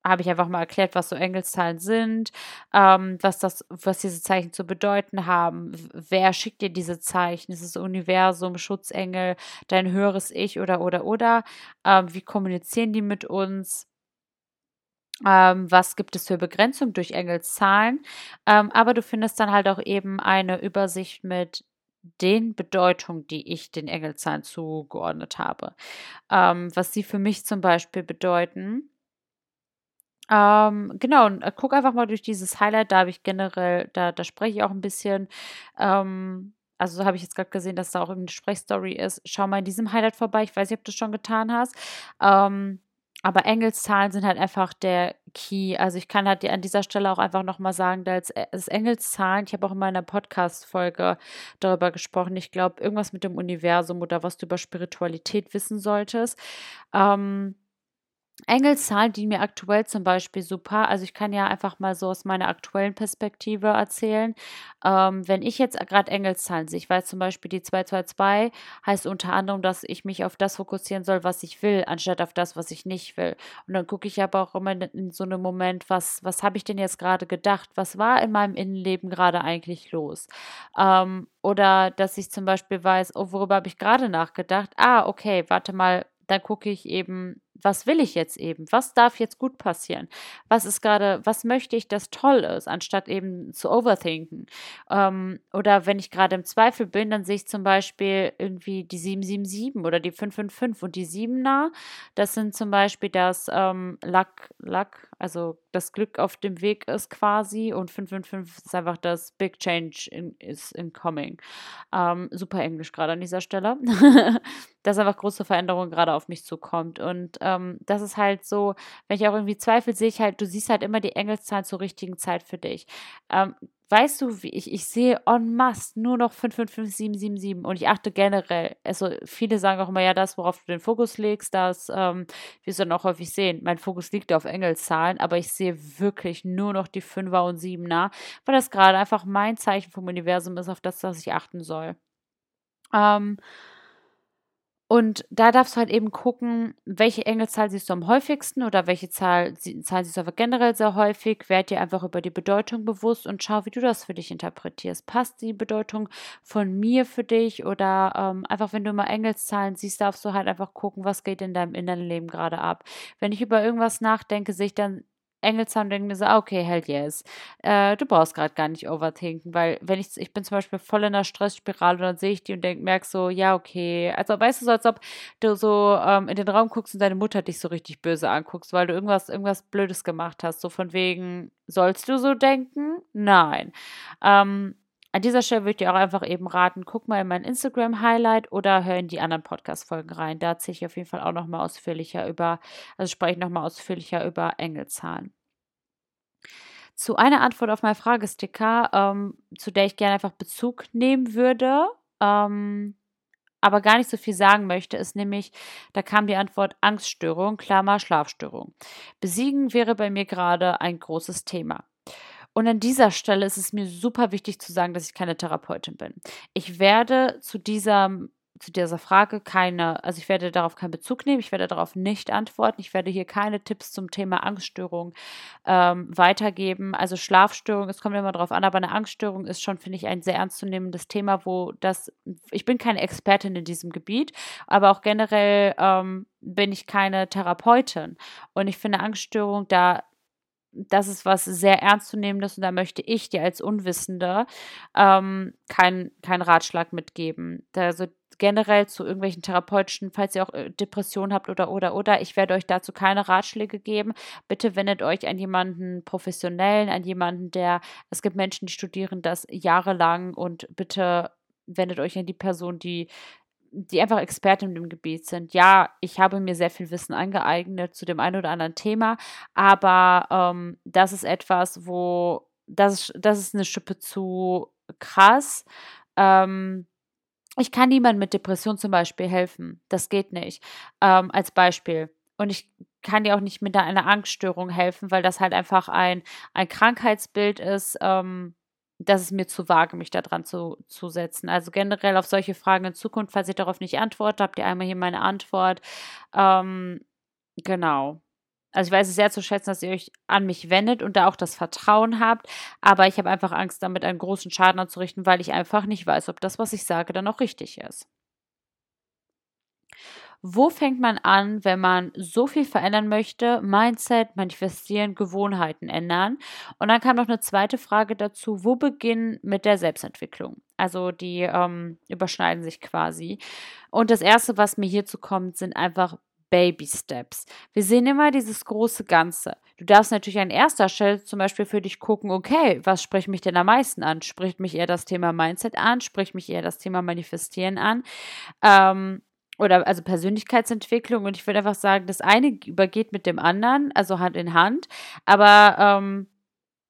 habe 0.06 0.22
ich 0.22 0.30
einfach 0.30 0.48
mal 0.48 0.60
erklärt, 0.60 0.94
was 0.94 1.08
so 1.10 1.16
Engelszahlen 1.16 1.78
sind, 1.78 2.30
ähm, 2.72 3.18
was 3.20 3.38
das, 3.38 3.64
was 3.68 4.00
diese 4.00 4.22
Zeichen 4.22 4.52
zu 4.52 4.64
bedeuten 4.64 5.26
haben. 5.26 5.72
Wer 5.92 6.32
schickt 6.32 6.62
dir 6.62 6.70
diese 6.70 7.00
Zeichen? 7.00 7.52
Ist 7.52 7.62
es 7.62 7.76
Universum, 7.76 8.58
Schutzengel, 8.58 9.36
dein 9.68 9.90
höheres 9.90 10.30
Ich 10.30 10.60
oder 10.60 10.80
oder 10.80 11.04
oder? 11.04 11.44
Ähm, 11.84 12.12
wie 12.14 12.22
kommunizieren 12.22 12.92
die 12.92 13.02
mit 13.02 13.24
uns? 13.24 13.87
Ähm, 15.26 15.70
was 15.70 15.96
gibt 15.96 16.16
es 16.16 16.26
für 16.28 16.38
Begrenzung 16.38 16.92
durch 16.92 17.12
Engelszahlen. 17.12 18.02
Ähm, 18.46 18.70
aber 18.72 18.94
du 18.94 19.02
findest 19.02 19.40
dann 19.40 19.50
halt 19.50 19.68
auch 19.68 19.80
eben 19.84 20.20
eine 20.20 20.60
Übersicht 20.62 21.24
mit 21.24 21.64
den 22.20 22.54
Bedeutungen, 22.54 23.26
die 23.26 23.52
ich 23.52 23.70
den 23.70 23.88
Engelzahlen 23.88 24.42
zugeordnet 24.42 25.38
habe. 25.38 25.74
Ähm, 26.30 26.74
was 26.74 26.92
sie 26.92 27.02
für 27.02 27.18
mich 27.18 27.44
zum 27.44 27.60
Beispiel 27.60 28.02
bedeuten. 28.02 28.90
Ähm, 30.30 30.92
genau, 30.98 31.26
und 31.26 31.42
äh, 31.42 31.52
guck 31.54 31.72
einfach 31.72 31.94
mal 31.94 32.06
durch 32.06 32.22
dieses 32.22 32.60
Highlight, 32.60 32.92
da 32.92 32.98
habe 33.00 33.10
ich 33.10 33.22
generell, 33.22 33.88
da, 33.94 34.12
da 34.12 34.24
spreche 34.24 34.58
ich 34.58 34.62
auch 34.62 34.70
ein 34.70 34.80
bisschen. 34.82 35.28
Ähm, 35.78 36.54
also 36.78 37.04
habe 37.04 37.16
ich 37.16 37.22
jetzt 37.22 37.34
gerade 37.34 37.50
gesehen, 37.50 37.76
dass 37.76 37.90
da 37.90 38.02
auch 38.02 38.10
eine 38.10 38.28
Sprechstory 38.28 38.92
ist. 38.92 39.20
Schau 39.24 39.46
mal 39.46 39.58
in 39.58 39.64
diesem 39.64 39.92
Highlight 39.92 40.16
vorbei. 40.16 40.44
Ich 40.44 40.54
weiß 40.54 40.70
nicht, 40.70 40.78
ob 40.78 40.84
du 40.84 40.90
es 40.90 40.96
schon 40.96 41.12
getan 41.12 41.52
hast. 41.52 41.74
Ähm, 42.20 42.80
aber 43.22 43.46
Engelszahlen 43.46 44.12
sind 44.12 44.24
halt 44.24 44.38
einfach 44.38 44.72
der 44.72 45.16
Key. 45.34 45.76
Also 45.76 45.98
ich 45.98 46.06
kann 46.08 46.28
halt 46.28 46.44
an 46.44 46.60
dieser 46.60 46.82
Stelle 46.82 47.10
auch 47.10 47.18
einfach 47.18 47.42
nochmal 47.42 47.72
sagen, 47.72 48.04
dass 48.04 48.32
das 48.52 48.68
Engelszahlen, 48.68 49.44
ich 49.46 49.52
habe 49.52 49.66
auch 49.66 49.72
in 49.72 49.78
meiner 49.78 50.02
Podcast-Folge 50.02 51.18
darüber 51.60 51.90
gesprochen, 51.90 52.36
ich 52.36 52.52
glaube, 52.52 52.82
irgendwas 52.82 53.12
mit 53.12 53.24
dem 53.24 53.36
Universum 53.36 54.00
oder 54.02 54.22
was 54.22 54.36
du 54.36 54.46
über 54.46 54.58
Spiritualität 54.58 55.52
wissen 55.52 55.78
solltest. 55.80 56.38
Ähm, 56.94 57.56
Engelszahlen 58.46 59.12
dienen 59.12 59.28
mir 59.30 59.40
aktuell 59.40 59.84
zum 59.86 60.04
Beispiel 60.04 60.42
super. 60.42 60.88
Also 60.88 61.04
ich 61.04 61.12
kann 61.12 61.32
ja 61.32 61.46
einfach 61.46 61.78
mal 61.80 61.94
so 61.94 62.08
aus 62.08 62.24
meiner 62.24 62.48
aktuellen 62.48 62.94
Perspektive 62.94 63.68
erzählen. 63.68 64.34
Ähm, 64.84 65.26
wenn 65.26 65.42
ich 65.42 65.58
jetzt 65.58 65.78
gerade 65.88 66.10
Engelszahlen 66.10 66.68
sehe, 66.68 66.78
ich 66.78 66.88
weiß 66.88 67.06
zum 67.06 67.18
Beispiel, 67.18 67.48
die 67.48 67.62
222 67.62 68.52
heißt 68.86 69.06
unter 69.06 69.32
anderem, 69.32 69.60
dass 69.60 69.82
ich 69.84 70.04
mich 70.04 70.24
auf 70.24 70.36
das 70.36 70.56
fokussieren 70.56 71.04
soll, 71.04 71.24
was 71.24 71.42
ich 71.42 71.62
will, 71.62 71.84
anstatt 71.86 72.22
auf 72.22 72.32
das, 72.32 72.56
was 72.56 72.70
ich 72.70 72.86
nicht 72.86 73.16
will. 73.16 73.36
Und 73.66 73.74
dann 73.74 73.86
gucke 73.86 74.08
ich 74.08 74.22
aber 74.22 74.40
auch 74.42 74.54
immer 74.54 74.72
in 74.72 75.10
so 75.10 75.24
einem 75.24 75.42
Moment, 75.42 75.90
was, 75.90 76.22
was 76.22 76.42
habe 76.42 76.56
ich 76.56 76.64
denn 76.64 76.78
jetzt 76.78 76.98
gerade 76.98 77.26
gedacht? 77.26 77.70
Was 77.74 77.98
war 77.98 78.22
in 78.22 78.30
meinem 78.32 78.54
Innenleben 78.54 79.10
gerade 79.10 79.42
eigentlich 79.42 79.90
los? 79.92 80.28
Ähm, 80.78 81.28
oder 81.42 81.90
dass 81.90 82.16
ich 82.18 82.30
zum 82.30 82.44
Beispiel 82.44 82.82
weiß, 82.82 83.16
oh, 83.16 83.32
worüber 83.32 83.56
habe 83.56 83.68
ich 83.68 83.78
gerade 83.78 84.08
nachgedacht? 84.08 84.70
Ah, 84.76 85.06
okay, 85.06 85.44
warte 85.48 85.72
mal, 85.72 86.06
dann 86.28 86.42
gucke 86.42 86.70
ich 86.70 86.86
eben 86.86 87.40
was 87.62 87.86
will 87.86 88.00
ich 88.00 88.14
jetzt 88.14 88.36
eben? 88.36 88.66
Was 88.70 88.94
darf 88.94 89.18
jetzt 89.18 89.38
gut 89.38 89.58
passieren? 89.58 90.08
Was 90.48 90.64
ist 90.64 90.80
gerade, 90.80 91.20
was 91.24 91.44
möchte 91.44 91.76
ich, 91.76 91.88
dass 91.88 92.10
toll 92.10 92.44
ist, 92.44 92.68
anstatt 92.68 93.08
eben 93.08 93.52
zu 93.52 93.70
overthinken? 93.70 94.46
Ähm, 94.90 95.40
oder 95.52 95.86
wenn 95.86 95.98
ich 95.98 96.10
gerade 96.10 96.36
im 96.36 96.44
Zweifel 96.44 96.86
bin, 96.86 97.10
dann 97.10 97.24
sehe 97.24 97.36
ich 97.36 97.48
zum 97.48 97.62
Beispiel 97.62 98.32
irgendwie 98.38 98.84
die 98.84 98.98
777 98.98 99.84
oder 99.84 100.00
die 100.00 100.12
555 100.12 100.82
und 100.82 100.94
die 100.96 101.06
7er, 101.06 101.70
das 102.14 102.34
sind 102.34 102.54
zum 102.54 102.70
Beispiel 102.70 103.10
das 103.10 103.46
ähm, 103.52 103.98
Luck, 104.04 104.50
Luck, 104.58 105.07
also 105.18 105.58
das 105.72 105.92
Glück 105.92 106.18
auf 106.18 106.36
dem 106.36 106.60
Weg 106.60 106.86
ist 106.88 107.10
quasi 107.10 107.72
und 107.72 107.90
555 107.90 108.66
ist 108.66 108.74
einfach 108.74 108.96
das 108.96 109.32
Big 109.32 109.58
Change 109.58 110.08
in, 110.10 110.36
is 110.38 110.72
incoming. 110.72 111.40
Ähm, 111.92 112.28
super 112.32 112.60
Englisch 112.60 112.92
gerade 112.92 113.12
an 113.12 113.20
dieser 113.20 113.40
Stelle. 113.40 113.76
dass 114.82 114.98
einfach 114.98 115.16
große 115.16 115.44
Veränderungen 115.44 115.90
gerade 115.90 116.14
auf 116.14 116.28
mich 116.28 116.44
zukommt 116.44 116.98
und 116.98 117.36
ähm, 117.40 117.78
das 117.84 118.00
ist 118.00 118.16
halt 118.16 118.44
so, 118.44 118.74
wenn 119.06 119.16
ich 119.16 119.28
auch 119.28 119.34
irgendwie 119.34 119.56
zweifle, 119.56 119.92
sehe 119.92 120.08
ich 120.08 120.20
halt, 120.20 120.40
du 120.40 120.46
siehst 120.46 120.70
halt 120.70 120.82
immer 120.82 121.00
die 121.00 121.14
Engelszahlen 121.16 121.64
zur 121.64 121.80
richtigen 121.80 122.16
Zeit 122.16 122.42
für 122.42 122.58
dich. 122.58 122.86
Ähm, 123.28 123.54
weißt 123.90 124.20
du, 124.20 124.42
wie 124.42 124.50
ich, 124.50 124.72
ich 124.72 124.84
sehe 124.86 125.20
en 125.26 125.54
masse 125.54 125.98
nur 126.00 126.18
noch 126.18 126.32
555777 126.32 127.64
und 127.64 127.76
ich 127.76 127.88
achte 127.88 128.12
generell, 128.12 128.76
also 128.84 129.10
viele 129.24 129.58
sagen 129.58 129.80
auch 129.80 129.88
immer, 129.88 130.02
ja, 130.02 130.14
das, 130.14 130.36
worauf 130.36 130.58
du 130.58 130.72
den 130.72 130.80
Fokus 130.80 131.18
legst, 131.18 131.54
das 131.54 131.90
ähm, 131.94 132.26
wirst 132.64 132.78
du 132.78 132.84
dann 132.84 132.92
auch 132.92 133.04
häufig 133.04 133.30
sehen. 133.32 133.60
Mein 133.62 133.78
Fokus 133.78 134.12
liegt 134.12 134.32
auf 134.32 134.44
Engelszahlen, 134.44 135.18
aber 135.18 135.38
ich 135.38 135.52
sehe 135.52 135.76
wirklich 135.98 136.44
nur 136.44 136.72
noch 136.72 136.88
die 136.88 137.02
5er 137.02 137.46
und 137.48 137.58
7er, 137.58 138.10
weil 138.44 138.54
das 138.54 138.70
gerade 138.70 138.98
einfach 138.98 139.24
mein 139.24 139.56
Zeichen 139.56 139.90
vom 139.90 140.06
Universum 140.06 140.56
ist, 140.58 140.68
auf 140.68 140.80
das, 140.80 140.98
das 141.00 141.18
ich 141.18 141.32
achten 141.32 141.62
soll. 141.62 141.96
Ähm, 142.92 143.38
und 144.90 145.26
da 145.30 145.52
darfst 145.52 145.76
du 145.76 145.80
halt 145.80 145.90
eben 145.90 146.10
gucken, 146.12 146.74
welche 146.86 147.26
Engelzahl 147.26 147.68
siehst 147.68 147.90
du 147.90 147.92
am 147.92 148.06
häufigsten 148.06 148.62
oder 148.62 148.86
welche 148.86 149.10
Zahl, 149.10 149.52
Zahl 149.58 150.02
siehst 150.04 150.16
du 150.16 150.20
aber 150.22 150.32
generell 150.32 150.74
sehr 150.74 150.94
häufig. 150.94 151.44
Werd 151.50 151.68
dir 151.68 151.80
einfach 151.82 152.02
über 152.04 152.22
die 152.22 152.30
Bedeutung 152.30 152.86
bewusst 152.86 153.26
und 153.26 153.42
schau, 153.42 153.66
wie 153.66 153.70
du 153.70 153.80
das 153.80 154.06
für 154.06 154.14
dich 154.14 154.30
interpretierst. 154.30 155.04
Passt 155.06 155.42
die 155.42 155.52
Bedeutung 155.52 156.08
von 156.42 156.72
mir 156.72 157.04
für 157.04 157.22
dich 157.22 157.66
oder 157.66 158.12
ähm, 158.16 158.46
einfach, 158.48 158.72
wenn 158.72 158.84
du 158.84 158.94
mal 158.94 159.04
Engelszahlen 159.04 159.76
siehst, 159.76 160.00
darfst 160.00 160.24
du 160.24 160.32
halt 160.32 160.48
einfach 160.48 160.72
gucken, 160.72 161.04
was 161.04 161.22
geht 161.22 161.42
in 161.42 161.52
deinem 161.52 161.74
inneren 161.74 162.00
Leben 162.08 162.26
gerade 162.26 162.58
ab. 162.58 162.84
Wenn 163.20 163.32
ich 163.32 163.42
über 163.42 163.62
irgendwas 163.62 164.00
nachdenke, 164.00 164.54
sehe 164.54 164.66
ich 164.66 164.74
dann 164.74 165.04
Engelsheim 165.40 165.90
denken 165.90 166.08
mir 166.08 166.16
so, 166.16 166.24
ah, 166.24 166.36
okay, 166.38 166.62
hell 166.62 166.82
yes. 166.86 167.22
Äh, 167.62 167.96
du 167.96 168.06
brauchst 168.06 168.34
gerade 168.34 168.54
gar 168.54 168.68
nicht 168.68 168.88
overthinken, 168.88 169.54
weil 169.54 169.78
wenn 169.80 170.00
ich, 170.00 170.08
ich 170.16 170.32
bin 170.32 170.44
zum 170.44 170.56
Beispiel 170.56 170.78
voll 170.78 171.00
in 171.00 171.06
einer 171.14 171.24
Stressspirale 171.24 171.98
und 171.98 172.02
dann 172.02 172.16
sehe 172.16 172.32
ich 172.32 172.42
die 172.42 172.54
und 172.54 172.62
denk, 172.62 172.82
merk 172.82 173.04
so, 173.04 173.28
ja, 173.30 173.54
okay. 173.54 174.12
Also 174.16 174.38
weißt 174.38 174.60
du, 174.62 174.66
so 174.66 174.70
als 174.72 174.86
ob 174.86 175.00
du 175.40 175.54
so 175.56 175.98
ähm, 176.02 176.28
in 176.28 176.36
den 176.36 176.48
Raum 176.48 176.68
guckst 176.68 176.94
und 176.94 177.00
deine 177.00 177.14
Mutter 177.14 177.42
dich 177.42 177.60
so 177.60 177.68
richtig 177.68 178.02
böse 178.02 178.28
anguckst, 178.30 178.72
weil 178.72 178.86
du 178.86 178.94
irgendwas, 178.94 179.28
irgendwas 179.28 179.62
Blödes 179.62 180.04
gemacht 180.04 180.42
hast. 180.44 180.60
So 180.60 180.68
von 180.70 180.92
wegen, 180.92 181.50
sollst 181.66 182.08
du 182.08 182.18
so 182.18 182.34
denken? 182.34 182.98
Nein. 183.12 183.72
Ähm, 184.22 184.74
an 185.18 185.22
dieser 185.22 185.42
Stelle 185.42 185.62
würde 185.62 185.70
ich 185.72 185.76
dir 185.78 185.90
auch 185.90 185.96
einfach 185.96 186.24
eben 186.24 186.46
raten, 186.46 186.84
guck 186.84 187.08
mal 187.08 187.20
in 187.20 187.26
mein 187.26 187.42
Instagram-Highlight 187.42 188.52
oder 188.52 188.84
hör 188.84 188.96
in 188.96 189.08
die 189.08 189.18
anderen 189.18 189.42
Podcast-Folgen 189.42 190.10
rein. 190.10 190.38
Da 190.38 190.50
erzähle 190.50 190.76
ich 190.76 190.86
auf 190.86 190.96
jeden 190.96 191.08
Fall 191.08 191.22
auch 191.22 191.32
nochmal 191.32 191.64
ausführlicher 191.64 192.28
über, 192.28 192.60
also 192.96 193.10
spreche 193.10 193.32
ich 193.32 193.38
nochmal 193.38 193.64
ausführlicher 193.66 194.24
über 194.24 194.54
Engelzahlen. 194.58 195.32
zu 196.94 197.16
einer 197.16 197.40
Antwort 197.40 197.70
auf 197.70 197.82
meinen 197.82 197.96
Fragesticker, 197.96 198.90
ähm, 198.92 199.34
zu 199.58 199.72
der 199.72 199.86
ich 199.86 199.96
gerne 199.96 200.14
einfach 200.14 200.30
Bezug 200.32 200.84
nehmen 200.92 201.34
würde, 201.34 201.88
ähm, 202.20 202.96
aber 203.60 203.80
gar 203.80 203.98
nicht 203.98 204.10
so 204.10 204.16
viel 204.16 204.34
sagen 204.34 204.66
möchte, 204.66 204.96
ist 204.96 205.16
nämlich, 205.16 205.50
da 205.94 206.02
kam 206.02 206.28
die 206.28 206.36
Antwort 206.36 206.76
Angststörung, 206.80 207.56
Klammer, 207.56 207.98
Schlafstörung. 207.98 208.72
Besiegen 209.20 209.72
wäre 209.74 209.96
bei 209.96 210.10
mir 210.10 210.26
gerade 210.26 210.80
ein 210.80 211.00
großes 211.00 211.44
Thema. 211.44 211.84
Und 212.52 212.66
an 212.66 212.80
dieser 212.80 213.10
Stelle 213.10 213.46
ist 213.46 213.56
es 213.56 213.72
mir 213.72 213.86
super 213.86 214.32
wichtig 214.32 214.60
zu 214.60 214.72
sagen, 214.72 214.94
dass 214.94 215.06
ich 215.06 215.14
keine 215.14 215.36
Therapeutin 215.36 215.96
bin. 215.96 216.14
Ich 216.54 216.78
werde 216.78 217.38
zu 217.40 217.58
dieser 217.58 218.10
zu 218.58 218.72
dieser 218.72 218.98
Frage 218.98 219.40
keine, 219.40 220.02
also 220.04 220.18
ich 220.18 220.28
werde 220.28 220.50
darauf 220.50 220.76
keinen 220.76 220.90
Bezug 220.90 221.26
nehmen, 221.26 221.40
ich 221.40 221.52
werde 221.52 221.66
darauf 221.66 221.96
nicht 221.96 222.30
antworten, 222.30 222.80
ich 222.80 222.94
werde 222.94 223.10
hier 223.10 223.24
keine 223.24 223.62
Tipps 223.62 223.92
zum 223.92 224.10
Thema 224.10 224.42
Angststörung 224.42 225.14
ähm, 225.66 226.08
weitergeben. 226.16 226.94
Also 226.94 227.16
Schlafstörung, 227.16 227.88
es 227.88 228.00
kommt 228.00 228.16
immer 228.16 228.32
darauf 228.32 228.52
an, 228.52 228.64
aber 228.64 228.78
eine 228.78 228.92
Angststörung 228.92 229.46
ist 229.46 229.62
schon, 229.62 229.78
finde 229.78 229.96
ich, 229.96 230.06
ein 230.06 230.22
sehr 230.22 230.34
ernstzunehmendes 230.34 231.08
Thema, 231.08 231.44
wo 231.44 231.72
das, 231.80 232.12
ich 232.50 232.64
bin 232.64 232.78
keine 232.78 233.00
Expertin 233.00 233.56
in 233.56 233.64
diesem 233.64 233.90
Gebiet, 233.90 234.32
aber 234.66 234.90
auch 234.90 235.00
generell 235.00 235.74
ähm, 235.78 236.26
bin 236.40 236.72
ich 236.72 236.86
keine 236.86 237.28
Therapeutin. 237.28 238.16
Und 238.54 238.68
ich 238.68 238.78
finde 238.78 239.00
Angststörung 239.00 239.68
da 239.68 240.02
das 240.72 241.08
ist 241.08 241.24
was 241.24 241.44
sehr 241.44 241.82
ernstzunehmendes 241.82 242.58
und 242.58 242.62
da 242.62 242.72
möchte 242.72 243.02
ich 243.02 243.28
dir 243.28 243.42
als 243.42 243.60
Unwissende 243.60 244.46
ähm, 244.96 245.54
keinen 245.68 246.10
kein 246.22 246.42
Ratschlag 246.42 246.92
mitgeben. 246.92 247.66
Also 247.74 248.06
generell 248.38 248.86
zu 248.86 249.04
irgendwelchen 249.04 249.42
therapeutischen, 249.42 250.10
falls 250.12 250.34
ihr 250.34 250.42
auch 250.44 250.54
äh, 250.54 250.70
Depressionen 250.70 251.34
habt 251.34 251.48
oder 251.48 251.70
oder 251.70 251.94
oder, 251.94 252.20
ich 252.20 252.36
werde 252.36 252.54
euch 252.54 252.66
dazu 252.66 252.92
keine 252.92 253.28
Ratschläge 253.28 253.80
geben. 253.80 254.12
Bitte 254.46 254.76
wendet 254.76 255.02
euch 255.02 255.26
an 255.26 255.38
jemanden 255.38 256.04
professionellen, 256.04 256.88
an 256.88 257.02
jemanden, 257.02 257.50
der, 257.50 257.80
es 258.10 258.22
gibt 258.22 258.36
Menschen, 258.36 258.66
die 258.66 258.72
studieren 258.72 259.22
das 259.22 259.46
jahrelang 259.50 260.34
und 260.34 260.68
bitte 260.74 261.30
wendet 261.66 262.00
euch 262.00 262.16
an 262.18 262.26
die 262.26 262.32
Person, 262.32 262.78
die 262.78 263.08
die 263.70 264.00
einfach 264.00 264.20
Experten 264.20 264.76
im 264.76 264.88
Gebiet 264.88 265.26
sind. 265.26 265.54
Ja, 265.54 265.90
ich 266.00 266.20
habe 266.20 266.40
mir 266.40 266.54
sehr 266.54 266.70
viel 266.70 266.90
Wissen 266.90 267.14
angeeignet 267.14 267.94
zu 267.94 268.04
dem 268.04 268.20
einen 268.20 268.36
oder 268.36 268.50
anderen 268.50 268.74
Thema, 268.74 269.16
aber 269.54 270.26
ähm, 270.30 270.78
das 270.84 271.12
ist 271.12 271.24
etwas, 271.24 271.86
wo 271.86 272.48
das, 272.66 273.12
das 273.16 273.38
ist 273.38 273.54
eine 273.54 273.64
Schippe 273.64 273.98
zu 273.98 274.72
krass. 274.98 275.64
Ähm, 276.16 276.86
ich 277.56 277.72
kann 277.72 277.88
niemandem 277.88 278.20
mit 278.20 278.34
Depression 278.34 278.78
zum 278.78 278.90
Beispiel 278.90 279.28
helfen. 279.28 279.80
Das 279.88 280.08
geht 280.08 280.32
nicht. 280.32 280.62
Ähm, 281.00 281.30
als 281.32 281.50
Beispiel. 281.50 282.10
Und 282.36 282.50
ich 282.50 282.70
kann 283.02 283.24
dir 283.24 283.36
auch 283.36 283.40
nicht 283.40 283.62
mit 283.62 283.76
einer 283.76 284.06
Angststörung 284.06 284.70
helfen, 284.70 285.10
weil 285.10 285.22
das 285.22 285.40
halt 285.40 285.52
einfach 285.52 285.88
ein, 285.88 286.22
ein 286.54 286.68
Krankheitsbild 286.68 287.58
ist. 287.58 287.98
Ähm, 288.00 288.54
das 288.98 289.22
ist 289.22 289.32
mir 289.32 289.46
zu 289.46 289.68
vage, 289.68 289.96
mich 289.96 290.10
da 290.10 290.22
dran 290.22 290.44
zu, 290.44 290.76
zu 290.88 291.08
setzen. 291.08 291.48
Also 291.48 291.70
generell 291.70 292.16
auf 292.16 292.26
solche 292.26 292.54
Fragen 292.54 292.84
in 292.84 292.94
Zukunft, 292.94 293.32
falls 293.32 293.48
ich 293.48 293.54
darauf 293.54 293.80
nicht 293.80 293.98
antworte, 293.98 294.42
habt 294.42 294.58
ihr 294.58 294.66
einmal 294.66 294.86
hier 294.86 294.96
meine 294.96 295.20
Antwort. 295.20 295.80
Ähm, 296.34 297.00
genau. 297.56 298.20
Also 298.72 298.88
ich 298.88 298.92
weiß 298.92 299.08
es 299.08 299.14
sehr 299.14 299.30
zu 299.30 299.42
schätzen, 299.42 299.70
dass 299.70 299.82
ihr 299.82 299.90
euch 299.92 300.12
an 300.26 300.46
mich 300.46 300.70
wendet 300.70 301.02
und 301.02 301.16
da 301.16 301.28
auch 301.28 301.36
das 301.36 301.54
Vertrauen 301.54 302.20
habt, 302.20 302.46
aber 302.80 303.06
ich 303.06 303.18
habe 303.18 303.30
einfach 303.30 303.52
Angst, 303.52 303.82
damit 303.82 304.04
einen 304.04 304.18
großen 304.18 304.50
Schaden 304.50 304.78
anzurichten, 304.80 305.26
weil 305.26 305.40
ich 305.40 305.52
einfach 305.52 305.86
nicht 305.86 306.06
weiß, 306.06 306.28
ob 306.28 306.40
das, 306.40 306.58
was 306.58 306.72
ich 306.72 306.84
sage, 306.84 307.12
dann 307.12 307.26
auch 307.28 307.40
richtig 307.40 307.78
ist. 307.78 308.06
Wo 310.42 310.70
fängt 310.70 311.00
man 311.00 311.18
an, 311.18 311.64
wenn 311.64 311.80
man 311.80 312.12
so 312.14 312.46
viel 312.46 312.64
verändern 312.64 313.08
möchte? 313.08 313.60
Mindset, 313.60 314.36
manifestieren, 314.36 315.14
Gewohnheiten 315.14 315.88
ändern. 315.88 316.38
Und 316.78 316.88
dann 316.88 317.00
kam 317.00 317.16
noch 317.16 317.28
eine 317.28 317.40
zweite 317.40 317.76
Frage 317.76 318.14
dazu. 318.14 318.64
Wo 318.64 318.76
beginnen 318.76 319.40
mit 319.42 319.64
der 319.64 319.78
Selbstentwicklung? 319.78 320.62
Also 320.76 321.10
die 321.10 321.40
ähm, 321.40 321.98
überschneiden 322.08 322.62
sich 322.62 322.80
quasi. 322.80 323.38
Und 323.90 324.10
das 324.10 324.20
Erste, 324.20 324.56
was 324.56 324.78
mir 324.78 324.88
hierzu 324.88 325.18
kommt, 325.18 325.56
sind 325.56 325.74
einfach 325.74 326.16
Baby 326.50 326.86
Steps. 326.86 327.46
Wir 327.72 327.82
sehen 327.82 328.06
immer 328.06 328.30
dieses 328.30 328.64
große 328.64 329.04
Ganze. 329.04 329.56
Du 329.76 329.84
darfst 329.84 330.10
natürlich 330.10 330.38
an 330.38 330.50
erster 330.50 330.88
Stelle 330.88 331.22
zum 331.22 331.38
Beispiel 331.38 331.64
für 331.64 331.80
dich 331.80 332.00
gucken, 332.00 332.30
okay, 332.30 332.80
was 332.84 333.02
spricht 333.02 333.28
mich 333.28 333.40
denn 333.40 333.56
am 333.56 333.66
meisten 333.66 334.02
an? 334.02 334.22
Spricht 334.22 334.58
mich 334.60 334.74
eher 334.74 334.86
das 334.86 335.04
Thema 335.04 335.32
Mindset 335.32 335.76
an? 335.76 336.00
Spricht 336.00 336.34
mich 336.34 336.48
eher 336.48 336.62
das 336.62 336.78
Thema 336.78 337.02
Manifestieren 337.02 337.78
an? 337.78 338.02
Ähm, 338.62 339.22
oder 339.58 339.86
also 339.86 340.02
Persönlichkeitsentwicklung 340.02 341.24
und 341.24 341.36
ich 341.36 341.46
würde 341.46 341.58
einfach 341.58 341.74
sagen, 341.74 342.06
das 342.06 342.20
eine 342.20 342.58
übergeht 342.64 343.12
mit 343.12 343.26
dem 343.26 343.38
anderen, 343.38 343.90
also 343.94 344.18
Hand 344.18 344.36
in 344.36 344.54
Hand. 344.54 344.86
Aber 345.26 345.76
ähm, 345.78 346.28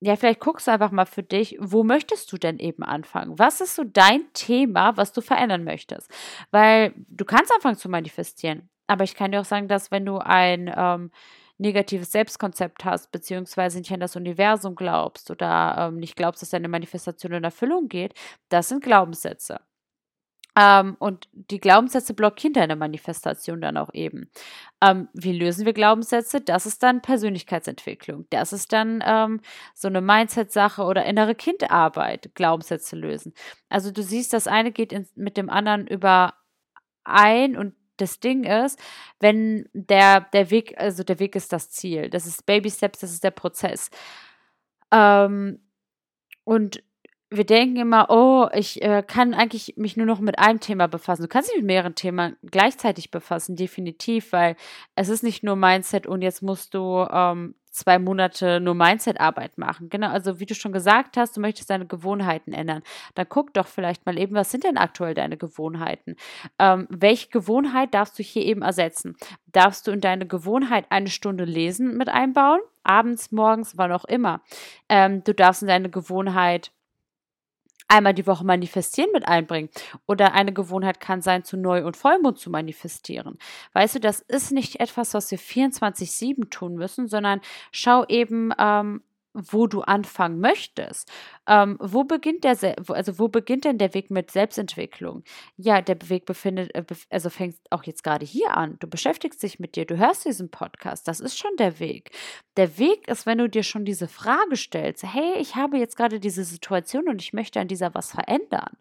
ja, 0.01 0.15
vielleicht 0.15 0.41
guckst 0.41 0.69
du 0.69 0.71
einfach 0.71 0.93
mal 0.93 1.07
für 1.07 1.25
dich, 1.25 1.57
wo 1.61 1.83
möchtest 1.83 2.31
du 2.31 2.37
denn 2.39 2.59
eben 2.59 2.85
anfangen? 2.85 3.39
Was 3.39 3.61
ist 3.61 3.75
so 3.75 3.83
dein 3.85 4.23
Thema, 4.33 4.97
was 4.97 5.13
du 5.13 5.21
verändern 5.21 5.65
möchtest? 5.65 6.11
Weil 6.53 6.95
du 7.09 7.25
kannst 7.25 7.53
anfangen 7.53 7.77
zu 7.77 7.89
manifestieren, 7.89 8.69
aber 8.87 9.05
ich 9.05 9.15
kann 9.17 9.33
dir 9.33 9.41
auch 9.41 9.45
sagen, 9.45 9.67
dass 9.67 9.91
wenn 9.91 10.07
du 10.07 10.19
ein 10.19 10.73
ähm, 10.77 11.11
negatives 11.59 12.13
Selbstkonzept 12.13 12.85
hast, 12.85 13.11
beziehungsweise 13.11 13.79
nicht 13.79 13.93
an 13.93 14.01
das 14.01 14.15
Universum 14.15 14.77
glaubst 14.77 15.31
oder 15.31 15.77
ähm, 15.79 15.97
nicht 15.97 16.17
glaubst, 16.17 16.43
dass 16.43 16.51
deine 16.51 16.69
Manifestation 16.69 17.33
in 17.33 17.45
Erfüllung 17.45 17.89
geht, 17.89 18.15
das 18.49 18.69
sind 18.69 18.85
Glaubenssätze. 18.85 19.61
Ähm, 20.59 20.97
und 20.99 21.29
die 21.33 21.61
Glaubenssätze 21.61 22.15
blockieren 22.15 22.53
deine 22.55 22.75
Manifestation 22.75 23.61
dann 23.61 23.77
auch 23.77 23.93
eben. 23.93 24.29
Ähm, 24.83 25.09
wie 25.13 25.33
lösen 25.33 25.67
wir 25.67 25.73
Glaubenssätze? 25.73 26.41
Das 26.41 26.67
ist 26.67 26.83
dann 26.83 27.01
Persönlichkeitsentwicklung. 27.01 28.27
Das 28.31 28.53
ist 28.53 28.73
dann 28.73 29.03
ähm, 29.07 29.41
so 29.75 29.87
eine 29.87 30.01
Mindset-Sache 30.01 30.83
oder 30.83 31.05
innere 31.05 31.37
Kindarbeit, 31.37 32.31
Glaubenssätze 32.35 32.97
lösen. 32.97 33.35
Also 33.69 33.93
du 33.93 34.03
siehst, 34.03 34.33
das 34.33 34.49
eine 34.49 34.73
geht 34.73 34.93
in, 34.93 35.07
mit 35.15 35.37
dem 35.37 35.49
anderen 35.49 35.87
überein 35.87 37.57
und 37.57 37.75
das 37.99 38.19
Ding 38.21 38.45
ist, 38.45 38.81
wenn 39.21 39.69
der, 39.73 40.23
der 40.33 40.51
Weg, 40.51 40.75
also 40.79 41.05
der 41.05 41.19
Weg 41.21 41.37
ist 41.37 41.53
das 41.53 41.71
Ziel. 41.71 42.11
Das 42.11 42.27
ist 42.27 42.47
Baby 42.47 42.71
Steps, 42.71 43.01
das 43.01 43.13
ist 43.13 43.25
der 43.25 43.33
Prozess. 43.33 43.91
Ähm, 44.93 45.61
und 46.45 46.83
wir 47.31 47.45
denken 47.45 47.77
immer, 47.77 48.07
oh, 48.09 48.49
ich 48.55 48.81
äh, 48.83 49.03
kann 49.07 49.35
eigentlich 49.35 49.75
mich 49.77 49.97
nur 49.97 50.07
noch 50.07 50.21
mit 50.21 50.39
einem 50.39 50.61
Thema 50.61 50.89
befassen. 50.89 51.23
Du 51.23 51.29
kannst 51.29 51.51
dich 51.51 51.59
mit 51.59 51.67
mehreren 51.67 51.95
Themen 51.95 52.37
gleichzeitig 52.51 53.11
befassen, 53.11 53.55
definitiv, 53.55 54.33
weil 54.33 54.57
es 54.95 55.09
ist 55.09 55.23
nicht 55.23 55.43
nur 55.43 55.57
Mindset 55.57 56.07
und 56.07 56.23
jetzt 56.23 56.43
musst 56.43 56.73
du 56.73 57.07
ähm, 57.11 57.55
zwei 57.71 57.99
Monate 57.99 58.61
nur 58.61 58.75
Mindset-Arbeit 58.75 59.59
machen. 59.59 59.89
Genau, 59.91 60.09
also 60.09 60.41
wie 60.41 60.47
du 60.47 60.55
schon 60.55 60.73
gesagt 60.73 61.17
hast, 61.17 61.37
du 61.37 61.41
möchtest 61.41 61.71
deine 61.71 61.87
Gewohnheiten 61.87 62.53
ändern. 62.53 62.83
Dann 63.15 63.27
guck 63.29 63.55
doch 63.55 63.67
vielleicht 63.67 64.07
mal 64.07 64.19
eben, 64.19 64.35
was 64.35 64.51
sind 64.51 64.65
denn 64.65 64.79
aktuell 64.79 65.15
deine 65.15 65.37
Gewohnheiten? 65.37 66.17
Ähm, 66.59 66.87
welche 66.91 67.29
Gewohnheit 67.29 67.95
darfst 67.95 68.19
du 68.19 68.23
hier 68.23 68.45
eben 68.45 68.63
ersetzen? 68.63 69.17
Darfst 69.47 69.87
du 69.87 69.91
in 69.91 70.01
deine 70.01 70.27
Gewohnheit 70.27 70.87
eine 70.89 71.09
Stunde 71.09 71.45
lesen 71.45 71.97
mit 71.97 72.09
einbauen? 72.09 72.61
Abends, 72.83 73.33
morgens, 73.33 73.77
wann 73.77 73.93
auch 73.93 74.07
immer. 74.07 74.41
Ähm, 74.89 75.23
du 75.25 75.35
darfst 75.35 75.63
in 75.63 75.69
deine 75.69 75.91
Gewohnheit 75.91 76.73
einmal 77.89 78.15
die 78.15 78.27
Woche 78.27 78.45
manifestieren 78.45 79.11
mit 79.13 79.27
einbringen. 79.27 79.71
Oder 80.07 80.35
eine 80.35 80.53
Gewohnheit 80.53 81.01
kann 81.01 81.23
sein, 81.23 81.45
zu 81.45 81.57
Neu- 81.57 81.85
und 81.85 81.97
Vollmond 81.97 82.39
zu 82.39 82.51
manifestieren. 82.51 83.39
Weißt 83.73 83.97
du, 83.97 84.01
das 84.01 84.21
ist 84.21 84.53
nicht 84.53 84.81
etwas, 84.81 85.15
was 85.15 85.31
wir 85.31 85.39
24-7 85.39 86.51
tun 86.51 86.75
müssen, 86.75 87.09
sondern 87.09 87.41
schau 87.73 88.05
eben, 88.07 88.53
ähm, 88.59 89.03
wo 89.51 89.67
du 89.67 89.83
anfangen 89.83 90.41
möchtest. 90.41 91.11
Ähm, 91.47 91.77
wo 91.81 92.05
beginnt 92.05 92.45
der, 92.45 92.57
also 92.89 93.19
wo 93.19 93.29
beginnt 93.29 93.65
denn 93.65 93.79
der 93.79 93.95
Weg 93.95 94.11
mit 94.11 94.31
Selbstentwicklung? 94.31 95.25
Ja, 95.57 95.81
der 95.81 95.97
Weg 96.09 96.27
befindet, 96.27 96.75
äh, 96.75 96.85
also 97.11 97.31
fängt 97.31 97.57
auch 97.71 97.85
jetzt 97.85 98.05
gerade 98.05 98.27
hier 98.27 98.57
an. 98.57 98.77
Du 98.81 98.89
beschäftigst 98.89 99.43
dich 99.43 99.59
mit 99.59 99.77
dir, 99.77 99.87
du 99.87 99.97
hörst 99.97 100.25
diesen 100.25 100.51
Podcast. 100.51 101.09
Das 101.09 101.21
ist 101.21 101.39
schon 101.39 101.57
der 101.59 101.79
Weg. 101.81 102.11
Der 102.57 102.79
Weg 102.79 103.09
ist, 103.09 103.27
wenn 103.27 103.39
du 103.39 103.49
dir 103.49 103.63
schon 103.63 103.85
diese 103.85 104.09
Frage 104.09 104.57
stellst: 104.57 105.05
Hey, 105.05 105.35
ich 105.39 105.57
habe 105.57 105.79
jetzt 105.79 105.97
gerade 105.97 106.21
diese 106.21 106.45
Situation 106.45 107.09
und 107.09 107.23
ich 107.23 107.33
möchte 107.33 107.61
an 107.61 107.69
dieser 107.69 107.95
was 107.95 108.11
verändern. 108.11 108.77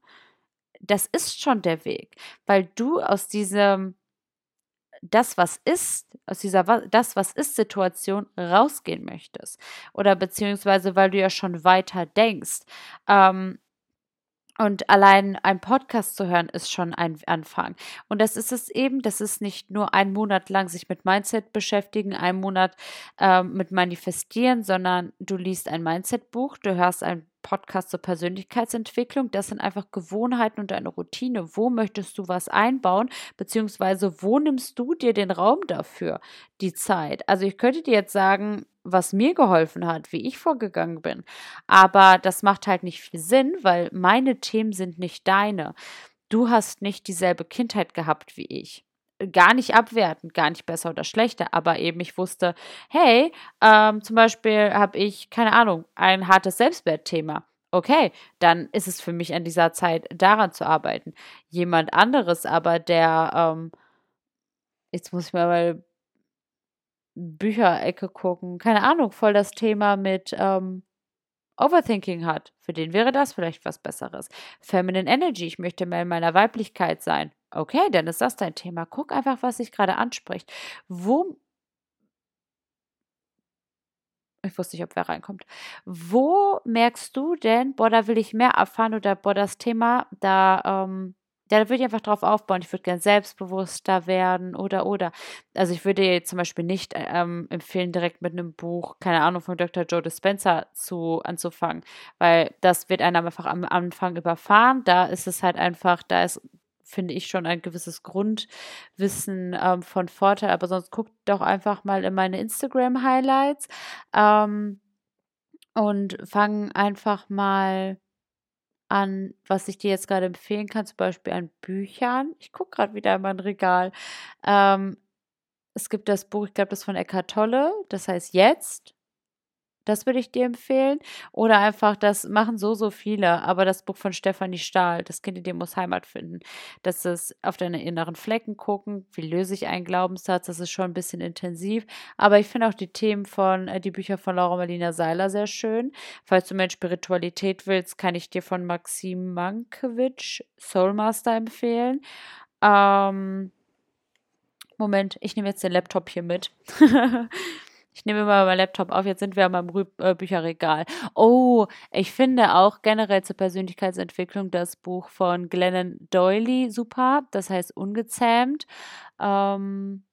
Das 0.80 1.08
ist 1.08 1.42
schon 1.42 1.62
der 1.62 1.86
Weg, 1.86 2.16
weil 2.46 2.70
du 2.76 3.00
aus 3.02 3.28
diesem 3.28 3.96
das, 5.02 5.38
was 5.38 5.60
ist, 5.66 6.08
aus 6.26 6.40
dieser 6.40 6.64
das, 6.64 7.16
was 7.16 7.32
ist 7.32 7.56
Situation 7.56 8.28
rausgehen 8.38 9.06
möchtest. 9.06 9.60
Oder 9.94 10.16
beziehungsweise, 10.16 10.96
weil 10.96 11.12
du 11.12 11.18
ja 11.18 11.30
schon 11.30 11.64
weiter 11.64 12.06
denkst. 12.06 12.62
Ähm, 13.08 13.60
und 14.58 14.90
allein 14.90 15.36
ein 15.36 15.60
Podcast 15.60 16.16
zu 16.16 16.28
hören, 16.28 16.50
ist 16.50 16.72
schon 16.72 16.94
ein 16.94 17.18
Anfang. 17.28 17.76
Und 18.08 18.20
das 18.20 18.36
ist 18.36 18.52
es 18.52 18.70
eben, 18.70 19.02
das 19.02 19.22
ist 19.22 19.40
nicht 19.40 19.70
nur 19.70 19.94
ein 19.94 20.14
Monat 20.14 20.50
lang 20.50 20.68
sich 20.68 20.90
mit 20.90 21.06
Mindset 21.06 21.54
beschäftigen, 21.54 22.16
ein 22.16 22.40
Monat 22.40 22.76
ähm, 23.20 23.54
mit 23.54 23.72
Manifestieren, 23.72 24.64
sondern 24.64 25.14
du 25.20 25.38
liest 25.38 25.70
ein 25.70 25.84
Mindset-Buch, 25.84 26.58
du 26.58 26.76
hörst 26.76 27.04
ein 27.04 27.28
Podcast 27.48 27.92
zur 27.92 28.02
Persönlichkeitsentwicklung. 28.02 29.32
Das 29.32 29.48
sind 29.48 29.62
einfach 29.62 29.90
Gewohnheiten 29.92 30.60
und 30.60 30.74
eine 30.74 30.90
Routine. 30.90 31.56
Wo 31.56 31.70
möchtest 31.70 32.18
du 32.18 32.28
was 32.28 32.50
einbauen? 32.50 33.10
Beziehungsweise 33.38 34.22
wo 34.22 34.38
nimmst 34.38 34.78
du 34.78 34.96
dir 34.96 35.14
den 35.14 35.32
Raum 35.32 35.60
dafür, 35.66 36.20
die 36.60 36.74
Zeit? 36.74 37.28
Also 37.30 37.46
ich 37.46 37.58
könnte 37.58 37.84
dir 37.84 37.94
jetzt 37.94 38.12
sagen, 38.12 38.66
was 38.84 39.14
mir 39.14 39.34
geholfen 39.34 39.88
hat, 39.88 40.12
wie 40.12 40.28
ich 40.28 40.38
vorgegangen 40.38 41.02
bin. 41.02 41.24
Aber 41.68 42.18
das 42.18 42.44
macht 42.44 42.68
halt 42.68 42.84
nicht 42.84 43.02
viel 43.02 43.20
Sinn, 43.22 43.56
weil 43.62 43.90
meine 43.94 44.42
Themen 44.42 44.74
sind 44.74 45.00
nicht 45.00 45.26
deine. 45.26 45.74
Du 46.28 46.50
hast 46.50 46.82
nicht 46.82 47.08
dieselbe 47.08 47.46
Kindheit 47.46 47.94
gehabt 47.94 48.36
wie 48.36 48.48
ich 48.48 48.87
gar 49.32 49.54
nicht 49.54 49.76
abwertend, 49.76 50.34
gar 50.34 50.50
nicht 50.50 50.66
besser 50.66 50.92
oder 50.92 51.04
schlechter, 51.04 51.48
aber 51.54 51.80
eben 51.80 52.00
ich 52.00 52.18
wusste, 52.18 52.56
hey, 52.90 53.32
ähm, 53.62 54.02
zum 54.04 54.16
Beispiel 54.16 54.74
habe 54.74 54.98
ich, 54.98 55.30
keine 55.30 55.54
Ahnung, 55.54 55.86
ein 55.96 56.28
hartes 56.28 56.58
Selbstwertthema. 56.58 57.46
Okay, 57.72 58.12
dann 58.40 58.70
ist 58.72 58.88
es 58.88 59.02
für 59.02 59.14
mich 59.14 59.34
an 59.34 59.44
dieser 59.44 59.74
Zeit 59.74 60.06
daran 60.16 60.52
zu 60.54 60.66
arbeiten. 60.66 61.14
Jemand 61.50 61.94
anderes 61.94 62.46
aber, 62.46 62.80
der, 62.80 63.32
ähm, 63.36 63.72
jetzt 64.92 65.12
muss 65.14 65.28
ich 65.28 65.34
mal 65.34 65.84
Bücherecke 67.16 68.10
gucken, 68.10 68.58
keine 68.60 68.84
Ahnung, 68.84 69.12
voll 69.12 69.34
das 69.34 69.52
Thema 69.52 69.98
mit 69.98 70.36
ähm, 70.38 70.84
Overthinking 71.58 72.26
hat. 72.26 72.54
Für 72.62 72.74
den 72.74 72.94
wäre 72.94 73.12
das 73.12 73.34
vielleicht 73.34 73.66
was 73.66 73.80
Besseres. 73.80 74.30
Feminine 74.62 75.10
Energy, 75.10 75.46
ich 75.48 75.60
möchte 75.60 75.86
mehr 75.86 76.04
in 76.04 76.08
meiner 76.08 76.34
Weiblichkeit 76.34 77.02
sein. 77.02 77.32
Okay, 77.54 77.90
dann 77.92 78.08
ist 78.08 78.22
das 78.22 78.36
dein 78.36 78.56
Thema. 78.56 78.86
Guck 78.86 79.12
einfach, 79.12 79.42
was 79.42 79.58
sich 79.58 79.72
gerade 79.72 79.96
anspricht. 79.96 80.52
Wo. 80.90 81.38
Ich 84.46 84.58
wusste 84.58 84.76
nicht, 84.78 84.84
ob 84.84 84.96
wer 84.96 85.10
reinkommt. 85.10 85.46
Wo 85.86 86.60
merkst 86.64 87.16
du 87.18 87.36
denn, 87.36 87.76
boah, 87.76 87.90
da 87.90 88.08
will 88.08 88.18
ich 88.18 88.34
mehr 88.34 88.52
erfahren 88.52 88.94
oder 88.94 89.16
boah, 89.16 89.34
das 89.34 89.58
Thema, 89.58 90.08
da 90.20 90.86
ähm, 90.86 91.16
ja, 91.50 91.60
da 91.60 91.70
würde 91.70 91.76
ich 91.76 91.84
einfach 91.84 92.02
drauf 92.02 92.24
aufbauen. 92.24 92.62
Ich 92.62 92.72
würde 92.74 92.84
gern 92.84 93.00
selbstbewusster 93.00 94.06
werden 94.06 94.54
oder 94.56 94.86
oder. 94.86 95.12
Also 95.56 95.74
ich 95.74 95.86
würde 95.86 96.04
jetzt 96.04 96.30
zum 96.30 96.38
Beispiel 96.38 96.66
nicht 96.66 96.92
ähm, 96.96 97.48
empfehlen, 97.50 97.94
direkt 97.94 98.22
mit 98.22 98.34
einem 98.34 98.54
Buch, 98.54 98.98
keine 99.00 99.22
Ahnung, 99.22 99.42
von 99.42 99.56
Dr. 99.58 99.86
Joe 99.86 100.02
Dispenza 100.02 100.68
zu 100.74 101.22
anzufangen, 101.24 101.84
weil 102.20 102.54
das 102.62 102.90
wird 102.90 103.02
einem 103.02 103.26
einfach 103.26 103.46
am 103.46 103.64
Anfang 103.64 104.18
überfahren. 104.18 104.84
Da 104.84 105.06
ist 105.06 105.26
es 105.28 105.42
halt 105.42 105.56
einfach, 105.58 106.04
da 106.04 106.24
ist 106.26 106.42
finde 106.88 107.14
ich 107.14 107.28
schon 107.28 107.46
ein 107.46 107.62
gewisses 107.62 108.02
Grundwissen 108.04 109.56
ähm, 109.60 109.82
von 109.84 110.08
Vorteil. 110.08 110.52
Aber 110.52 110.68
sonst 110.68 110.92
guckt 110.92 111.14
doch 111.26 111.42
einfach 111.42 111.84
mal 111.84 112.04
in 112.06 112.14
meine 112.14 112.40
Instagram-Highlights 112.40 113.68
ähm, 114.14 114.80
und 115.76 116.18
fang 116.24 116.72
einfach 116.72 117.30
mal 117.30 118.00
an, 118.90 119.34
was 119.46 119.68
ich 119.68 119.78
dir 119.78 119.92
jetzt 119.92 120.08
gerade 120.08 120.28
empfehlen 120.28 120.68
kann, 120.68 120.86
zum 120.86 120.98
Beispiel 120.98 121.34
an 121.34 121.52
Büchern. 121.62 122.34
Ich 122.40 122.54
gucke 122.54 122.72
gerade 122.72 122.94
wieder 122.94 123.16
in 123.16 123.22
mein 123.22 123.40
Regal. 123.40 123.92
Ähm, 124.46 124.98
es 125.74 125.90
gibt 125.90 126.10
das 126.10 126.30
Buch, 126.30 126.48
ich 126.48 126.54
glaube, 126.54 126.70
das 126.70 126.86
von 126.86 126.96
Eckhart 126.96 127.30
Tolle, 127.30 127.74
das 127.90 128.08
heißt 128.08 128.34
Jetzt. 128.34 128.97
Das 129.88 130.06
würde 130.06 130.20
ich 130.20 130.32
dir 130.32 130.46
empfehlen. 130.46 131.00
Oder 131.32 131.60
einfach, 131.60 131.96
das 131.96 132.26
machen 132.26 132.58
so, 132.58 132.74
so 132.74 132.92
viele. 132.92 133.42
Aber 133.42 133.64
das 133.64 133.84
Buch 133.84 133.96
von 133.96 134.12
Stefanie 134.12 134.58
Stahl, 134.58 135.04
das 135.04 135.22
Kind 135.22 135.38
in 135.38 135.44
dir 135.44 135.54
muss 135.54 135.78
Heimat 135.78 136.06
finden. 136.06 136.40
Das 136.84 137.06
ist 137.06 137.36
auf 137.42 137.56
deine 137.56 137.82
inneren 137.84 138.16
Flecken 138.16 138.58
gucken. 138.58 139.06
Wie 139.14 139.22
löse 139.22 139.54
ich 139.54 139.68
einen 139.68 139.86
Glaubenssatz? 139.86 140.48
Das 140.48 140.60
ist 140.60 140.72
schon 140.72 140.86
ein 140.86 140.94
bisschen 140.94 141.22
intensiv. 141.22 141.86
Aber 142.18 142.38
ich 142.38 142.48
finde 142.48 142.68
auch 142.68 142.74
die 142.74 142.92
Themen 142.92 143.26
von, 143.26 143.70
äh, 143.70 143.80
die 143.80 143.92
Bücher 143.92 144.18
von 144.18 144.36
Laura 144.36 144.58
Marlina 144.58 144.92
Seiler 144.92 145.30
sehr 145.30 145.48
schön. 145.48 145.94
Falls 146.26 146.50
du 146.50 146.56
mehr 146.56 146.70
Spiritualität 146.70 147.66
willst, 147.66 147.98
kann 147.98 148.16
ich 148.16 148.30
dir 148.30 148.42
von 148.42 148.66
Maxim 148.66 149.34
Mankiewicz 149.34 150.44
Soulmaster 150.58 151.36
empfehlen. 151.36 152.02
Ähm, 152.62 153.52
Moment, 154.78 155.18
ich 155.22 155.36
nehme 155.36 155.48
jetzt 155.50 155.64
den 155.64 155.72
Laptop 155.72 156.10
hier 156.10 156.24
mit. 156.24 156.52
Ich 157.98 158.06
nehme 158.06 158.26
mal 158.26 158.46
meinen 158.46 158.60
Laptop 158.60 158.92
auf, 158.92 159.08
jetzt 159.08 159.22
sind 159.22 159.36
wir 159.36 159.46
am 159.46 159.70
Rü 159.72 159.86
äh, 159.98 160.14
Bücherregal. 160.14 160.86
Oh, 161.16 161.66
ich 161.92 162.12
finde 162.12 162.54
auch 162.54 162.84
generell 162.84 163.24
zur 163.24 163.36
Persönlichkeitsentwicklung 163.36 164.52
das 164.52 164.76
Buch 164.76 165.10
von 165.10 165.50
Glennon 165.50 165.98
Doyley 166.12 166.70
super. 166.70 167.24
Das 167.32 167.50
heißt 167.50 167.76
Ungezähmt. 167.76 168.68
Ähm, 169.20 170.04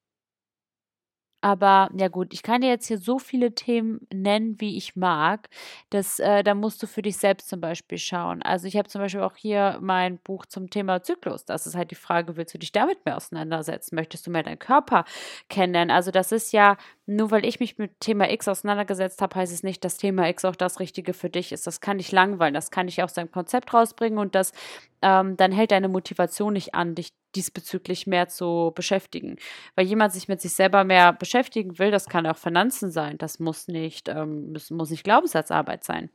aber 1.44 1.90
ja 1.94 2.08
gut, 2.08 2.32
ich 2.32 2.42
kann 2.42 2.62
dir 2.62 2.68
jetzt 2.68 2.86
hier 2.88 2.96
so 2.96 3.18
viele 3.18 3.54
Themen 3.54 4.00
nennen, 4.10 4.58
wie 4.62 4.78
ich 4.78 4.96
mag. 4.96 5.50
Das, 5.90 6.18
äh, 6.18 6.42
da 6.42 6.54
musst 6.54 6.82
du 6.82 6.86
für 6.86 7.02
dich 7.02 7.18
selbst 7.18 7.50
zum 7.50 7.60
Beispiel 7.60 7.98
schauen. 7.98 8.40
Also 8.40 8.66
ich 8.66 8.78
habe 8.78 8.88
zum 8.88 9.02
Beispiel 9.02 9.20
auch 9.20 9.36
hier 9.36 9.78
mein 9.82 10.16
Buch 10.16 10.46
zum 10.46 10.70
Thema 10.70 11.02
Zyklus. 11.02 11.44
Das 11.44 11.66
ist 11.66 11.74
halt 11.74 11.90
die 11.90 11.96
Frage, 11.96 12.38
willst 12.38 12.54
du 12.54 12.58
dich 12.58 12.72
damit 12.72 13.04
mehr 13.04 13.18
auseinandersetzen? 13.18 13.94
Möchtest 13.94 14.26
du 14.26 14.30
mehr 14.30 14.42
deinen 14.42 14.58
Körper 14.58 15.04
kennenlernen? 15.50 15.94
Also 15.94 16.10
das 16.10 16.32
ist 16.32 16.54
ja, 16.54 16.78
nur 17.04 17.30
weil 17.30 17.44
ich 17.44 17.60
mich 17.60 17.76
mit 17.76 18.00
Thema 18.00 18.30
X 18.30 18.48
auseinandergesetzt 18.48 19.20
habe, 19.20 19.36
heißt 19.36 19.52
es 19.52 19.62
nicht, 19.62 19.84
dass 19.84 19.98
Thema 19.98 20.26
X 20.30 20.46
auch 20.46 20.56
das 20.56 20.80
Richtige 20.80 21.12
für 21.12 21.28
dich 21.28 21.52
ist. 21.52 21.66
Das 21.66 21.82
kann 21.82 21.98
dich 21.98 22.10
langweilen. 22.10 22.54
Das 22.54 22.70
kann 22.70 22.86
dich 22.86 23.02
aus 23.02 23.12
deinem 23.12 23.30
Konzept 23.30 23.74
rausbringen 23.74 24.18
und 24.18 24.34
das 24.34 24.52
ähm, 25.02 25.36
dann 25.36 25.52
hält 25.52 25.72
deine 25.72 25.88
Motivation 25.88 26.54
nicht 26.54 26.74
an, 26.74 26.94
dich 26.94 27.10
diesbezüglich 27.36 28.06
mehr 28.06 28.28
zu 28.28 28.72
beschäftigen. 28.74 29.36
Weil 29.74 29.86
jemand 29.86 30.12
sich 30.12 30.28
mit 30.28 30.40
sich 30.40 30.54
selber 30.54 30.84
mehr 30.84 31.12
beschäftigen 31.12 31.78
will, 31.78 31.90
das 31.90 32.08
kann 32.08 32.26
auch 32.26 32.36
Finanzen 32.36 32.90
sein, 32.90 33.18
das 33.18 33.38
muss 33.38 33.68
nicht, 33.68 34.08
ähm, 34.08 34.52
muss, 34.52 34.70
muss 34.70 34.90
nicht 34.90 35.04
Glaubenssatzarbeit 35.04 35.84
sein. 35.84 36.10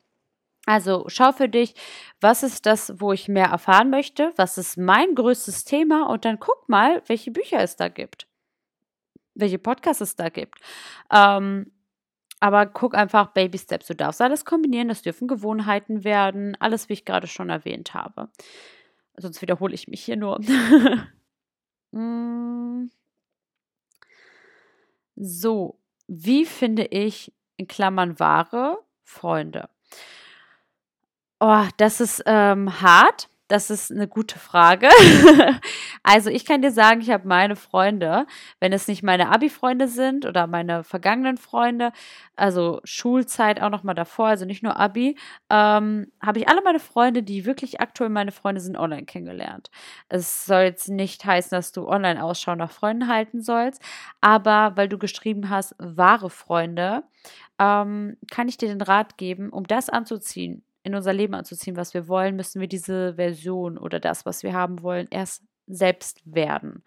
Also 0.66 1.06
schau 1.08 1.32
für 1.32 1.50
dich, 1.50 1.74
was 2.22 2.44
ist 2.44 2.66
das, 2.66 2.94
wo 3.00 3.12
ich 3.12 3.28
mehr 3.28 3.48
erfahren 3.48 3.90
möchte, 3.90 4.34
was 4.36 4.58
ist 4.58 4.78
mein 4.78 5.16
größtes 5.16 5.66
Thema 5.66 6.08
und 6.10 6.26
dann 6.26 6.40
guck 6.40 6.70
mal, 6.70 7.02
welche 7.08 7.32
Bücher 7.32 7.60
es 7.60 7.76
da 7.76 7.88
gibt, 7.88 8.28
welche 9.34 9.58
Podcasts 9.58 10.02
es 10.02 10.16
da 10.16 10.30
gibt. 10.30 10.60
Ähm, 11.12 11.72
aber 12.40 12.66
guck 12.68 12.96
einfach 12.96 13.34
Baby 13.34 13.58
Steps. 13.58 13.88
Du 13.88 13.96
darfst 13.96 14.22
alles 14.22 14.46
kombinieren, 14.46 14.88
das 14.88 15.02
dürfen 15.02 15.28
Gewohnheiten 15.28 16.04
werden, 16.04 16.56
alles, 16.60 16.88
wie 16.88 16.94
ich 16.94 17.06
gerade 17.06 17.28
schon 17.28 17.50
erwähnt 17.50 17.94
habe. 17.94 18.30
Sonst 19.20 19.42
wiederhole 19.42 19.74
ich 19.74 19.88
mich 19.88 20.04
hier 20.04 20.18
nur. 20.18 20.40
Mm. 21.92 22.92
so, 25.16 25.80
wie 26.08 26.46
finde 26.46 26.86
ich 26.86 27.34
in 27.58 27.66
Klammern 27.66 28.20
wahre 28.20 28.78
Freunde? 29.04 29.70
Oh, 31.40 31.66
das 31.78 32.00
ist 32.00 32.22
ähm, 32.28 32.80
hart. 32.80 33.28
Das 33.50 33.72
ist 33.72 33.92
eine 33.92 34.08
gute 34.08 34.38
Frage. 34.38 34.90
also 36.04 36.30
ich 36.30 36.46
kann 36.46 36.62
dir 36.62 36.70
sagen, 36.70 37.02
ich 37.02 37.10
habe 37.10 37.28
meine 37.28 37.56
Freunde, 37.56 38.28
wenn 38.60 38.72
es 38.72 38.88
nicht 38.88 39.02
meine 39.02 39.30
Abi-Freunde 39.30 39.88
sind 39.88 40.28
oder 40.28 40.46
meine 40.46 40.84
vergangenen 40.84 41.38
Freunde, 41.38 41.92
also 42.36 42.80
Schulzeit 42.84 43.60
auch 43.60 43.72
noch 43.72 43.82
mal 43.82 43.96
davor, 43.96 44.28
also 44.28 44.46
nicht 44.46 44.62
nur 44.62 44.80
Abi, 44.80 45.18
ähm, 45.50 46.12
habe 46.22 46.38
ich 46.38 46.48
alle 46.48 46.62
meine 46.62 46.80
Freunde, 46.80 47.24
die 47.24 47.46
wirklich 47.46 47.82
aktuell 47.82 48.12
meine 48.12 48.32
Freunde 48.32 48.62
sind, 48.62 48.78
online 48.78 49.06
kennengelernt. 49.06 49.72
Es 50.10 50.46
soll 50.46 50.62
jetzt 50.62 50.88
nicht 50.88 51.26
heißen, 51.26 51.50
dass 51.50 51.72
du 51.72 51.88
online 51.88 52.24
Ausschau 52.24 52.54
nach 52.54 52.72
Freunden 52.72 53.08
halten 53.08 53.42
sollst, 53.42 53.82
aber 54.22 54.74
weil 54.76 54.88
du 54.88 55.00
geschrieben 55.00 55.50
hast, 55.50 55.74
wahre 55.80 56.30
Freunde, 56.30 57.02
ähm, 57.58 58.16
kann 58.30 58.48
ich 58.48 58.58
dir 58.58 58.70
den 58.70 58.82
Rat 58.82 59.18
geben, 59.18 59.50
um 59.50 59.66
das 59.66 59.90
anzuziehen, 59.90 60.64
in 60.84 60.96
unser 60.96 61.14
Leben 61.14 61.34
anzuziehen, 61.36 61.76
was 61.78 61.94
wir 61.94 62.08
wollen, 62.08 62.36
müssen 62.36 62.62
wir 62.62 62.68
diese 62.68 63.16
Version 63.16 63.78
oder 63.78 64.00
das, 64.00 64.26
was 64.26 64.44
wir 64.44 64.54
haben 64.54 64.82
wollen, 64.82 65.08
erst 65.12 65.44
selbst 65.68 66.22
werden. 66.26 66.84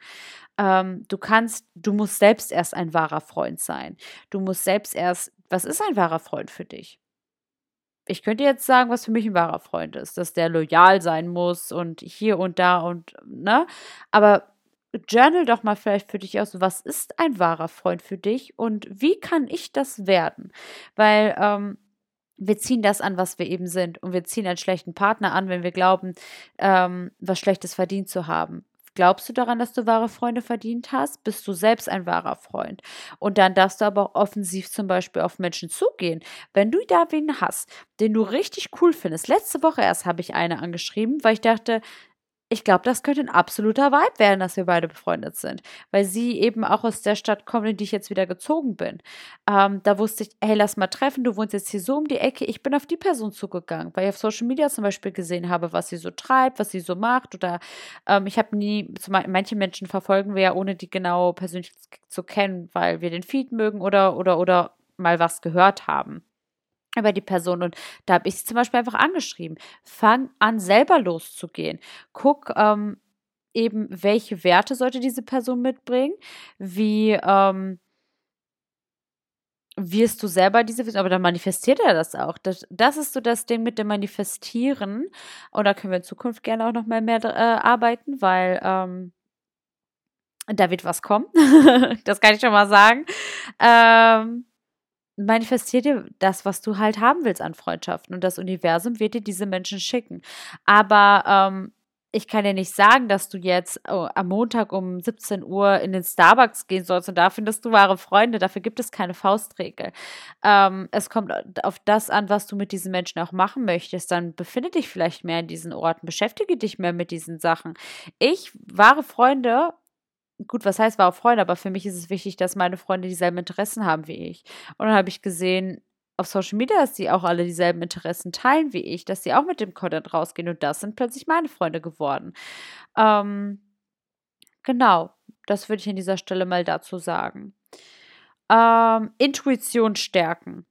Ähm, 0.58 1.04
du 1.08 1.18
kannst, 1.18 1.66
du 1.74 1.92
musst 1.92 2.18
selbst 2.18 2.52
erst 2.52 2.74
ein 2.74 2.94
wahrer 2.94 3.20
Freund 3.20 3.60
sein. 3.60 3.96
Du 4.30 4.40
musst 4.40 4.64
selbst 4.64 4.94
erst, 4.94 5.32
was 5.50 5.64
ist 5.64 5.82
ein 5.82 5.96
wahrer 5.96 6.18
Freund 6.18 6.50
für 6.50 6.64
dich? 6.64 6.98
Ich 8.08 8.22
könnte 8.22 8.42
jetzt 8.44 8.66
sagen, 8.66 8.90
was 8.90 9.04
für 9.04 9.12
mich 9.12 9.26
ein 9.26 9.34
wahrer 9.34 9.60
Freund 9.60 9.94
ist, 9.96 10.18
dass 10.18 10.32
der 10.32 10.48
loyal 10.48 11.00
sein 11.00 11.28
muss 11.28 11.70
und 11.70 12.00
hier 12.00 12.38
und 12.38 12.58
da 12.58 12.80
und, 12.80 13.14
ne? 13.24 13.66
Aber 14.10 14.48
journal 15.08 15.44
doch 15.46 15.62
mal 15.62 15.76
vielleicht 15.76 16.10
für 16.10 16.18
dich 16.18 16.40
aus, 16.40 16.60
was 16.60 16.80
ist 16.80 17.18
ein 17.18 17.38
wahrer 17.38 17.68
Freund 17.68 18.02
für 18.02 18.18
dich 18.18 18.58
und 18.58 18.86
wie 18.90 19.18
kann 19.20 19.46
ich 19.48 19.72
das 19.72 20.06
werden? 20.06 20.52
Weil, 20.96 21.34
ähm, 21.38 21.78
wir 22.46 22.58
ziehen 22.58 22.82
das 22.82 23.00
an, 23.00 23.16
was 23.16 23.38
wir 23.38 23.46
eben 23.46 23.66
sind. 23.66 24.02
Und 24.02 24.12
wir 24.12 24.24
ziehen 24.24 24.46
einen 24.46 24.56
schlechten 24.56 24.94
Partner 24.94 25.32
an, 25.32 25.48
wenn 25.48 25.62
wir 25.62 25.72
glauben, 25.72 26.14
ähm, 26.58 27.10
was 27.20 27.38
Schlechtes 27.38 27.74
verdient 27.74 28.08
zu 28.08 28.26
haben. 28.26 28.64
Glaubst 28.94 29.26
du 29.26 29.32
daran, 29.32 29.58
dass 29.58 29.72
du 29.72 29.86
wahre 29.86 30.10
Freunde 30.10 30.42
verdient 30.42 30.92
hast? 30.92 31.24
Bist 31.24 31.48
du 31.48 31.54
selbst 31.54 31.88
ein 31.88 32.04
wahrer 32.04 32.36
Freund? 32.36 32.82
Und 33.18 33.38
dann 33.38 33.54
darfst 33.54 33.80
du 33.80 33.86
aber 33.86 34.10
auch 34.10 34.14
offensiv 34.14 34.70
zum 34.70 34.86
Beispiel 34.86 35.22
auf 35.22 35.38
Menschen 35.38 35.70
zugehen. 35.70 36.20
Wenn 36.52 36.70
du 36.70 36.78
da 36.88 37.06
wen 37.08 37.40
hast, 37.40 37.70
den 38.00 38.12
du 38.12 38.20
richtig 38.22 38.68
cool 38.80 38.92
findest. 38.92 39.28
Letzte 39.28 39.62
Woche 39.62 39.80
erst 39.80 40.04
habe 40.04 40.20
ich 40.20 40.34
eine 40.34 40.60
angeschrieben, 40.60 41.24
weil 41.24 41.34
ich 41.34 41.40
dachte, 41.40 41.80
ich 42.52 42.64
glaube, 42.64 42.84
das 42.84 43.02
könnte 43.02 43.22
ein 43.22 43.28
absoluter 43.30 43.90
Vibe 43.92 44.18
werden, 44.18 44.40
dass 44.40 44.56
wir 44.56 44.66
beide 44.66 44.88
befreundet 44.88 45.36
sind, 45.36 45.62
weil 45.90 46.04
sie 46.04 46.38
eben 46.40 46.64
auch 46.64 46.84
aus 46.84 47.02
der 47.02 47.16
Stadt 47.16 47.46
kommt, 47.46 47.66
in 47.66 47.76
die 47.76 47.84
ich 47.84 47.92
jetzt 47.92 48.10
wieder 48.10 48.26
gezogen 48.26 48.76
bin. 48.76 48.98
Ähm, 49.50 49.80
da 49.82 49.98
wusste 49.98 50.24
ich, 50.24 50.30
hey, 50.42 50.54
lass 50.54 50.76
mal 50.76 50.88
treffen, 50.88 51.24
du 51.24 51.36
wohnst 51.36 51.54
jetzt 51.54 51.70
hier 51.70 51.80
so 51.80 51.96
um 51.96 52.06
die 52.06 52.18
Ecke. 52.18 52.44
Ich 52.44 52.62
bin 52.62 52.74
auf 52.74 52.86
die 52.86 52.96
Person 52.98 53.32
zugegangen, 53.32 53.92
weil 53.94 54.04
ich 54.04 54.10
auf 54.10 54.18
Social 54.18 54.46
Media 54.46 54.68
zum 54.68 54.84
Beispiel 54.84 55.12
gesehen 55.12 55.48
habe, 55.48 55.72
was 55.72 55.88
sie 55.88 55.96
so 55.96 56.10
treibt, 56.10 56.58
was 56.58 56.70
sie 56.70 56.80
so 56.80 56.94
macht. 56.94 57.34
Oder 57.34 57.58
ähm, 58.06 58.26
ich 58.26 58.38
habe 58.38 58.56
nie, 58.56 58.92
manche 59.08 59.56
Menschen 59.56 59.86
verfolgen 59.86 60.34
wir 60.34 60.42
ja, 60.42 60.54
ohne 60.54 60.74
die 60.74 60.90
genau 60.90 61.32
persönlich 61.32 61.72
zu 62.08 62.22
kennen, 62.22 62.68
weil 62.72 63.00
wir 63.00 63.10
den 63.10 63.22
Feed 63.22 63.52
mögen 63.52 63.80
oder, 63.80 64.16
oder, 64.16 64.38
oder 64.38 64.74
mal 64.98 65.18
was 65.18 65.40
gehört 65.40 65.86
haben 65.86 66.22
über 66.96 67.12
die 67.12 67.20
Person. 67.20 67.62
Und 67.62 67.76
da 68.06 68.14
habe 68.14 68.28
ich 68.28 68.36
sie 68.36 68.44
zum 68.44 68.56
Beispiel 68.56 68.78
einfach 68.78 68.94
angeschrieben. 68.94 69.58
Fang 69.84 70.30
an, 70.38 70.58
selber 70.60 70.98
loszugehen. 70.98 71.78
Guck 72.12 72.52
ähm, 72.56 72.98
eben, 73.54 73.88
welche 73.90 74.44
Werte 74.44 74.74
sollte 74.74 75.00
diese 75.00 75.22
Person 75.22 75.62
mitbringen, 75.62 76.14
wie 76.58 77.12
ähm, 77.22 77.78
wirst 79.76 80.22
du 80.22 80.26
selber 80.26 80.64
diese 80.64 80.84
Vision, 80.86 81.00
aber 81.00 81.08
dann 81.08 81.22
manifestiert 81.22 81.80
er 81.80 81.94
das 81.94 82.14
auch. 82.14 82.36
Das, 82.38 82.66
das 82.70 82.96
ist 82.96 83.12
so 83.14 83.20
das 83.20 83.46
Ding 83.46 83.62
mit 83.62 83.78
dem 83.78 83.86
Manifestieren. 83.86 85.08
Und 85.50 85.64
da 85.64 85.74
können 85.74 85.92
wir 85.92 85.98
in 85.98 86.02
Zukunft 86.02 86.42
gerne 86.42 86.66
auch 86.66 86.72
noch 86.72 86.86
mal 86.86 87.00
mehr 87.00 87.24
äh, 87.24 87.28
arbeiten, 87.28 88.20
weil 88.20 88.60
ähm, 88.62 89.12
da 90.46 90.70
wird 90.70 90.84
was 90.84 91.02
kommen. 91.02 91.26
das 92.04 92.20
kann 92.20 92.34
ich 92.34 92.40
schon 92.40 92.52
mal 92.52 92.68
sagen. 92.68 93.06
Ähm, 93.58 94.44
manifestier 95.16 95.82
dir 95.82 96.06
das, 96.18 96.44
was 96.44 96.60
du 96.60 96.78
halt 96.78 97.00
haben 97.00 97.24
willst 97.24 97.42
an 97.42 97.54
Freundschaften. 97.54 98.14
Und 98.14 98.24
das 98.24 98.38
Universum 98.38 98.98
wird 99.00 99.14
dir 99.14 99.20
diese 99.20 99.46
Menschen 99.46 99.80
schicken. 99.80 100.22
Aber 100.64 101.24
ähm, 101.26 101.72
ich 102.14 102.28
kann 102.28 102.44
dir 102.44 102.52
nicht 102.52 102.74
sagen, 102.74 103.08
dass 103.08 103.30
du 103.30 103.38
jetzt 103.38 103.80
oh, 103.88 104.06
am 104.14 104.28
Montag 104.28 104.72
um 104.72 105.00
17 105.00 105.42
Uhr 105.42 105.80
in 105.80 105.92
den 105.92 106.04
Starbucks 106.04 106.66
gehen 106.66 106.84
sollst 106.84 107.08
und 107.08 107.16
da 107.16 107.30
findest 107.30 107.64
du 107.64 107.72
wahre 107.72 107.96
Freunde. 107.96 108.38
Dafür 108.38 108.60
gibt 108.60 108.78
es 108.80 108.90
keine 108.90 109.14
Faustregel. 109.14 109.92
Ähm, 110.44 110.88
es 110.92 111.08
kommt 111.08 111.32
auf 111.64 111.78
das 111.86 112.10
an, 112.10 112.28
was 112.28 112.46
du 112.46 112.54
mit 112.54 112.70
diesen 112.70 112.92
Menschen 112.92 113.18
auch 113.20 113.32
machen 113.32 113.64
möchtest. 113.64 114.10
Dann 114.10 114.34
befinde 114.34 114.70
dich 114.70 114.88
vielleicht 114.90 115.24
mehr 115.24 115.40
in 115.40 115.46
diesen 115.46 115.72
Orten, 115.72 116.04
beschäftige 116.04 116.58
dich 116.58 116.78
mehr 116.78 116.92
mit 116.92 117.10
diesen 117.10 117.38
Sachen. 117.38 117.74
Ich, 118.18 118.52
wahre 118.54 119.02
Freunde, 119.02 119.72
gut, 120.46 120.64
was 120.64 120.78
heißt 120.78 120.98
wahre 120.98 121.12
Freunde, 121.12 121.42
aber 121.42 121.56
für 121.56 121.70
mich 121.70 121.86
ist 121.86 121.96
es 121.96 122.10
wichtig, 122.10 122.36
dass 122.36 122.56
meine 122.56 122.76
Freunde 122.76 123.08
dieselben 123.08 123.38
Interessen 123.38 123.84
haben 123.84 124.06
wie 124.06 124.28
ich. 124.28 124.44
Und 124.78 124.86
dann 124.86 124.96
habe 124.96 125.08
ich 125.08 125.22
gesehen 125.22 125.82
auf 126.16 126.26
Social 126.26 126.56
Media, 126.58 126.78
dass 126.78 126.96
sie 126.96 127.10
auch 127.10 127.24
alle 127.24 127.44
dieselben 127.44 127.82
Interessen 127.82 128.32
teilen 128.32 128.72
wie 128.72 128.82
ich, 128.82 129.04
dass 129.04 129.22
sie 129.22 129.34
auch 129.34 129.44
mit 129.44 129.60
dem 129.60 129.74
Content 129.74 130.12
rausgehen 130.12 130.48
und 130.48 130.62
das 130.62 130.80
sind 130.80 130.96
plötzlich 130.96 131.26
meine 131.26 131.48
Freunde 131.48 131.80
geworden. 131.80 132.34
Ähm, 132.96 133.60
genau, 134.62 135.10
das 135.46 135.68
würde 135.68 135.80
ich 135.80 135.88
an 135.88 135.96
dieser 135.96 136.16
Stelle 136.16 136.46
mal 136.46 136.64
dazu 136.64 136.98
sagen. 136.98 137.54
Ähm, 138.48 139.12
Intuition 139.18 139.96
stärken. 139.96 140.66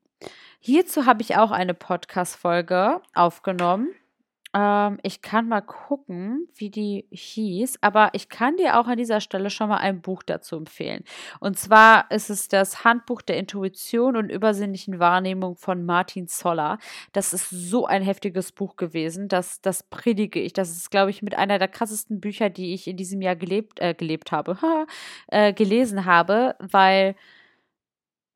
Hierzu 0.59 1.05
habe 1.05 1.23
ich 1.23 1.37
auch 1.37 1.51
eine 1.51 1.73
Podcast-Folge 1.73 3.01
aufgenommen. 3.15 3.89
Ähm, 4.53 4.99
ich 5.03 5.21
kann 5.21 5.47
mal 5.47 5.61
gucken, 5.61 6.47
wie 6.55 6.69
die 6.69 7.05
hieß, 7.11 7.77
aber 7.81 8.09
ich 8.13 8.29
kann 8.29 8.57
dir 8.57 8.79
auch 8.79 8.87
an 8.87 8.97
dieser 8.97 9.21
Stelle 9.21 9.49
schon 9.49 9.69
mal 9.69 9.77
ein 9.77 10.01
Buch 10.01 10.23
dazu 10.23 10.57
empfehlen. 10.57 11.03
Und 11.39 11.57
zwar 11.57 12.09
ist 12.11 12.29
es 12.29 12.47
das 12.47 12.83
Handbuch 12.83 13.21
der 13.21 13.37
Intuition 13.37 14.17
und 14.17 14.29
übersinnlichen 14.29 14.99
Wahrnehmung 14.99 15.55
von 15.55 15.85
Martin 15.85 16.27
Zoller. 16.27 16.79
Das 17.13 17.33
ist 17.33 17.49
so 17.49 17.85
ein 17.85 18.03
heftiges 18.03 18.51
Buch 18.51 18.75
gewesen, 18.75 19.27
das, 19.27 19.61
das 19.61 19.83
predige 19.83 20.39
ich. 20.39 20.53
Das 20.53 20.69
ist, 20.71 20.91
glaube 20.91 21.11
ich, 21.11 21.21
mit 21.21 21.35
einer 21.37 21.59
der 21.59 21.67
krassesten 21.67 22.19
Bücher, 22.19 22.49
die 22.49 22.73
ich 22.73 22.87
in 22.87 22.97
diesem 22.97 23.21
Jahr 23.21 23.35
gelebt, 23.35 23.79
äh, 23.79 23.93
gelebt 23.93 24.31
habe, 24.31 24.57
äh, 25.27 25.53
gelesen 25.53 26.05
habe, 26.05 26.55
weil 26.59 27.15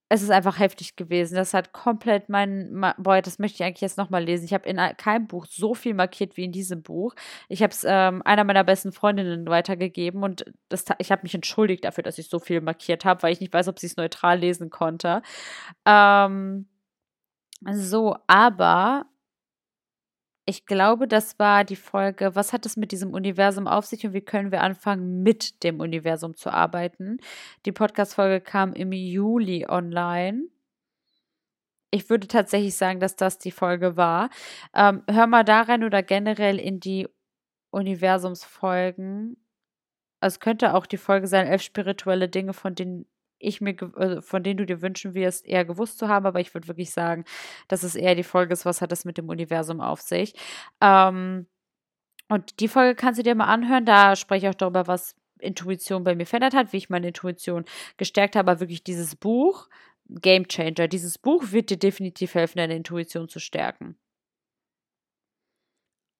es 0.07 0.21
ist 0.21 0.29
einfach 0.29 0.59
heftig 0.59 0.95
gewesen. 0.95 1.35
Das 1.35 1.53
hat 1.53 1.73
komplett 1.73 2.29
mein, 2.29 2.93
boah, 2.97 3.21
das 3.21 3.39
möchte 3.39 3.55
ich 3.55 3.63
eigentlich 3.63 3.81
jetzt 3.81 3.97
nochmal 3.97 4.23
lesen. 4.23 4.45
Ich 4.45 4.53
habe 4.53 4.69
in 4.69 4.77
keinem 4.97 5.27
Buch 5.27 5.45
so 5.49 5.73
viel 5.73 5.93
markiert 5.95 6.37
wie 6.37 6.43
in 6.45 6.51
diesem 6.51 6.83
Buch. 6.83 7.15
Ich 7.49 7.63
habe 7.63 7.71
es 7.71 7.83
ähm, 7.87 8.21
einer 8.23 8.43
meiner 8.43 8.63
besten 8.63 8.91
Freundinnen 8.91 9.47
weitergegeben 9.47 10.23
und 10.23 10.45
das, 10.69 10.85
ich 10.99 11.11
habe 11.11 11.23
mich 11.23 11.33
entschuldigt 11.33 11.85
dafür, 11.85 12.03
dass 12.03 12.19
ich 12.19 12.29
so 12.29 12.39
viel 12.39 12.61
markiert 12.61 13.03
habe, 13.03 13.23
weil 13.23 13.33
ich 13.33 13.39
nicht 13.39 13.53
weiß, 13.53 13.67
ob 13.67 13.79
sie 13.79 13.87
es 13.87 13.97
neutral 13.97 14.39
lesen 14.39 14.69
konnte. 14.69 15.21
Ähm, 15.85 16.67
so, 17.73 18.15
aber 18.27 19.05
ich 20.45 20.65
glaube, 20.65 21.07
das 21.07 21.39
war 21.39 21.63
die 21.63 21.75
Folge, 21.75 22.35
was 22.35 22.53
hat 22.53 22.65
es 22.65 22.77
mit 22.77 22.91
diesem 22.91 23.13
Universum 23.13 23.67
auf 23.67 23.85
sich 23.85 24.05
und 24.05 24.13
wie 24.13 24.21
können 24.21 24.51
wir 24.51 24.61
anfangen, 24.61 25.23
mit 25.23 25.63
dem 25.63 25.79
Universum 25.79 26.35
zu 26.35 26.51
arbeiten? 26.51 27.17
Die 27.65 27.71
Podcast-Folge 27.71 28.41
kam 28.41 28.73
im 28.73 28.91
Juli 28.91 29.65
online. 29.67 30.43
Ich 31.91 32.09
würde 32.09 32.27
tatsächlich 32.27 32.75
sagen, 32.75 32.99
dass 32.99 33.15
das 33.15 33.39
die 33.39 33.51
Folge 33.51 33.97
war. 33.97 34.29
Ähm, 34.75 35.03
hör 35.09 35.27
mal 35.27 35.43
da 35.43 35.61
rein 35.61 35.83
oder 35.83 36.03
generell 36.03 36.59
in 36.59 36.79
die 36.79 37.07
Universumsfolgen. 37.71 39.37
Es 40.21 40.39
könnte 40.39 40.73
auch 40.75 40.85
die 40.85 40.97
Folge 40.97 41.27
sein, 41.27 41.47
elf 41.47 41.61
spirituelle 41.63 42.29
Dinge, 42.29 42.53
von 42.53 42.75
denen 42.75 43.05
ich 43.39 43.61
mir, 43.61 43.75
also 43.95 44.21
von 44.21 44.43
denen 44.43 44.57
du 44.57 44.65
dir 44.65 44.81
wünschen 44.81 45.13
wirst, 45.13 45.45
eher 45.45 45.65
gewusst 45.65 45.97
zu 45.99 46.07
haben, 46.07 46.25
aber 46.25 46.39
ich 46.39 46.53
würde 46.53 46.67
wirklich 46.67 46.91
sagen, 46.91 47.25
dass 47.67 47.83
es 47.83 47.95
eher 47.95 48.15
die 48.15 48.23
Folge 48.23 48.53
ist, 48.53 48.65
was 48.65 48.81
hat 48.81 48.91
es 48.91 49.05
mit 49.05 49.17
dem 49.17 49.29
Universum 49.29 49.81
auf 49.81 50.01
sich. 50.01 50.33
Ähm, 50.81 51.47
und 52.29 52.59
die 52.59 52.67
Folge 52.67 52.95
kannst 52.95 53.19
du 53.19 53.23
dir 53.23 53.35
mal 53.35 53.45
anhören, 53.45 53.85
da 53.85 54.15
spreche 54.15 54.47
ich 54.47 54.49
auch 54.49 54.57
darüber, 54.57 54.87
was 54.87 55.15
Intuition 55.39 56.03
bei 56.03 56.15
mir 56.15 56.25
verändert 56.25 56.55
hat, 56.55 56.73
wie 56.73 56.77
ich 56.77 56.89
meine 56.89 57.07
Intuition 57.07 57.65
gestärkt 57.97 58.35
habe, 58.35 58.51
aber 58.51 58.59
wirklich 58.61 58.83
dieses 58.83 59.15
Buch, 59.15 59.67
Game 60.09 60.47
Changer, 60.47 60.87
dieses 60.87 61.17
Buch 61.17 61.51
wird 61.51 61.69
dir 61.69 61.77
definitiv 61.77 62.35
helfen, 62.35 62.57
deine 62.57 62.75
Intuition 62.75 63.27
zu 63.27 63.39
stärken. 63.39 63.97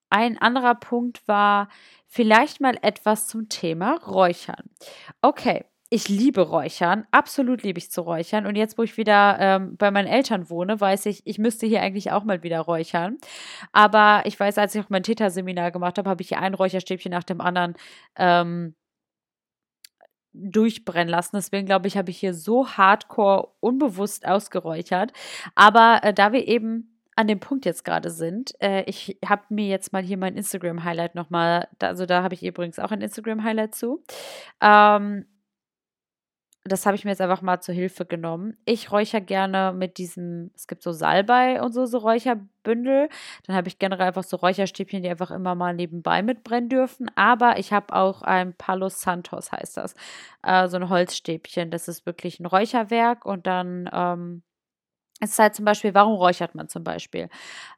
Ein 0.10 0.38
anderer 0.38 0.75
Punkt 0.75 1.28
war 1.28 1.67
vielleicht 2.08 2.62
mal 2.62 2.78
etwas 2.82 3.28
zum 3.28 3.49
Thema 3.49 3.97
Räuchern. 4.06 4.69
Okay, 5.21 5.65
ich 5.89 6.10
liebe 6.10 6.41
Räuchern, 6.41 7.06
absolut 7.12 7.62
liebe 7.63 7.78
ich 7.78 7.91
zu 7.91 8.02
räuchern. 8.02 8.45
Und 8.48 8.56
jetzt, 8.56 8.78
wo 8.78 8.84
ich 8.84 8.98
wieder 8.98 9.38
ähm, 9.39 9.78
bei 9.78 9.91
meinen 9.91 10.08
Eltern 10.08 10.50
wohne, 10.50 10.82
weiß 10.82 11.06
ich, 11.06 11.21
ich 11.26 11.38
müsste 11.38 11.67
hier 11.67 11.82
eigentlich 11.82 12.12
auch 12.12 12.24
mal 12.24 12.41
wieder 12.43 12.62
räuchern. 12.62 13.17
Aber 13.71 14.24
ich 14.26 14.39
weiß, 14.39 14.58
als 14.58 14.74
ich 14.74 14.84
auch 14.84 14.89
mein 14.89 15.04
Täterseminar 15.04 15.71
gemacht 15.71 15.98
habe, 15.98 16.10
habe 16.10 16.21
ich 16.24 16.30
hier 16.30 16.39
ein 16.39 16.56
Räucherstäbchen 16.56 17.12
nach 17.12 17.24
dem 17.24 17.39
anderen 17.39 17.76
ähm, 18.15 18.76
durchbrennen 20.34 21.10
lassen. 21.10 21.36
Deswegen 21.36 21.65
glaube 21.65 21.88
ich, 21.88 21.98
habe 21.98 22.10
ich 22.10 22.17
hier 22.17 22.34
so 22.34 22.67
hardcore 22.67 23.50
unbewusst 23.60 24.28
ausgeräuchert. 24.28 25.13
Aber 25.54 26.00
äh, 26.04 26.13
da 26.13 26.34
wir 26.34 26.48
eben 26.48 27.00
an 27.15 27.28
dem 27.28 27.39
Punkt 27.39 27.65
jetzt 27.65 27.86
gerade 27.86 28.10
sind, 28.10 28.54
äh, 28.60 28.84
ich 28.84 29.17
habe 29.26 29.43
mir 29.50 29.67
jetzt 29.67 29.93
mal 29.93 30.04
hier 30.04 30.17
mein 30.17 30.36
Instagram-Highlight 30.36 31.15
nochmal, 31.15 31.67
also 31.80 32.06
da 32.06 32.24
habe 32.24 32.34
ich 32.34 32.43
übrigens 32.43 32.80
auch 32.80 32.91
ein 32.91 33.02
Instagram-Highlight 33.02 33.74
zu. 33.76 34.04
Ähm, 34.62 35.26
das 36.67 36.88
habe 36.88 36.95
ich 36.95 37.06
mir 37.06 37.12
jetzt 37.12 37.21
einfach 37.21 37.43
mal 37.43 37.62
zur 37.62 37.75
Hilfe 37.75 38.06
genommen. 38.06 38.58
Ich 38.65 38.91
räuchere 38.91 39.21
gerne 39.21 39.71
mit 39.71 39.99
diesem, 39.99 40.49
es 40.56 40.65
gibt 40.65 40.82
so 40.82 40.91
Salbei 40.91 41.62
und 41.62 41.73
so, 41.73 41.86
so 41.86 41.99
Räucherbündel. 41.99 43.08
Dann 43.45 43.56
habe 43.56 43.67
ich 43.67 43.78
generell 43.78 44.08
einfach 44.08 44.23
so 44.23 44.38
Räucherstäbchen, 44.38 45.04
die 45.04 45.10
einfach 45.10 45.30
immer 45.30 45.54
mal 45.54 45.75
nebenbei 45.75 46.23
mitbrennen 46.23 46.67
dürfen. 46.67 47.12
Aber 47.15 47.60
ich 47.60 47.71
habe 47.71 47.93
auch 47.93 48.23
ein 48.23 48.56
Palo 48.56 48.89
Santos, 48.89 49.51
heißt 49.51 49.78
das. 49.78 49.93
Äh, 50.41 50.67
so 50.67 50.78
ein 50.78 50.89
Holzstäbchen. 50.89 51.69
Das 51.69 51.88
ist 51.88 52.08
wirklich 52.08 52.39
ein 52.39 52.47
Räucherwerk. 52.47 53.25
Und 53.25 53.45
dann 53.45 53.88
ähm, 53.93 54.41
ist 55.21 55.38
halt 55.38 55.54
zum 55.56 55.65
Beispiel, 55.65 55.93
warum 55.93 56.15
räuchert 56.15 56.56
man 56.56 56.67
zum 56.67 56.84
Beispiel? 56.84 57.30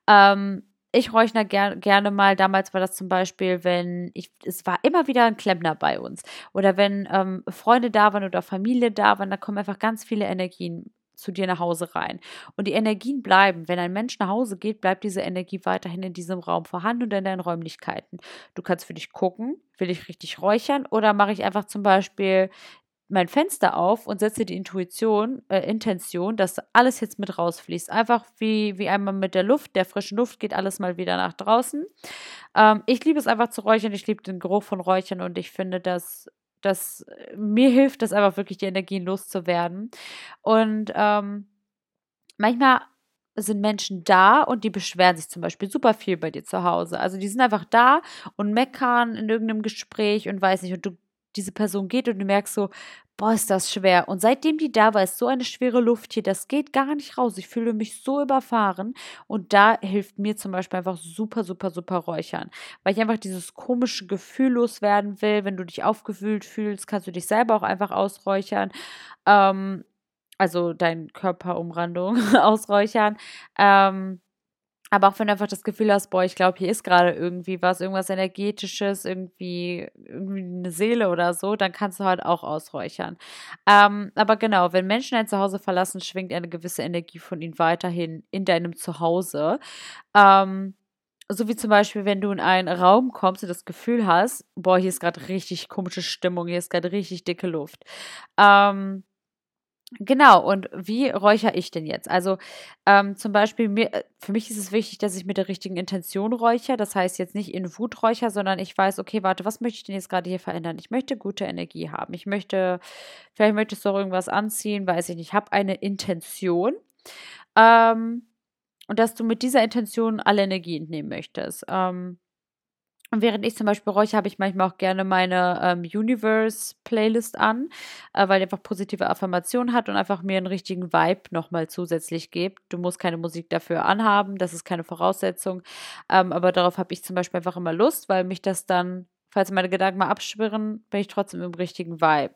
Ähm, 0.08 0.64
ich 0.92 1.14
räuchne 1.14 1.46
ger 1.46 1.76
gerne 1.76 2.12
mal, 2.12 2.36
damals 2.36 2.74
war 2.74 2.82
das 2.82 2.96
zum 2.96 3.10
Beispiel, 3.10 3.64
wenn 3.64 4.12
ich, 4.14 4.32
es 4.46 4.66
war 4.66 4.80
immer 4.84 5.08
wieder 5.08 5.26
ein 5.26 5.38
Klempner 5.38 5.76
bei 5.76 6.00
uns. 6.00 6.22
Oder 6.54 6.78
wenn 6.78 7.08
ähm, 7.12 7.44
Freunde 7.50 7.92
da 7.92 8.14
waren 8.14 8.24
oder 8.24 8.42
Familie 8.42 8.92
da 8.92 9.20
waren, 9.20 9.30
da 9.30 9.38
kommen 9.38 9.58
einfach 9.58 9.80
ganz 9.80 10.04
viele 10.04 10.26
Energien 10.26 10.92
zu 11.18 11.32
dir 11.32 11.48
nach 11.48 11.60
Hause 11.60 11.94
rein. 11.96 12.20
Und 12.56 12.68
die 12.68 12.74
Energien 12.74 13.24
bleiben. 13.24 13.68
Wenn 13.68 13.80
ein 13.80 13.92
Mensch 13.92 14.20
nach 14.20 14.30
Hause 14.30 14.58
geht, 14.58 14.82
bleibt 14.82 15.04
diese 15.04 15.22
Energie 15.22 15.60
weiterhin 15.64 16.04
in 16.04 16.14
diesem 16.14 16.40
Raum 16.40 16.66
vorhanden 16.66 17.04
und 17.04 17.14
in 17.14 17.26
deinen 17.26 17.40
Räumlichkeiten. 17.40 18.20
Du 18.54 18.62
kannst 18.62 18.86
für 18.86 18.94
dich 18.94 19.12
gucken, 19.12 19.58
will 19.78 19.90
ich 19.90 20.08
richtig 20.08 20.40
räuchern 20.42 20.86
oder 20.90 21.14
mache 21.14 21.32
ich 21.32 21.44
einfach 21.44 21.66
zum 21.66 21.84
Beispiel 21.84 22.50
mein 23.10 23.28
Fenster 23.28 23.78
auf 23.78 24.06
und 24.08 24.20
setze 24.20 24.46
die 24.46 24.56
Intuition, 24.56 25.42
äh, 25.50 25.70
Intention, 25.70 26.36
dass 26.36 26.58
alles 26.74 27.00
jetzt 27.00 27.20
mit 27.20 27.38
rausfließt. 27.38 27.90
Einfach 27.90 28.26
wie, 28.38 28.78
wie 28.78 28.90
einmal 28.90 29.14
mit 29.14 29.34
der 29.34 29.44
Luft, 29.44 29.76
der 29.76 29.86
frischen 29.86 30.18
Luft 30.18 30.40
geht 30.40 30.54
alles 30.54 30.80
mal 30.80 30.98
wieder 30.98 31.16
nach 31.16 31.34
draußen. 31.34 31.86
Ähm, 32.56 32.84
ich 32.86 33.04
liebe 33.06 33.20
es 33.20 33.28
einfach 33.28 33.50
zu 33.50 33.62
räuchern, 33.62 33.94
ich 33.94 34.08
liebe 34.08 34.24
den 34.24 34.40
Geruch 34.40 34.64
von 34.64 34.82
Räuchern 34.82 35.22
und 35.22 35.38
ich 35.38 35.52
finde, 35.52 35.80
dass 35.80 36.30
das 36.62 37.06
mir 37.36 37.70
hilft, 37.70 38.02
das 38.02 38.14
einfach 38.14 38.36
wirklich 38.36 38.58
die 38.58 38.66
Energien 38.66 39.06
loszuwerden. 39.06 39.92
Und 40.42 40.92
ähm, 40.96 41.48
manchmal 42.38 42.82
sind 43.36 43.62
Menschen 43.62 44.04
da 44.04 44.42
und 44.42 44.64
die 44.64 44.70
beschweren 44.70 45.16
sich 45.16 45.30
zum 45.30 45.42
Beispiel 45.42 45.70
super 45.70 45.94
viel 45.94 46.18
bei 46.18 46.32
dir 46.32 46.44
zu 46.44 46.64
Hause. 46.64 47.00
Also 47.00 47.18
die 47.18 47.28
sind 47.28 47.40
einfach 47.40 47.66
da 47.66 48.02
und 48.36 48.52
meckern 48.52 49.16
in 49.16 49.30
irgendeinem 49.30 49.62
Gespräch 49.62 50.28
und 50.28 50.42
weiß 50.42 50.64
nicht, 50.64 50.74
und 50.74 50.86
du, 50.86 50.98
diese 51.36 51.52
Person 51.52 51.88
geht 51.88 52.08
und 52.08 52.20
du 52.20 52.26
merkst 52.26 52.54
so, 52.54 52.70
boah, 53.18 53.34
ist 53.34 53.50
das 53.50 53.72
schwer. 53.72 54.08
Und 54.08 54.22
seitdem 54.22 54.58
die 54.58 54.72
da 54.72 54.94
war, 54.94 55.04
ist 55.04 55.18
so 55.18 55.28
eine 55.28 55.44
schwere 55.44 55.82
Luft 55.82 56.14
hier, 56.14 56.24
das 56.24 56.48
geht 56.48 56.72
gar 56.72 56.96
nicht 56.96 57.18
raus. 57.18 57.38
Ich 57.38 57.48
fühle 57.48 57.74
mich 57.74 58.02
so 58.04 58.22
überfahren. 58.22 58.94
Und 59.26 59.54
da 59.54 59.80
hilft 59.82 60.20
mir 60.20 60.38
zum 60.38 60.52
Beispiel 60.52 60.78
einfach 60.78 60.98
super, 60.98 61.44
super, 61.44 61.72
super 61.72 61.98
Räuchern. 61.98 62.52
Weil 62.84 62.94
ich 62.94 63.02
einfach 63.02 63.18
dieses 63.18 63.56
komische 63.56 64.06
Gefühl 64.08 64.54
loswerden 64.54 65.22
will. 65.22 65.44
Wenn 65.46 65.58
du 65.58 65.66
dich 65.66 65.84
aufgewühlt 65.84 66.46
fühlst, 66.46 66.88
kannst 66.88 67.08
du 67.08 67.12
dich 67.12 67.26
selber 67.28 67.56
auch 67.56 67.64
einfach 67.64 67.92
ausräuchern. 67.92 68.72
Ähm, 69.26 69.84
also 70.38 70.74
dein 70.74 71.12
Körperumrandung 71.14 72.18
ausräuchern. 72.36 73.18
Ähm, 73.58 74.22
aber 74.90 75.08
auch 75.08 75.20
wenn 75.20 75.28
du 75.28 75.34
einfach 75.34 75.48
das 75.48 75.64
Gefühl 75.64 75.92
hast, 75.92 76.10
boah, 76.10 76.24
ich 76.24 76.36
glaube, 76.36 76.58
hier 76.58 76.70
ist 76.70 76.84
gerade 76.84 77.12
irgendwie 77.12 77.62
was, 77.62 77.82
irgendwas 77.82 78.10
Energetisches, 78.10 79.06
irgendwie, 79.06 79.88
irgendwie 80.06 80.42
eine 80.42 80.72
Seele 80.72 81.10
oder 81.10 81.34
so, 81.34 81.56
dann 81.56 81.72
kannst 81.72 82.00
du 82.00 82.06
halt 82.06 82.24
auch 82.24 82.44
ausräuchern. 82.44 83.18
Ähm, 83.68 84.12
aber 84.16 84.38
genau, 84.38 84.74
wenn 84.74 84.88
Menschen 84.88 85.16
dein 85.16 85.28
Zuhause 85.28 85.60
verlassen, 85.60 86.02
schwingt 86.02 86.32
eine 86.34 86.50
gewisse 86.50 86.84
Energie 86.84 87.20
von 87.20 87.42
ihnen 87.42 87.60
weiterhin 87.60 88.24
in 88.32 88.46
deinem 88.46 88.76
Zuhause. 88.76 89.60
Ähm, 90.16 90.76
so 91.30 91.48
wie 91.48 91.56
zum 91.56 91.70
Beispiel, 91.70 92.06
wenn 92.06 92.22
du 92.22 92.32
in 92.32 92.40
einen 92.40 92.70
Raum 92.70 93.12
kommst 93.12 93.44
und 93.44 93.50
das 93.50 93.66
Gefühl 93.66 94.08
hast, 94.08 94.46
boah, 94.56 94.78
hier 94.78 94.90
ist 94.90 95.02
gerade 95.02 95.28
richtig 95.28 95.68
komische 95.68 96.02
Stimmung, 96.02 96.48
hier 96.48 96.58
ist 96.58 96.70
gerade 96.70 96.92
richtig 96.92 97.26
dicke 97.26 97.48
Luft. 97.48 97.84
Ähm, 98.38 99.04
Genau, 100.00 100.46
und 100.46 100.68
wie 100.74 101.10
räuchere 101.10 101.56
ich 101.56 101.72
denn 101.72 101.86
jetzt? 101.86 102.10
Also 102.10 102.38
ähm, 102.86 103.16
zum 103.16 103.32
Beispiel, 103.32 103.70
mir, 103.70 103.94
äh, 103.94 104.04
für 104.20 104.34
mich 104.34 104.52
ist 104.52 104.58
es 104.58 104.74
wichtig, 104.74 104.98
dass 104.98 105.16
ich 105.16 105.26
mit 105.26 105.38
der 105.38 105.48
richtigen 105.48 105.78
Intention 105.78 106.34
räuchere. 106.34 106.76
Das 106.76 106.94
heißt 106.94 107.18
jetzt 107.20 107.36
nicht 107.36 107.54
in 107.54 107.78
Wut 107.78 108.04
räuchere, 108.04 108.30
sondern 108.30 108.60
ich 108.60 108.78
weiß, 108.78 109.00
okay, 109.00 109.24
warte, 109.24 109.46
was 109.46 109.62
möchte 109.62 109.78
ich 109.78 109.84
denn 109.86 109.96
jetzt 109.96 110.10
gerade 110.10 110.30
hier 110.30 110.42
verändern? 110.42 110.78
Ich 110.78 110.92
möchte 110.92 111.16
gute 111.16 111.46
Energie 111.46 111.90
haben. 111.90 112.14
Ich 112.14 112.26
möchte, 112.26 112.82
vielleicht 113.34 113.56
möchtest 113.56 113.86
du 113.86 113.90
auch 113.90 113.96
irgendwas 113.98 114.28
anziehen, 114.28 114.86
weiß 114.86 115.08
ich 115.08 115.16
nicht. 115.16 115.28
Ich 115.30 115.34
habe 115.34 115.54
eine 115.54 115.76
Intention. 115.76 116.74
Ähm, 117.56 118.24
und 118.88 119.00
dass 119.00 119.16
du 119.16 119.24
mit 119.24 119.42
dieser 119.42 119.64
Intention 119.64 120.20
alle 120.20 120.44
Energie 120.44 120.78
entnehmen 120.78 121.10
möchtest. 121.10 121.66
Ähm, 121.70 122.20
und 123.12 123.22
während 123.22 123.46
ich 123.46 123.56
zum 123.56 123.66
Beispiel 123.66 123.94
räuche, 123.94 124.18
habe 124.18 124.28
ich 124.28 124.38
manchmal 124.38 124.68
auch 124.70 124.78
gerne 124.78 125.06
meine 125.06 125.60
ähm, 125.64 125.82
Universe-Playlist 125.82 127.38
an, 127.40 127.70
äh, 128.14 128.28
weil 128.28 128.40
die 128.40 128.44
einfach 128.44 128.62
positive 128.62 129.10
Affirmationen 129.10 129.74
hat 129.74 129.88
und 129.88 129.96
einfach 129.96 130.24
mir 130.24 130.38
einen 130.38 130.48
richtigen 130.48 130.92
Vibe 130.92 131.22
nochmal 131.32 131.68
zusätzlich 131.68 132.32
gibt. 132.32 132.62
Du 132.70 132.78
musst 132.78 133.00
keine 133.00 133.18
Musik 133.18 133.50
dafür 133.50 133.86
anhaben, 133.86 134.38
das 134.38 134.54
ist 134.54 134.66
keine 134.66 134.84
Voraussetzung. 134.84 135.62
Ähm, 136.10 136.34
aber 136.34 136.52
darauf 136.52 136.78
habe 136.78 136.94
ich 136.94 137.04
zum 137.04 137.16
Beispiel 137.16 137.38
einfach 137.38 137.56
immer 137.56 137.72
Lust, 137.74 138.10
weil 138.10 138.26
mich 138.26 138.42
das 138.42 138.66
dann, 138.66 139.08
falls 139.32 139.52
meine 139.52 139.70
Gedanken 139.70 140.00
mal 140.00 140.10
abschwirren, 140.10 140.84
bin 140.90 141.00
ich 141.00 141.08
trotzdem 141.08 141.42
im 141.42 141.54
richtigen 141.54 142.02
Vibe. 142.02 142.36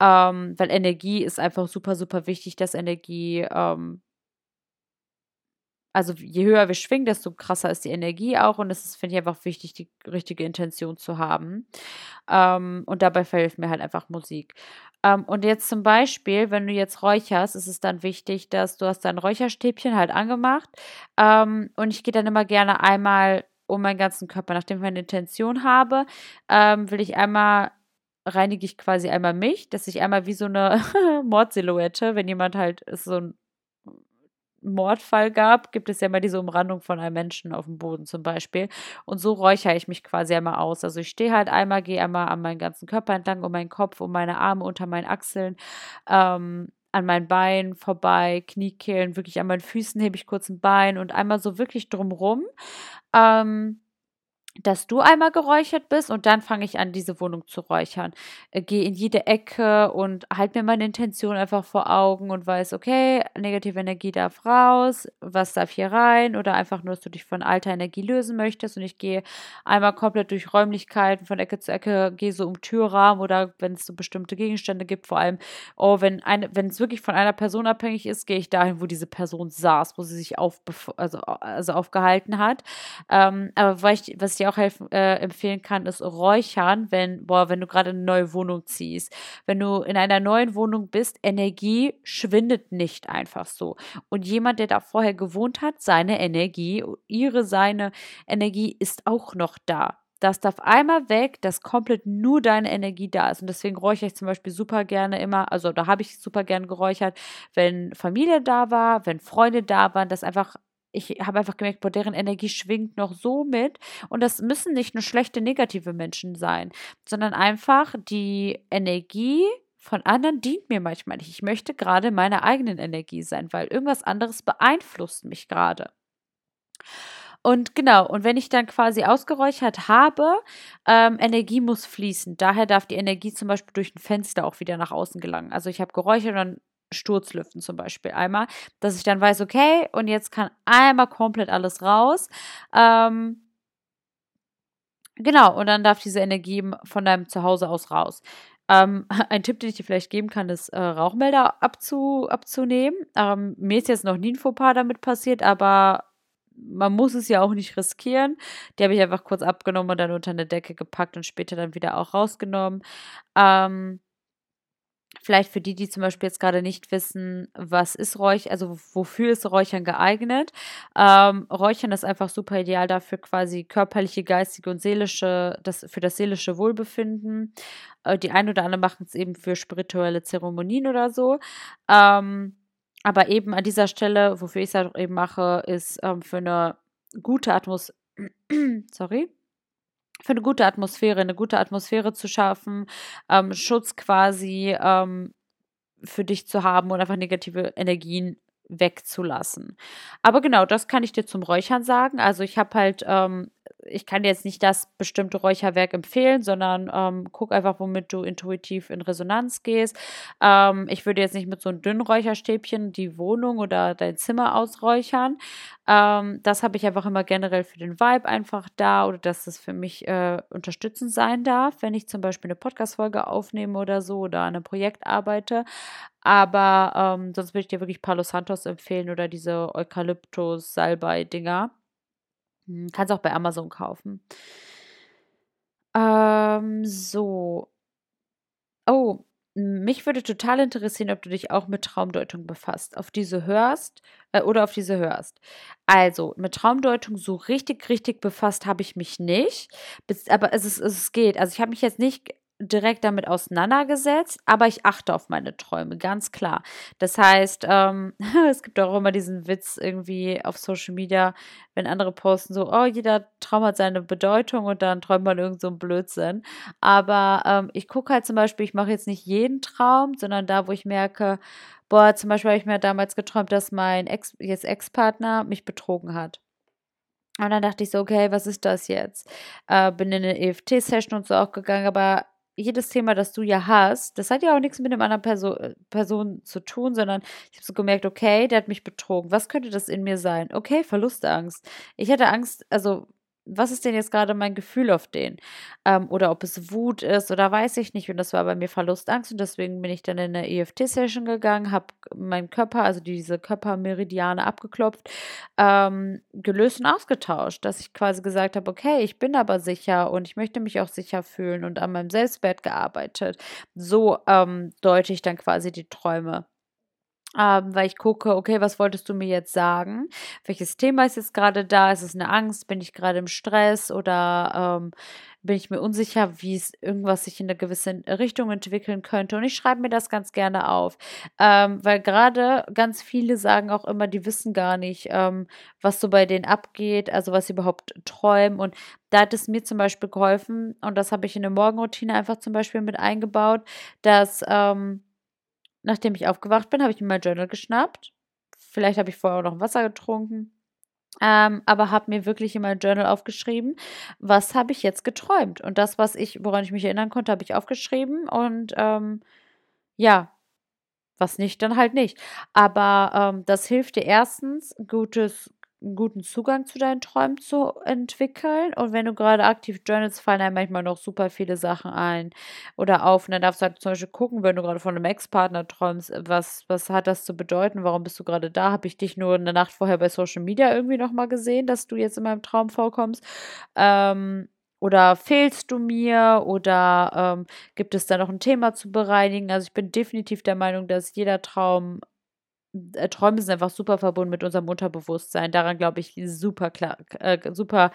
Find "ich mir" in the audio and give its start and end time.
272.58-272.78, 325.56-325.80, 346.92-347.06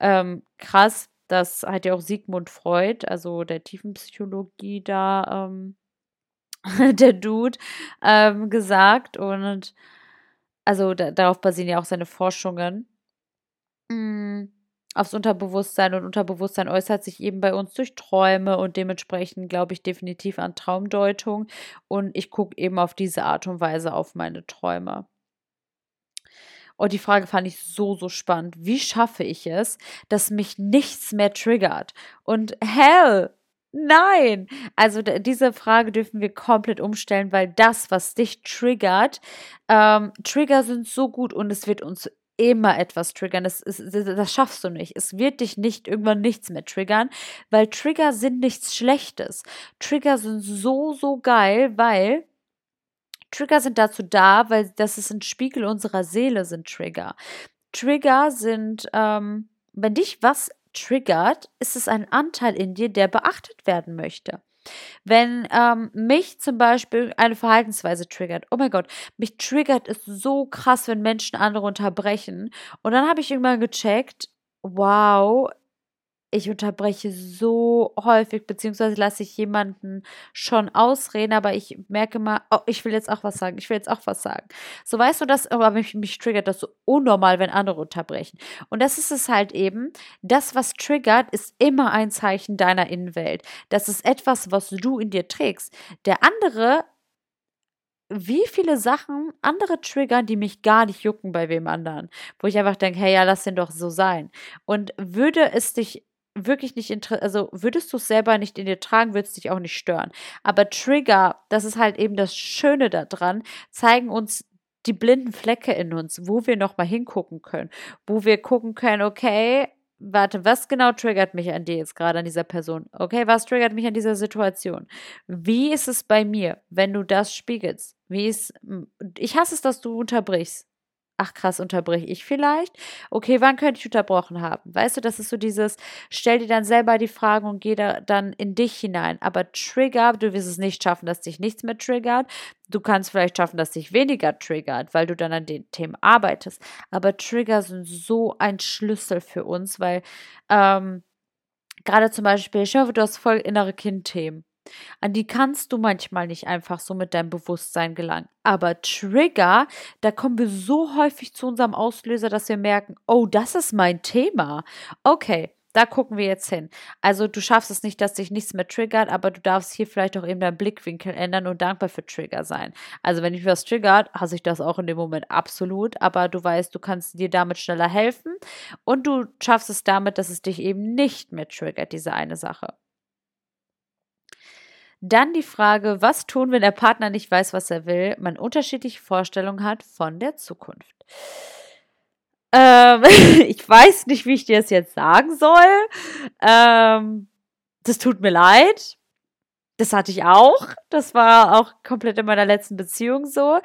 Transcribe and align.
ähm, 0.00 0.42
krass. 0.58 1.10
Das 1.28 1.62
hat 1.62 1.86
ja 1.86 1.94
auch 1.94 2.00
Sigmund 2.02 2.50
Freud, 2.50 3.06
also 3.08 3.44
der 3.44 3.64
Tiefenpsychologie 3.64 4.82
da, 4.84 5.46
ähm, 5.50 5.76
der 6.98 7.12
Dude, 7.14 7.58
ähm, 8.02 8.50
gesagt. 8.50 9.16
Und 9.18 9.74
also 10.66 10.94
da, 10.94 11.10
darauf 11.12 11.40
basieren 11.40 11.68
ja 11.70 11.80
auch 11.80 11.84
seine 11.86 12.06
Forschungen. 12.06 12.88
Mm 13.90 14.53
aufs 14.94 15.14
Unterbewusstsein 15.14 15.94
und 15.94 16.04
Unterbewusstsein 16.04 16.68
äußert 16.68 17.04
sich 17.04 17.20
eben 17.20 17.40
bei 17.40 17.54
uns 17.54 17.74
durch 17.74 17.94
Träume 17.94 18.56
und 18.58 18.76
dementsprechend 18.76 19.48
glaube 19.48 19.74
ich 19.74 19.82
definitiv 19.82 20.38
an 20.38 20.54
Traumdeutung 20.54 21.48
und 21.88 22.16
ich 22.16 22.30
gucke 22.30 22.56
eben 22.56 22.78
auf 22.78 22.94
diese 22.94 23.24
Art 23.24 23.46
und 23.46 23.60
Weise 23.60 23.92
auf 23.92 24.14
meine 24.14 24.46
Träume. 24.46 25.06
Und 26.76 26.92
die 26.92 26.98
Frage 26.98 27.26
fand 27.26 27.46
ich 27.46 27.62
so, 27.62 27.94
so 27.94 28.08
spannend. 28.08 28.56
Wie 28.58 28.80
schaffe 28.80 29.22
ich 29.22 29.46
es, 29.46 29.78
dass 30.08 30.30
mich 30.30 30.58
nichts 30.58 31.12
mehr 31.12 31.32
triggert? 31.32 31.94
Und 32.24 32.56
hell, 32.62 33.30
Nein! 33.76 34.46
Also 34.76 35.02
diese 35.02 35.52
Frage 35.52 35.90
dürfen 35.90 36.20
wir 36.20 36.32
komplett 36.32 36.80
umstellen, 36.80 37.32
weil 37.32 37.48
das, 37.48 37.90
was 37.90 38.14
dich 38.14 38.42
triggert, 38.42 39.20
ähm, 39.68 40.12
Trigger 40.22 40.62
sind 40.62 40.86
so 40.86 41.08
gut 41.08 41.32
und 41.32 41.50
es 41.50 41.66
wird 41.66 41.82
uns 41.82 42.08
immer 42.36 42.78
etwas 42.78 43.14
triggern. 43.14 43.44
Das, 43.44 43.60
ist, 43.60 43.80
das 43.94 44.32
schaffst 44.32 44.64
du 44.64 44.70
nicht. 44.70 44.96
Es 44.96 45.16
wird 45.18 45.40
dich 45.40 45.56
nicht 45.56 45.88
irgendwann 45.88 46.20
nichts 46.20 46.50
mehr 46.50 46.64
triggern, 46.64 47.10
weil 47.50 47.68
Trigger 47.68 48.12
sind 48.12 48.40
nichts 48.40 48.74
Schlechtes. 48.74 49.42
Trigger 49.78 50.18
sind 50.18 50.40
so, 50.40 50.92
so 50.92 51.18
geil, 51.18 51.76
weil 51.76 52.24
Trigger 53.30 53.60
sind 53.60 53.78
dazu 53.78 54.02
da, 54.02 54.48
weil 54.48 54.72
das 54.76 54.98
ist 54.98 55.10
ein 55.10 55.22
Spiegel 55.22 55.64
unserer 55.64 56.04
Seele, 56.04 56.44
sind 56.44 56.66
Trigger. 56.68 57.16
Trigger 57.72 58.30
sind, 58.30 58.86
ähm, 58.92 59.48
wenn 59.72 59.94
dich 59.94 60.22
was 60.22 60.50
triggert, 60.72 61.50
ist 61.58 61.76
es 61.76 61.88
ein 61.88 62.10
Anteil 62.12 62.54
in 62.54 62.74
dir, 62.74 62.88
der 62.88 63.08
beachtet 63.08 63.66
werden 63.66 63.96
möchte. 63.96 64.40
Wenn 65.04 65.46
ähm, 65.50 65.90
mich 65.92 66.40
zum 66.40 66.58
Beispiel 66.58 67.12
eine 67.16 67.36
Verhaltensweise 67.36 68.08
triggert, 68.08 68.46
oh 68.50 68.56
mein 68.56 68.70
Gott, 68.70 68.86
mich 69.16 69.36
triggert 69.36 69.88
es 69.88 70.04
so 70.04 70.46
krass, 70.46 70.88
wenn 70.88 71.02
Menschen 71.02 71.36
andere 71.36 71.66
unterbrechen. 71.66 72.50
Und 72.82 72.92
dann 72.92 73.08
habe 73.08 73.20
ich 73.20 73.30
irgendwann 73.30 73.60
gecheckt, 73.60 74.28
wow, 74.62 75.50
ich 76.34 76.50
unterbreche 76.50 77.12
so 77.12 77.94
häufig, 78.02 78.46
beziehungsweise 78.46 78.96
lasse 78.96 79.22
ich 79.22 79.36
jemanden 79.36 80.02
schon 80.32 80.68
ausreden, 80.74 81.32
aber 81.32 81.54
ich 81.54 81.78
merke 81.88 82.18
mal, 82.18 82.40
oh, 82.50 82.58
ich 82.66 82.84
will 82.84 82.92
jetzt 82.92 83.08
auch 83.08 83.22
was 83.22 83.36
sagen, 83.36 83.56
ich 83.58 83.70
will 83.70 83.76
jetzt 83.76 83.88
auch 83.88 84.00
was 84.04 84.22
sagen. 84.22 84.46
So 84.84 84.98
weißt 84.98 85.20
du 85.20 85.26
das, 85.26 85.46
aber 85.46 85.70
mich, 85.70 85.94
mich 85.94 86.18
triggert 86.18 86.48
das 86.48 86.60
so 86.60 86.68
unnormal, 86.84 87.38
wenn 87.38 87.50
andere 87.50 87.80
unterbrechen. 87.80 88.38
Und 88.68 88.82
das 88.82 88.98
ist 88.98 89.12
es 89.12 89.28
halt 89.28 89.52
eben, 89.52 89.92
das, 90.22 90.54
was 90.54 90.72
triggert, 90.72 91.30
ist 91.30 91.54
immer 91.58 91.92
ein 91.92 92.10
Zeichen 92.10 92.56
deiner 92.56 92.88
Innenwelt. 92.88 93.42
Das 93.68 93.88
ist 93.88 94.04
etwas, 94.04 94.50
was 94.50 94.70
du 94.70 94.98
in 94.98 95.10
dir 95.10 95.28
trägst. 95.28 95.72
Der 96.04 96.18
andere 96.24 96.84
wie 98.10 98.46
viele 98.46 98.76
Sachen 98.76 99.32
andere 99.40 99.80
triggern, 99.80 100.26
die 100.26 100.36
mich 100.36 100.62
gar 100.62 100.86
nicht 100.86 101.02
jucken 101.02 101.32
bei 101.32 101.48
wem 101.48 101.66
anderen. 101.66 102.10
Wo 102.38 102.46
ich 102.46 102.58
einfach 102.58 102.76
denke, 102.76 102.98
hey, 103.00 103.14
ja, 103.14 103.24
lass 103.24 103.44
den 103.44 103.56
doch 103.56 103.70
so 103.70 103.88
sein. 103.88 104.30
Und 104.66 104.92
würde 104.98 105.52
es 105.52 105.72
dich 105.72 106.04
wirklich 106.34 106.76
nicht 106.76 106.90
interessieren, 106.90 107.22
also 107.22 107.48
würdest 107.52 107.92
du 107.92 107.96
es 107.96 108.08
selber 108.08 108.38
nicht 108.38 108.58
in 108.58 108.66
dir 108.66 108.80
tragen, 108.80 109.14
würde 109.14 109.26
es 109.26 109.34
dich 109.34 109.50
auch 109.50 109.58
nicht 109.60 109.76
stören. 109.76 110.10
Aber 110.42 110.68
Trigger, 110.70 111.40
das 111.48 111.64
ist 111.64 111.76
halt 111.76 111.98
eben 111.98 112.16
das 112.16 112.36
Schöne 112.36 112.90
daran, 112.90 113.42
zeigen 113.70 114.08
uns 114.08 114.44
die 114.86 114.92
blinden 114.92 115.32
Flecke 115.32 115.72
in 115.72 115.94
uns, 115.94 116.20
wo 116.26 116.46
wir 116.46 116.56
nochmal 116.56 116.86
hingucken 116.86 117.40
können, 117.42 117.70
wo 118.06 118.24
wir 118.24 118.38
gucken 118.42 118.74
können, 118.74 119.02
okay, 119.02 119.68
warte, 119.98 120.44
was 120.44 120.68
genau 120.68 120.92
triggert 120.92 121.34
mich 121.34 121.52
an 121.52 121.64
dir 121.64 121.76
jetzt 121.76 121.94
gerade, 121.94 122.18
an 122.18 122.24
dieser 122.24 122.44
Person? 122.44 122.86
Okay, 122.92 123.26
was 123.26 123.46
triggert 123.46 123.72
mich 123.72 123.86
an 123.86 123.94
dieser 123.94 124.16
Situation? 124.16 124.86
Wie 125.26 125.72
ist 125.72 125.88
es 125.88 126.02
bei 126.02 126.24
mir, 126.24 126.60
wenn 126.70 126.92
du 126.92 127.02
das 127.02 127.34
spiegelst? 127.34 127.96
Wie 128.08 128.26
ist, 128.26 128.52
ich 129.18 129.36
hasse 129.36 129.54
es, 129.54 129.62
dass 129.62 129.80
du 129.80 129.98
unterbrichst. 129.98 130.68
Ach 131.16 131.32
krass, 131.32 131.60
unterbreche 131.60 132.06
ich 132.06 132.24
vielleicht? 132.24 132.76
Okay, 133.08 133.40
wann 133.40 133.54
könnte 133.54 133.78
ich 133.78 133.84
unterbrochen 133.86 134.40
haben? 134.40 134.74
Weißt 134.74 134.96
du, 134.96 135.00
das 135.00 135.20
ist 135.20 135.28
so 135.28 135.36
dieses, 135.36 135.76
stell 136.10 136.40
dir 136.40 136.48
dann 136.48 136.64
selber 136.64 136.98
die 136.98 137.06
Fragen 137.06 137.46
und 137.46 137.60
geh 137.60 137.76
da 137.76 138.00
dann 138.00 138.32
in 138.32 138.56
dich 138.56 138.74
hinein. 138.76 139.18
Aber 139.22 139.50
Trigger, 139.52 140.14
du 140.14 140.32
wirst 140.32 140.48
es 140.48 140.58
nicht 140.58 140.82
schaffen, 140.82 141.06
dass 141.06 141.20
dich 141.20 141.38
nichts 141.38 141.62
mehr 141.62 141.78
triggert. 141.78 142.26
Du 142.68 142.80
kannst 142.80 143.10
vielleicht 143.12 143.36
schaffen, 143.36 143.56
dass 143.58 143.70
dich 143.70 143.92
weniger 143.92 144.36
triggert, 144.36 144.92
weil 144.92 145.06
du 145.06 145.14
dann 145.14 145.32
an 145.32 145.46
den 145.46 145.70
Themen 145.70 145.94
arbeitest. 146.00 146.60
Aber 146.90 147.16
Trigger 147.16 147.62
sind 147.62 147.84
so 147.86 148.34
ein 148.40 148.58
Schlüssel 148.58 149.20
für 149.20 149.44
uns, 149.44 149.78
weil 149.78 150.02
ähm, 150.48 151.04
gerade 151.84 152.10
zum 152.10 152.24
Beispiel, 152.24 152.62
ich 152.62 152.76
hoffe, 152.76 152.92
du 152.92 153.02
hast 153.02 153.18
voll 153.18 153.36
innere 153.38 153.72
Kindthemen. 153.74 154.44
An 155.00 155.12
die 155.12 155.26
kannst 155.26 155.72
du 155.72 155.78
manchmal 155.78 156.26
nicht 156.26 156.46
einfach 156.46 156.80
so 156.80 156.94
mit 156.94 157.14
deinem 157.14 157.30
Bewusstsein 157.30 157.94
gelangen. 157.94 158.28
Aber 158.42 158.80
Trigger, 158.80 159.66
da 160.00 160.10
kommen 160.10 160.38
wir 160.38 160.48
so 160.48 160.96
häufig 160.96 161.34
zu 161.34 161.46
unserem 161.46 161.74
Auslöser, 161.74 162.28
dass 162.28 162.48
wir 162.48 162.56
merken, 162.56 162.96
oh, 163.06 163.26
das 163.26 163.54
ist 163.54 163.72
mein 163.72 164.02
Thema. 164.02 164.64
Okay, 165.02 165.50
da 165.74 165.86
gucken 165.86 166.16
wir 166.16 166.26
jetzt 166.26 166.48
hin. 166.48 166.70
Also 167.02 167.26
du 167.26 167.40
schaffst 167.40 167.70
es 167.70 167.82
nicht, 167.82 168.00
dass 168.00 168.14
dich 168.14 168.30
nichts 168.30 168.54
mehr 168.54 168.66
triggert, 168.66 169.10
aber 169.10 169.30
du 169.32 169.40
darfst 169.40 169.72
hier 169.74 169.86
vielleicht 169.86 170.16
auch 170.16 170.26
eben 170.26 170.40
deinen 170.40 170.56
Blickwinkel 170.56 171.12
ändern 171.12 171.48
und 171.48 171.60
dankbar 171.60 171.88
für 171.88 172.06
Trigger 172.06 172.44
sein. 172.44 172.72
Also 173.02 173.22
wenn 173.22 173.32
dich 173.32 173.44
was 173.44 173.64
triggert, 173.64 174.08
hasse 174.14 174.36
ich 174.36 174.42
das 174.42 174.60
auch 174.60 174.78
in 174.78 174.86
dem 174.86 174.96
Moment 174.96 175.30
absolut, 175.30 176.00
aber 176.00 176.28
du 176.28 176.42
weißt, 176.42 176.72
du 176.74 176.78
kannst 176.78 177.18
dir 177.18 177.28
damit 177.28 177.58
schneller 177.58 177.88
helfen 177.88 178.36
und 178.84 179.06
du 179.06 179.26
schaffst 179.42 179.68
es 179.68 179.82
damit, 179.82 180.16
dass 180.16 180.30
es 180.30 180.42
dich 180.42 180.60
eben 180.60 180.94
nicht 180.94 181.32
mehr 181.32 181.48
triggert, 181.48 181.92
diese 181.92 182.12
eine 182.12 182.36
Sache. 182.36 182.74
Dann 185.06 185.34
die 185.34 185.42
Frage, 185.42 186.00
was 186.00 186.26
tun, 186.26 186.50
wenn 186.50 186.62
der 186.62 186.70
Partner 186.70 187.10
nicht 187.10 187.30
weiß, 187.30 187.52
was 187.52 187.70
er 187.70 187.84
will, 187.84 188.16
man 188.18 188.38
unterschiedliche 188.38 189.02
Vorstellungen 189.02 189.62
hat 189.62 189.82
von 189.82 190.18
der 190.18 190.36
Zukunft. 190.36 191.04
Ähm, 192.52 193.02
ich 193.46 193.68
weiß 193.68 194.06
nicht, 194.06 194.24
wie 194.24 194.32
ich 194.32 194.46
dir 194.46 194.62
das 194.62 194.70
jetzt 194.70 194.94
sagen 194.94 195.36
soll. 195.36 195.88
Ähm, 196.40 197.28
das 197.82 197.98
tut 197.98 198.20
mir 198.20 198.30
leid. 198.30 198.96
Das 199.76 199.92
hatte 199.92 200.10
ich 200.10 200.24
auch. 200.24 200.68
Das 200.88 201.12
war 201.12 201.60
auch 201.60 201.74
komplett 201.82 202.16
in 202.16 202.24
meiner 202.24 202.46
letzten 202.46 202.76
Beziehung 202.76 203.26
so. 203.26 203.58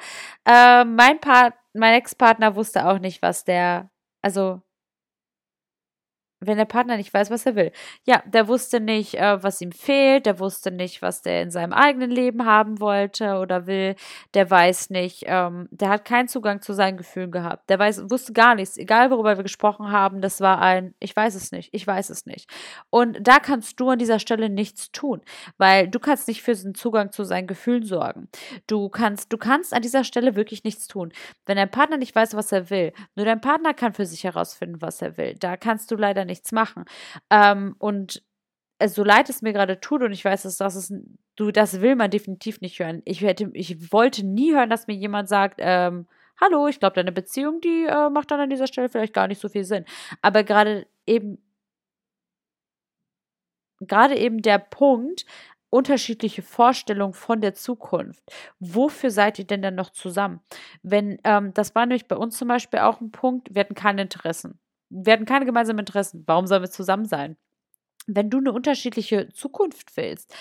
Ähm, 0.44 0.94
mein 0.94 1.20
mein 1.72 1.94
Ex-Partner 1.94 2.54
wusste 2.54 2.86
auch 2.86 2.98
nicht, 2.98 3.22
was 3.22 3.44
der, 3.44 3.90
also 4.20 4.60
wenn 6.40 6.56
der 6.56 6.64
Partner 6.64 6.96
nicht 6.96 7.12
weiß, 7.12 7.30
was 7.30 7.44
er 7.44 7.54
will. 7.54 7.70
Ja, 8.04 8.22
der 8.26 8.48
wusste 8.48 8.80
nicht, 8.80 9.14
äh, 9.14 9.42
was 9.42 9.60
ihm 9.60 9.72
fehlt, 9.72 10.24
der 10.24 10.38
wusste 10.38 10.70
nicht, 10.70 11.02
was 11.02 11.20
der 11.20 11.42
in 11.42 11.50
seinem 11.50 11.74
eigenen 11.74 12.10
Leben 12.10 12.46
haben 12.46 12.80
wollte 12.80 13.38
oder 13.38 13.66
will, 13.66 13.94
der 14.32 14.50
weiß 14.50 14.88
nicht, 14.90 15.24
ähm, 15.26 15.68
der 15.70 15.90
hat 15.90 16.06
keinen 16.06 16.28
Zugang 16.28 16.62
zu 16.62 16.72
seinen 16.72 16.96
Gefühlen 16.96 17.30
gehabt, 17.30 17.68
der 17.68 17.78
weiß, 17.78 18.10
wusste 18.10 18.32
gar 18.32 18.54
nichts, 18.54 18.78
egal 18.78 19.10
worüber 19.10 19.36
wir 19.36 19.42
gesprochen 19.42 19.92
haben, 19.92 20.22
das 20.22 20.40
war 20.40 20.60
ein, 20.62 20.94
ich 20.98 21.14
weiß 21.14 21.34
es 21.34 21.52
nicht, 21.52 21.68
ich 21.72 21.86
weiß 21.86 22.08
es 22.08 22.24
nicht. 22.24 22.48
Und 22.88 23.18
da 23.20 23.38
kannst 23.38 23.78
du 23.78 23.90
an 23.90 23.98
dieser 23.98 24.18
Stelle 24.18 24.48
nichts 24.48 24.92
tun, 24.92 25.20
weil 25.58 25.88
du 25.88 26.00
kannst 26.00 26.26
nicht 26.26 26.42
für 26.42 26.54
den 26.54 26.74
Zugang 26.74 27.12
zu 27.12 27.24
seinen 27.24 27.48
Gefühlen 27.48 27.84
sorgen. 27.84 28.28
Du 28.66 28.88
kannst, 28.88 29.30
du 29.32 29.36
kannst 29.36 29.74
an 29.74 29.82
dieser 29.82 30.04
Stelle 30.04 30.36
wirklich 30.36 30.64
nichts 30.64 30.88
tun. 30.88 31.12
Wenn 31.44 31.56
dein 31.56 31.70
Partner 31.70 31.98
nicht 31.98 32.14
weiß, 32.14 32.34
was 32.34 32.50
er 32.50 32.70
will, 32.70 32.92
nur 33.14 33.26
dein 33.26 33.42
Partner 33.42 33.74
kann 33.74 33.92
für 33.92 34.06
sich 34.06 34.24
herausfinden, 34.24 34.80
was 34.80 35.02
er 35.02 35.18
will. 35.18 35.34
Da 35.38 35.58
kannst 35.58 35.90
du 35.90 35.96
leider 35.96 36.24
nichts 36.30 36.52
machen. 36.52 36.84
Ähm, 37.30 37.74
und 37.78 38.22
so 38.88 39.04
leid 39.04 39.28
es 39.28 39.42
mir 39.42 39.52
gerade 39.52 39.80
tut 39.80 40.02
und 40.02 40.12
ich 40.12 40.24
weiß, 40.24 40.42
dass 40.42 40.56
das 40.56 40.74
ist, 40.74 40.92
du, 41.36 41.50
das 41.50 41.80
will 41.80 41.96
man 41.96 42.10
definitiv 42.10 42.60
nicht 42.60 42.78
hören. 42.78 43.02
Ich 43.04 43.20
hätte, 43.20 43.50
ich 43.52 43.92
wollte 43.92 44.24
nie 44.26 44.54
hören, 44.54 44.70
dass 44.70 44.86
mir 44.86 44.94
jemand 44.94 45.28
sagt, 45.28 45.56
ähm, 45.58 46.06
hallo, 46.40 46.66
ich 46.68 46.80
glaube, 46.80 46.94
deine 46.94 47.12
Beziehung, 47.12 47.60
die 47.60 47.84
äh, 47.86 48.10
macht 48.10 48.30
dann 48.30 48.40
an 48.40 48.50
dieser 48.50 48.66
Stelle 48.66 48.88
vielleicht 48.88 49.12
gar 49.12 49.28
nicht 49.28 49.40
so 49.40 49.48
viel 49.48 49.64
Sinn. 49.64 49.84
Aber 50.22 50.44
gerade 50.44 50.86
eben, 51.06 51.38
gerade 53.80 54.16
eben 54.16 54.42
der 54.42 54.58
Punkt, 54.58 55.26
unterschiedliche 55.70 56.42
Vorstellungen 56.42 57.14
von 57.14 57.40
der 57.40 57.54
Zukunft. 57.54 58.22
Wofür 58.58 59.10
seid 59.10 59.38
ihr 59.38 59.46
denn 59.46 59.62
dann 59.62 59.76
noch 59.76 59.90
zusammen? 59.90 60.40
Wenn, 60.82 61.18
ähm, 61.24 61.54
das 61.54 61.74
war 61.74 61.86
nämlich 61.86 62.08
bei 62.08 62.16
uns 62.16 62.36
zum 62.36 62.48
Beispiel 62.48 62.80
auch 62.80 63.00
ein 63.00 63.12
Punkt, 63.12 63.54
wir 63.54 63.60
hatten 63.60 63.74
keine 63.74 64.02
Interessen 64.02 64.58
hatten 64.90 65.24
keine 65.24 65.46
gemeinsamen 65.46 65.80
Interessen. 65.80 66.24
Warum 66.26 66.46
sollen 66.46 66.62
wir 66.62 66.70
zusammen 66.70 67.06
sein? 67.06 67.36
Wenn 68.06 68.30
du 68.30 68.38
eine 68.38 68.52
unterschiedliche 68.52 69.28
Zukunft 69.30 69.96
willst, 69.96 70.34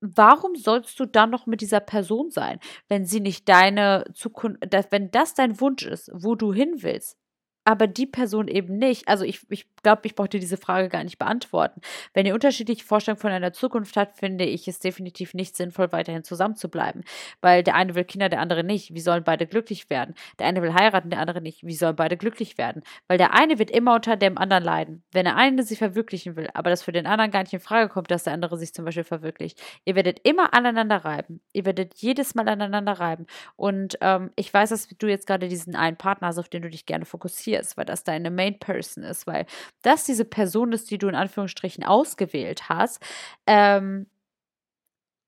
warum 0.00 0.56
sollst 0.56 0.98
du 0.98 1.06
dann 1.06 1.30
noch 1.30 1.46
mit 1.46 1.60
dieser 1.60 1.80
Person 1.80 2.30
sein, 2.30 2.58
wenn 2.88 3.04
sie 3.04 3.20
nicht 3.20 3.48
deine 3.48 4.04
Zukunft, 4.14 4.60
wenn 4.90 5.10
das 5.10 5.34
dein 5.34 5.60
Wunsch 5.60 5.84
ist, 5.84 6.10
wo 6.14 6.34
du 6.34 6.52
hin 6.52 6.82
willst? 6.82 7.19
Aber 7.64 7.86
die 7.86 8.06
Person 8.06 8.48
eben 8.48 8.78
nicht. 8.78 9.08
Also 9.08 9.24
ich, 9.24 9.40
ich 9.50 9.66
glaube, 9.82 10.02
ich 10.04 10.14
brauche 10.14 10.28
dir 10.28 10.40
diese 10.40 10.56
Frage 10.56 10.88
gar 10.88 11.04
nicht 11.04 11.18
beantworten. 11.18 11.80
Wenn 12.14 12.26
ihr 12.26 12.34
unterschiedliche 12.34 12.84
Vorstellungen 12.84 13.20
von 13.20 13.32
einer 13.32 13.52
Zukunft 13.52 13.96
habt, 13.96 14.18
finde 14.18 14.44
ich 14.44 14.66
es 14.66 14.78
definitiv 14.78 15.34
nicht 15.34 15.56
sinnvoll, 15.56 15.92
weiterhin 15.92 16.24
zusammenzubleiben. 16.24 17.04
Weil 17.40 17.62
der 17.62 17.74
eine 17.74 17.94
will 17.94 18.04
Kinder, 18.04 18.28
der 18.28 18.40
andere 18.40 18.64
nicht. 18.64 18.94
Wie 18.94 19.00
sollen 19.00 19.24
beide 19.24 19.46
glücklich 19.46 19.90
werden? 19.90 20.14
Der 20.38 20.46
eine 20.46 20.62
will 20.62 20.72
heiraten, 20.72 21.10
der 21.10 21.20
andere 21.20 21.40
nicht. 21.40 21.64
Wie 21.64 21.74
sollen 21.74 21.96
beide 21.96 22.16
glücklich 22.16 22.56
werden? 22.56 22.82
Weil 23.08 23.18
der 23.18 23.34
eine 23.34 23.58
wird 23.58 23.70
immer 23.70 23.94
unter 23.94 24.16
dem 24.16 24.38
anderen 24.38 24.64
leiden. 24.64 25.02
Wenn 25.12 25.24
der 25.24 25.36
eine 25.36 25.62
sich 25.62 25.78
verwirklichen 25.78 26.36
will, 26.36 26.48
aber 26.54 26.70
das 26.70 26.82
für 26.82 26.92
den 26.92 27.06
anderen 27.06 27.30
gar 27.30 27.42
nicht 27.42 27.52
in 27.52 27.60
Frage 27.60 27.88
kommt, 27.90 28.10
dass 28.10 28.24
der 28.24 28.32
andere 28.32 28.56
sich 28.56 28.72
zum 28.72 28.84
Beispiel 28.86 29.04
verwirklicht. 29.04 29.60
Ihr 29.84 29.96
werdet 29.96 30.20
immer 30.26 30.54
aneinander 30.54 31.04
reiben. 31.04 31.40
Ihr 31.52 31.66
werdet 31.66 31.94
jedes 31.96 32.34
Mal 32.34 32.48
aneinander 32.48 32.92
reiben. 32.92 33.26
Und 33.56 33.98
ähm, 34.00 34.30
ich 34.36 34.52
weiß, 34.52 34.70
dass 34.70 34.88
du 34.88 35.06
jetzt 35.06 35.26
gerade 35.26 35.48
diesen 35.48 35.76
einen 35.76 35.96
Partner 35.96 36.28
hast, 36.28 36.38
auf 36.38 36.48
den 36.48 36.62
du 36.62 36.70
dich 36.70 36.86
gerne 36.86 37.04
fokussierst 37.04 37.49
fokussierst, 37.50 37.76
weil 37.76 37.84
das 37.84 38.04
deine 38.04 38.30
Main 38.30 38.58
Person 38.58 39.04
ist, 39.04 39.26
weil 39.26 39.46
das 39.82 40.04
diese 40.04 40.24
Person 40.24 40.72
ist, 40.72 40.90
die 40.90 40.98
du 40.98 41.08
in 41.08 41.14
Anführungsstrichen 41.14 41.84
ausgewählt 41.84 42.68
hast, 42.68 43.02
ähm, 43.46 44.06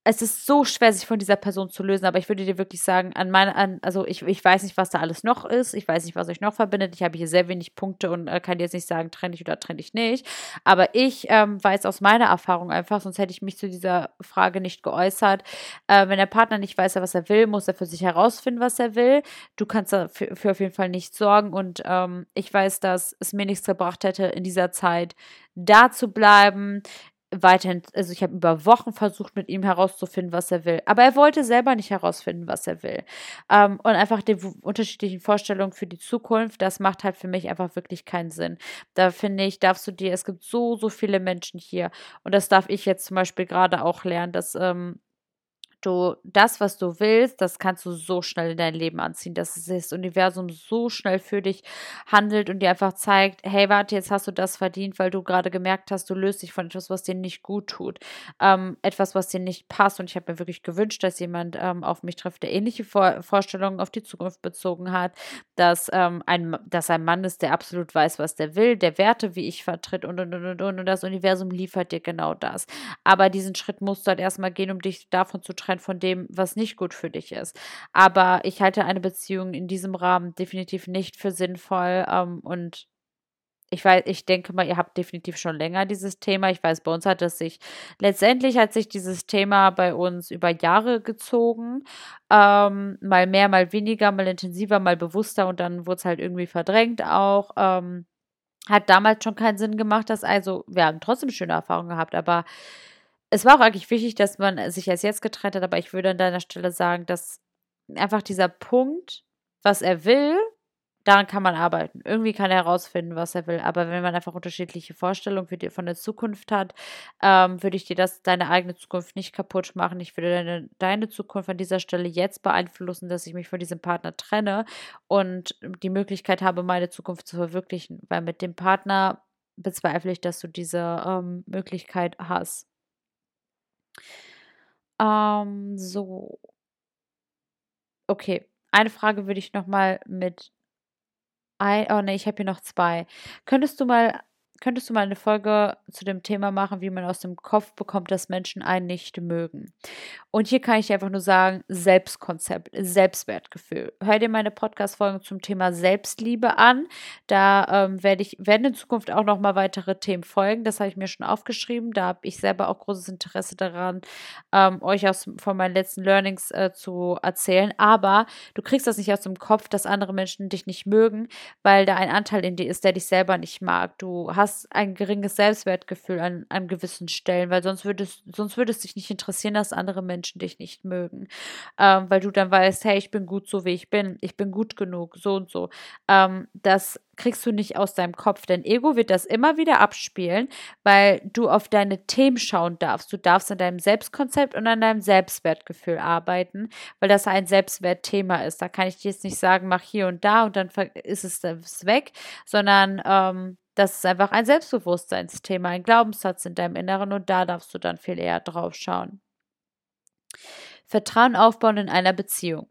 es 0.04 0.20
ist 0.20 0.46
so 0.46 0.64
schwer, 0.64 0.92
sich 0.92 1.06
von 1.06 1.20
dieser 1.20 1.36
Person 1.36 1.70
zu 1.70 1.84
lösen, 1.84 2.06
aber 2.06 2.18
ich 2.18 2.28
würde 2.28 2.44
dir 2.44 2.58
wirklich 2.58 2.82
sagen, 2.82 3.12
an 3.14 3.30
meine, 3.30 3.54
an, 3.54 3.78
also 3.82 4.04
ich, 4.04 4.22
ich 4.22 4.44
weiß 4.44 4.64
nicht, 4.64 4.76
was 4.76 4.90
da 4.90 4.98
alles 4.98 5.22
noch 5.22 5.44
ist, 5.44 5.74
ich 5.74 5.86
weiß 5.86 6.04
nicht, 6.04 6.16
was 6.16 6.28
euch 6.28 6.40
noch 6.40 6.54
verbindet, 6.54 6.94
ich 6.96 7.04
habe 7.04 7.16
hier 7.16 7.28
sehr 7.28 7.46
wenig 7.46 7.76
Punkte 7.76 8.10
und 8.10 8.26
äh, 8.26 8.40
kann 8.40 8.58
jetzt 8.58 8.72
nicht 8.74 8.88
sagen, 8.88 9.12
trenne 9.12 9.34
ich 9.34 9.42
oder 9.42 9.60
trenne 9.60 9.78
ich 9.78 9.94
nicht, 9.94 10.26
aber 10.64 10.94
ich 10.96 11.26
ähm, 11.28 11.62
weiß 11.62 11.86
aus 11.86 12.00
meiner 12.00 12.26
Erfahrung 12.26 12.72
einfach, 12.72 13.00
sonst 13.00 13.18
hätte 13.18 13.32
ich 13.32 13.42
mich 13.42 13.58
zu 13.58 13.68
dieser 13.68 14.10
Frage 14.20 14.60
nicht 14.60 14.82
geäußert, 14.82 15.44
äh, 15.86 16.08
wenn 16.08 16.18
der 16.18 16.26
Partner 16.26 16.58
nicht 16.58 16.76
weiß, 16.76 16.96
was 16.96 17.14
er 17.14 17.28
will, 17.28 17.46
muss 17.46 17.68
er 17.68 17.74
für 17.74 17.86
sich 17.86 18.02
herausfinden, 18.02 18.60
was 18.60 18.80
er 18.80 18.96
will, 18.96 19.22
du 19.56 19.66
kannst 19.66 19.92
dafür 19.92 20.50
auf 20.50 20.58
jeden 20.58 20.74
Fall 20.74 20.88
nicht 20.88 21.14
sorgen 21.14 21.52
und 21.52 21.80
ähm, 21.84 22.26
ich 22.34 22.52
weiß, 22.52 22.80
dass 22.80 23.16
es 23.20 23.32
mir 23.32 23.46
nichts 23.46 23.66
gebracht 23.66 24.02
hätte, 24.02 24.24
in 24.24 24.42
dieser 24.42 24.72
Zeit 24.72 25.14
da 25.54 25.90
zu 25.90 26.08
bleiben, 26.08 26.82
weiterhin, 27.32 27.82
also 27.94 28.12
ich 28.12 28.22
habe 28.22 28.34
über 28.34 28.64
Wochen 28.66 28.92
versucht, 28.92 29.36
mit 29.36 29.48
ihm 29.48 29.62
herauszufinden, 29.62 30.32
was 30.32 30.50
er 30.50 30.64
will. 30.64 30.80
Aber 30.86 31.02
er 31.02 31.16
wollte 31.16 31.44
selber 31.44 31.74
nicht 31.74 31.90
herausfinden, 31.90 32.46
was 32.46 32.66
er 32.66 32.82
will. 32.82 33.04
Ähm, 33.50 33.80
und 33.82 33.92
einfach 33.92 34.22
die 34.22 34.36
unterschiedlichen 34.60 35.20
Vorstellungen 35.20 35.72
für 35.72 35.86
die 35.86 35.98
Zukunft, 35.98 36.62
das 36.62 36.80
macht 36.80 37.04
halt 37.04 37.16
für 37.16 37.28
mich 37.28 37.48
einfach 37.48 37.74
wirklich 37.76 38.04
keinen 38.04 38.30
Sinn. 38.30 38.58
Da 38.94 39.10
finde 39.10 39.44
ich, 39.44 39.58
darfst 39.58 39.86
du 39.86 39.92
dir, 39.92 40.12
es 40.12 40.24
gibt 40.24 40.42
so, 40.44 40.76
so 40.76 40.88
viele 40.88 41.20
Menschen 41.20 41.58
hier. 41.58 41.90
Und 42.24 42.34
das 42.34 42.48
darf 42.48 42.66
ich 42.68 42.84
jetzt 42.86 43.06
zum 43.06 43.14
Beispiel 43.16 43.46
gerade 43.46 43.84
auch 43.84 44.04
lernen, 44.04 44.32
dass 44.32 44.54
ähm, 44.54 45.00
du 45.86 46.16
das, 46.24 46.60
was 46.60 46.78
du 46.78 46.98
willst, 46.98 47.40
das 47.40 47.58
kannst 47.58 47.84
du 47.84 47.92
so 47.92 48.22
schnell 48.22 48.52
in 48.52 48.56
dein 48.56 48.74
Leben 48.74 49.00
anziehen, 49.00 49.34
dass 49.34 49.54
das 49.64 49.92
Universum 49.92 50.48
so 50.50 50.88
schnell 50.88 51.18
für 51.18 51.42
dich 51.42 51.62
handelt 52.06 52.50
und 52.50 52.60
dir 52.60 52.70
einfach 52.70 52.94
zeigt, 52.94 53.40
hey, 53.44 53.68
warte, 53.68 53.94
jetzt 53.94 54.10
hast 54.10 54.26
du 54.26 54.32
das 54.32 54.56
verdient, 54.56 54.98
weil 54.98 55.10
du 55.10 55.22
gerade 55.22 55.50
gemerkt 55.50 55.90
hast, 55.90 56.08
du 56.10 56.14
löst 56.14 56.42
dich 56.42 56.52
von 56.52 56.66
etwas, 56.66 56.90
was 56.90 57.02
dir 57.02 57.14
nicht 57.14 57.42
gut 57.42 57.66
tut, 57.66 57.98
ähm, 58.40 58.76
etwas, 58.82 59.14
was 59.14 59.28
dir 59.28 59.40
nicht 59.40 59.68
passt. 59.68 60.00
Und 60.00 60.08
ich 60.10 60.16
habe 60.16 60.32
mir 60.32 60.38
wirklich 60.38 60.62
gewünscht, 60.62 61.02
dass 61.02 61.18
jemand 61.18 61.56
ähm, 61.60 61.84
auf 61.84 62.02
mich 62.02 62.16
trifft, 62.16 62.42
der 62.42 62.52
ähnliche 62.52 62.84
Vor 62.84 63.22
Vorstellungen 63.22 63.80
auf 63.80 63.90
die 63.90 64.02
Zukunft 64.02 64.42
bezogen 64.42 64.92
hat, 64.92 65.12
dass, 65.56 65.90
ähm, 65.92 66.22
ein, 66.26 66.56
dass 66.66 66.90
ein 66.90 67.04
Mann 67.04 67.24
ist, 67.24 67.42
der 67.42 67.52
absolut 67.52 67.94
weiß, 67.94 68.18
was 68.18 68.34
der 68.34 68.54
will, 68.54 68.76
der 68.76 68.98
Werte, 68.98 69.34
wie 69.36 69.48
ich 69.48 69.64
vertritt 69.64 70.04
und, 70.04 70.20
und, 70.20 70.34
und, 70.34 70.44
und, 70.44 70.62
und, 70.62 70.78
und 70.80 70.86
das 70.86 71.04
Universum 71.04 71.50
liefert 71.50 71.92
dir 71.92 72.00
genau 72.00 72.34
das. 72.34 72.66
Aber 73.04 73.30
diesen 73.30 73.54
Schritt 73.54 73.80
musst 73.80 74.06
du 74.06 74.10
halt 74.10 74.20
erstmal 74.20 74.50
gehen, 74.52 74.70
um 74.70 74.80
dich 74.80 75.08
davon 75.10 75.42
zu 75.42 75.52
trennen, 75.54 75.71
getrennt 75.72 75.82
von 75.82 75.98
dem, 75.98 76.26
was 76.30 76.56
nicht 76.56 76.76
gut 76.76 76.94
für 76.94 77.10
dich 77.10 77.32
ist. 77.32 77.58
Aber 77.92 78.40
ich 78.44 78.60
halte 78.60 78.84
eine 78.84 79.00
Beziehung 79.00 79.54
in 79.54 79.66
diesem 79.68 79.94
Rahmen 79.94 80.34
definitiv 80.34 80.86
nicht 80.86 81.16
für 81.16 81.30
sinnvoll 81.30 82.04
ähm, 82.08 82.40
und 82.40 82.86
ich 83.70 83.82
weiß, 83.82 84.02
ich 84.04 84.26
denke 84.26 84.52
mal, 84.52 84.66
ihr 84.66 84.76
habt 84.76 84.98
definitiv 84.98 85.38
schon 85.38 85.56
länger 85.56 85.86
dieses 85.86 86.20
Thema. 86.20 86.50
Ich 86.50 86.62
weiß, 86.62 86.82
bei 86.82 86.92
uns 86.92 87.06
hat 87.06 87.22
es 87.22 87.38
sich, 87.38 87.58
letztendlich 88.02 88.58
hat 88.58 88.74
sich 88.74 88.86
dieses 88.86 89.26
Thema 89.26 89.70
bei 89.70 89.94
uns 89.94 90.30
über 90.30 90.50
Jahre 90.50 91.00
gezogen. 91.00 91.82
Ähm, 92.28 92.98
mal 93.00 93.26
mehr, 93.26 93.48
mal 93.48 93.72
weniger, 93.72 94.12
mal 94.12 94.28
intensiver, 94.28 94.78
mal 94.78 94.98
bewusster 94.98 95.48
und 95.48 95.58
dann 95.58 95.86
wurde 95.86 95.96
es 95.96 96.04
halt 96.04 96.20
irgendwie 96.20 96.46
verdrängt 96.46 97.02
auch. 97.02 97.52
Ähm, 97.56 98.04
hat 98.68 98.90
damals 98.90 99.24
schon 99.24 99.36
keinen 99.36 99.56
Sinn 99.56 99.78
gemacht, 99.78 100.10
dass 100.10 100.22
also, 100.22 100.64
wir 100.68 100.84
haben 100.84 101.00
trotzdem 101.00 101.30
schöne 101.30 101.54
Erfahrungen 101.54 101.88
gehabt, 101.88 102.14
aber 102.14 102.44
es 103.32 103.46
war 103.46 103.56
auch 103.56 103.60
eigentlich 103.60 103.90
wichtig, 103.90 104.14
dass 104.14 104.38
man 104.38 104.70
sich 104.70 104.88
erst 104.88 105.04
jetzt 105.04 105.22
getrennt 105.22 105.56
hat, 105.56 105.62
aber 105.62 105.78
ich 105.78 105.94
würde 105.94 106.10
an 106.10 106.18
deiner 106.18 106.40
Stelle 106.40 106.70
sagen, 106.70 107.06
dass 107.06 107.40
einfach 107.94 108.20
dieser 108.20 108.48
Punkt, 108.48 109.24
was 109.62 109.80
er 109.80 110.04
will, 110.04 110.36
daran 111.04 111.26
kann 111.26 111.42
man 111.42 111.54
arbeiten. 111.54 112.02
Irgendwie 112.04 112.34
kann 112.34 112.50
er 112.50 112.58
herausfinden, 112.58 113.16
was 113.16 113.34
er 113.34 113.46
will. 113.46 113.58
Aber 113.60 113.88
wenn 113.88 114.02
man 114.02 114.14
einfach 114.14 114.34
unterschiedliche 114.34 114.92
Vorstellungen 114.92 115.48
für 115.48 115.56
die, 115.56 115.70
von 115.70 115.86
der 115.86 115.94
Zukunft 115.94 116.52
hat, 116.52 116.74
ähm, 117.22 117.62
würde 117.62 117.76
ich 117.76 117.86
dir 117.86 117.96
das, 117.96 118.22
deine 118.22 118.50
eigene 118.50 118.74
Zukunft 118.74 119.16
nicht 119.16 119.34
kaputt 119.34 119.72
machen. 119.76 119.98
Ich 120.00 120.14
würde 120.14 120.30
deine, 120.34 120.68
deine 120.78 121.08
Zukunft 121.08 121.48
an 121.48 121.56
dieser 121.56 121.80
Stelle 121.80 122.08
jetzt 122.08 122.42
beeinflussen, 122.42 123.08
dass 123.08 123.26
ich 123.26 123.32
mich 123.32 123.48
von 123.48 123.58
diesem 123.58 123.80
Partner 123.80 124.14
trenne 124.14 124.66
und 125.08 125.56
die 125.82 125.90
Möglichkeit 125.90 126.42
habe, 126.42 126.62
meine 126.62 126.90
Zukunft 126.90 127.26
zu 127.26 127.36
verwirklichen. 127.36 128.02
Weil 128.10 128.20
mit 128.20 128.42
dem 128.42 128.54
Partner 128.54 129.22
bezweifle 129.56 130.12
ich, 130.12 130.20
dass 130.20 130.38
du 130.38 130.48
diese 130.48 131.02
ähm, 131.06 131.44
Möglichkeit 131.46 132.16
hast. 132.18 132.71
Ähm, 135.00 135.76
so. 135.78 136.38
Okay. 138.08 138.46
Eine 138.70 138.90
Frage 138.90 139.26
würde 139.26 139.38
ich 139.38 139.52
nochmal 139.52 140.00
mit 140.06 140.50
Ei 141.58 141.86
oh 141.90 142.02
ne, 142.02 142.14
ich 142.14 142.26
habe 142.26 142.36
hier 142.36 142.44
noch 142.46 142.60
zwei. 142.60 143.06
Könntest 143.44 143.80
du 143.80 143.84
mal 143.84 144.20
könntest 144.62 144.88
du 144.88 144.94
mal 144.94 145.00
eine 145.00 145.16
Folge 145.16 145.76
zu 145.90 146.04
dem 146.04 146.22
Thema 146.22 146.52
machen, 146.52 146.80
wie 146.80 146.90
man 146.90 147.04
aus 147.04 147.18
dem 147.18 147.34
Kopf 147.34 147.72
bekommt, 147.74 148.12
dass 148.12 148.28
Menschen 148.28 148.62
einen 148.62 148.86
nicht 148.86 149.20
mögen. 149.20 149.72
Und 150.30 150.46
hier 150.46 150.60
kann 150.60 150.78
ich 150.78 150.92
einfach 150.92 151.10
nur 151.10 151.20
sagen, 151.20 151.64
Selbstkonzept, 151.66 152.70
Selbstwertgefühl. 152.72 153.92
Hör 154.00 154.20
dir 154.20 154.28
meine 154.28 154.52
Podcast-Folgen 154.52 155.20
zum 155.20 155.42
Thema 155.42 155.72
Selbstliebe 155.72 156.58
an. 156.58 156.86
Da 157.26 157.86
ähm, 157.86 158.04
werde 158.04 158.22
ich, 158.22 158.36
werden 158.38 158.66
in 158.66 158.74
Zukunft 158.74 159.10
auch 159.10 159.24
noch 159.24 159.40
mal 159.40 159.56
weitere 159.56 159.96
Themen 159.96 160.22
folgen. 160.22 160.62
Das 160.62 160.78
habe 160.78 160.88
ich 160.88 160.96
mir 160.96 161.08
schon 161.08 161.26
aufgeschrieben. 161.26 161.92
Da 161.92 162.04
habe 162.04 162.20
ich 162.22 162.36
selber 162.36 162.68
auch 162.68 162.78
großes 162.78 163.08
Interesse 163.08 163.56
daran, 163.56 164.00
ähm, 164.52 164.80
euch 164.80 165.08
aus, 165.08 165.28
von 165.38 165.56
meinen 165.56 165.74
letzten 165.74 166.04
Learnings 166.04 166.52
äh, 166.52 166.70
zu 166.72 167.18
erzählen. 167.20 167.74
Aber 167.78 168.26
du 168.54 168.62
kriegst 168.62 168.86
das 168.86 168.96
nicht 168.96 169.12
aus 169.12 169.22
dem 169.22 169.34
Kopf, 169.36 169.68
dass 169.68 169.86
andere 169.86 170.14
Menschen 170.14 170.48
dich 170.48 170.66
nicht 170.66 170.86
mögen, 170.86 171.26
weil 171.64 171.84
da 171.84 171.96
ein 171.96 172.10
Anteil 172.10 172.44
in 172.44 172.54
dir 172.54 172.68
ist, 172.68 172.84
der 172.84 172.92
dich 172.92 173.06
selber 173.06 173.38
nicht 173.38 173.60
mag. 173.60 173.98
Du 173.98 174.30
hast 174.36 174.51
hast 174.52 174.74
ein 174.74 174.94
geringes 174.94 175.36
Selbstwertgefühl 175.36 176.20
an, 176.20 176.46
an 176.48 176.68
gewissen 176.68 177.08
Stellen, 177.08 177.50
weil 177.50 177.62
sonst 177.62 177.84
würdest, 177.84 178.22
sonst 178.34 178.56
würde 178.56 178.70
es 178.70 178.80
dich 178.80 178.96
nicht 178.96 179.10
interessieren, 179.10 179.54
dass 179.54 179.72
andere 179.72 180.02
Menschen 180.02 180.38
dich 180.38 180.58
nicht 180.58 180.84
mögen. 180.84 181.28
Ähm, 181.78 182.10
weil 182.10 182.20
du 182.20 182.30
dann 182.30 182.50
weißt, 182.50 182.84
hey, 182.84 182.98
ich 182.98 183.10
bin 183.10 183.26
gut 183.26 183.48
so, 183.48 183.64
wie 183.64 183.72
ich 183.72 183.90
bin, 183.90 184.18
ich 184.20 184.36
bin 184.36 184.50
gut 184.50 184.76
genug, 184.76 185.16
so 185.16 185.34
und 185.36 185.50
so. 185.50 185.70
Ähm, 186.08 186.48
das 186.54 187.00
kriegst 187.16 187.44
du 187.46 187.52
nicht 187.52 187.76
aus 187.76 187.94
deinem 187.94 188.14
Kopf. 188.14 188.46
Dein 188.46 188.64
Ego 188.64 188.96
wird 188.96 189.10
das 189.10 189.24
immer 189.24 189.56
wieder 189.56 189.80
abspielen, 189.80 190.48
weil 190.82 191.20
du 191.32 191.48
auf 191.48 191.68
deine 191.68 192.06
Themen 192.06 192.38
schauen 192.38 192.78
darfst. 192.78 193.12
Du 193.12 193.16
darfst 193.16 193.50
an 193.52 193.58
deinem 193.58 193.78
Selbstkonzept 193.78 194.54
und 194.54 194.66
an 194.66 194.80
deinem 194.80 195.00
Selbstwertgefühl 195.00 195.98
arbeiten, 195.98 196.68
weil 197.00 197.08
das 197.08 197.26
ein 197.26 197.46
Selbstwertthema 197.46 198.44
ist. 198.44 198.60
Da 198.62 198.68
kann 198.68 198.88
ich 198.88 198.98
dir 198.98 199.10
jetzt 199.10 199.24
nicht 199.24 199.38
sagen, 199.38 199.68
mach 199.68 199.82
hier 199.82 200.08
und 200.08 200.24
da 200.24 200.44
und 200.44 200.56
dann 200.56 200.68
ist 201.04 201.24
es 201.24 201.42
weg, 201.86 202.12
sondern 202.46 203.02
ähm, 203.04 203.56
das 203.74 203.96
ist 203.96 204.06
einfach 204.06 204.32
ein 204.32 204.44
Selbstbewusstseinsthema, 204.44 205.70
ein 205.70 205.82
Glaubenssatz 205.82 206.44
in 206.44 206.54
deinem 206.54 206.76
Inneren 206.76 207.12
und 207.12 207.30
da 207.30 207.44
darfst 207.46 207.72
du 207.74 207.78
dann 207.78 207.96
viel 207.96 208.18
eher 208.18 208.40
drauf 208.40 208.74
schauen. 208.74 209.20
Vertrauen 210.86 211.36
aufbauen 211.36 211.78
in 211.78 211.88
einer 211.88 212.12
Beziehung. 212.12 212.68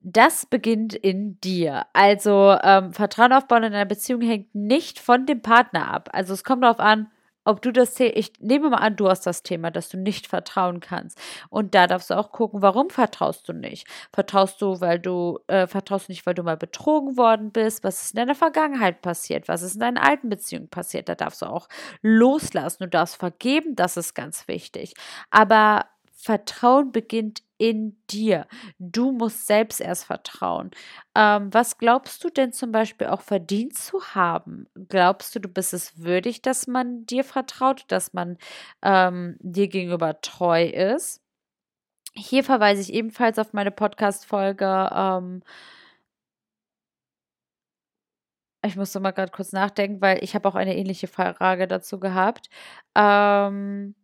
Das 0.00 0.46
beginnt 0.46 0.94
in 0.94 1.40
dir. 1.40 1.86
Also 1.92 2.58
ähm, 2.62 2.92
Vertrauen 2.92 3.32
aufbauen 3.32 3.62
in 3.62 3.74
einer 3.74 3.84
Beziehung 3.84 4.20
hängt 4.20 4.52
nicht 4.54 4.98
von 4.98 5.26
dem 5.26 5.42
Partner 5.42 5.88
ab. 5.88 6.08
Also 6.12 6.34
es 6.34 6.42
kommt 6.42 6.64
darauf 6.64 6.80
an, 6.80 7.08
ob 7.44 7.62
du 7.62 7.72
das, 7.72 7.98
ich 7.98 8.32
nehme 8.40 8.70
mal 8.70 8.78
an, 8.78 8.96
du 8.96 9.08
hast 9.08 9.26
das 9.26 9.42
Thema, 9.42 9.70
dass 9.70 9.88
du 9.88 9.96
nicht 9.98 10.26
vertrauen 10.26 10.80
kannst. 10.80 11.18
Und 11.50 11.74
da 11.74 11.86
darfst 11.86 12.10
du 12.10 12.14
auch 12.14 12.32
gucken, 12.32 12.62
warum 12.62 12.90
vertraust 12.90 13.48
du 13.48 13.52
nicht? 13.52 13.86
Vertraust 14.12 14.62
du, 14.62 14.80
weil 14.80 14.98
du, 14.98 15.38
äh, 15.48 15.66
vertraust 15.66 16.08
du 16.08 16.12
nicht, 16.12 16.26
weil 16.26 16.34
du 16.34 16.42
mal 16.42 16.56
betrogen 16.56 17.16
worden 17.16 17.50
bist? 17.50 17.84
Was 17.84 18.02
ist 18.02 18.14
in 18.14 18.18
deiner 18.18 18.34
Vergangenheit 18.34 19.02
passiert? 19.02 19.48
Was 19.48 19.62
ist 19.62 19.74
in 19.74 19.80
deinen 19.80 19.98
alten 19.98 20.28
Beziehungen 20.28 20.68
passiert? 20.68 21.08
Da 21.08 21.14
darfst 21.14 21.42
du 21.42 21.46
auch 21.46 21.68
loslassen. 22.02 22.84
Du 22.84 22.88
darfst 22.88 23.16
vergeben, 23.16 23.74
das 23.76 23.96
ist 23.96 24.14
ganz 24.14 24.46
wichtig. 24.48 24.94
Aber 25.30 25.86
Vertrauen 26.12 26.92
beginnt 26.92 27.42
in 27.62 27.96
dir. 28.10 28.48
Du 28.80 29.12
musst 29.12 29.46
selbst 29.46 29.80
erst 29.80 30.06
vertrauen. 30.06 30.72
Ähm, 31.14 31.54
was 31.54 31.78
glaubst 31.78 32.24
du 32.24 32.28
denn 32.28 32.52
zum 32.52 32.72
Beispiel 32.72 33.06
auch 33.06 33.20
verdient 33.20 33.76
zu 33.78 34.02
haben? 34.16 34.66
Glaubst 34.88 35.36
du, 35.36 35.38
du 35.38 35.48
bist 35.48 35.72
es 35.72 35.96
würdig, 36.02 36.42
dass 36.42 36.66
man 36.66 37.06
dir 37.06 37.22
vertraut, 37.22 37.84
dass 37.86 38.14
man 38.14 38.36
ähm, 38.82 39.36
dir 39.38 39.68
gegenüber 39.68 40.20
treu 40.20 40.64
ist? 40.64 41.20
Hier 42.14 42.42
verweise 42.42 42.82
ich 42.82 42.92
ebenfalls 42.92 43.38
auf 43.38 43.52
meine 43.52 43.70
Podcast-Folge. 43.70 44.90
Ähm, 44.92 45.42
ich 48.64 48.74
musste 48.74 48.98
mal 48.98 49.12
gerade 49.12 49.30
kurz 49.30 49.52
nachdenken, 49.52 50.00
weil 50.00 50.22
ich 50.24 50.34
habe 50.34 50.48
auch 50.48 50.56
eine 50.56 50.76
ähnliche 50.76 51.06
Frage 51.06 51.68
dazu 51.68 52.00
gehabt. 52.00 52.50
Ähm, 52.96 53.94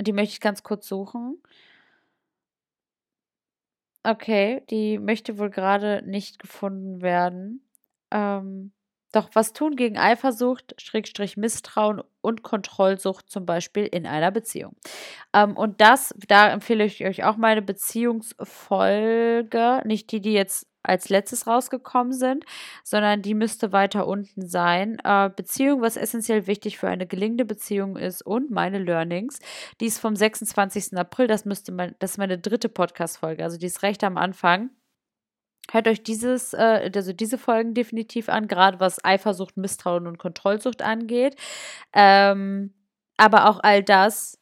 die 0.00 0.12
möchte 0.12 0.32
ich 0.32 0.40
ganz 0.40 0.64
kurz 0.64 0.88
suchen. 0.88 1.40
Okay, 4.04 4.62
die 4.70 4.98
möchte 4.98 5.38
wohl 5.38 5.50
gerade 5.50 6.02
nicht 6.06 6.38
gefunden 6.38 7.02
werden. 7.02 7.68
Ähm, 8.10 8.72
doch 9.12 9.28
was 9.34 9.52
tun 9.52 9.76
gegen 9.76 9.98
Eifersucht, 9.98 10.74
Schrägstrich 10.80 11.36
Misstrauen 11.36 12.00
und 12.22 12.42
Kontrollsucht 12.42 13.28
zum 13.28 13.44
Beispiel 13.44 13.84
in 13.84 14.06
einer 14.06 14.30
Beziehung? 14.30 14.74
Ähm, 15.34 15.54
und 15.56 15.80
das, 15.82 16.14
da 16.28 16.48
empfehle 16.50 16.84
ich 16.84 17.04
euch 17.04 17.24
auch 17.24 17.36
meine 17.36 17.62
Beziehungsfolge, 17.62 19.82
nicht 19.84 20.12
die, 20.12 20.20
die 20.20 20.32
jetzt 20.32 20.69
als 20.82 21.08
letztes 21.08 21.46
rausgekommen 21.46 22.12
sind, 22.12 22.44
sondern 22.84 23.22
die 23.22 23.34
müsste 23.34 23.72
weiter 23.72 24.06
unten 24.06 24.46
sein. 24.46 24.98
Äh, 25.04 25.30
Beziehung, 25.34 25.82
was 25.82 25.96
essentiell 25.96 26.46
wichtig 26.46 26.78
für 26.78 26.88
eine 26.88 27.06
gelingende 27.06 27.44
Beziehung 27.44 27.96
ist 27.96 28.22
und 28.22 28.50
meine 28.50 28.78
Learnings. 28.78 29.38
Die 29.80 29.86
ist 29.86 29.98
vom 29.98 30.16
26. 30.16 30.96
April, 30.96 31.26
das 31.26 31.44
müsste 31.44 31.72
mein, 31.72 31.94
das 31.98 32.12
ist 32.12 32.18
meine 32.18 32.38
dritte 32.38 32.68
Podcast-Folge, 32.68 33.44
also 33.44 33.58
die 33.58 33.66
ist 33.66 33.82
recht 33.82 34.02
am 34.04 34.16
Anfang. 34.16 34.70
Hört 35.70 35.86
euch 35.86 36.02
dieses, 36.02 36.52
äh, 36.52 36.90
also 36.94 37.12
diese 37.12 37.38
Folgen 37.38 37.74
definitiv 37.74 38.28
an, 38.28 38.48
gerade 38.48 38.80
was 38.80 39.04
Eifersucht, 39.04 39.56
Misstrauen 39.56 40.06
und 40.06 40.18
Kontrollsucht 40.18 40.82
angeht. 40.82 41.36
Ähm, 41.92 42.74
aber 43.16 43.48
auch 43.48 43.60
all 43.62 43.82
das 43.84 44.39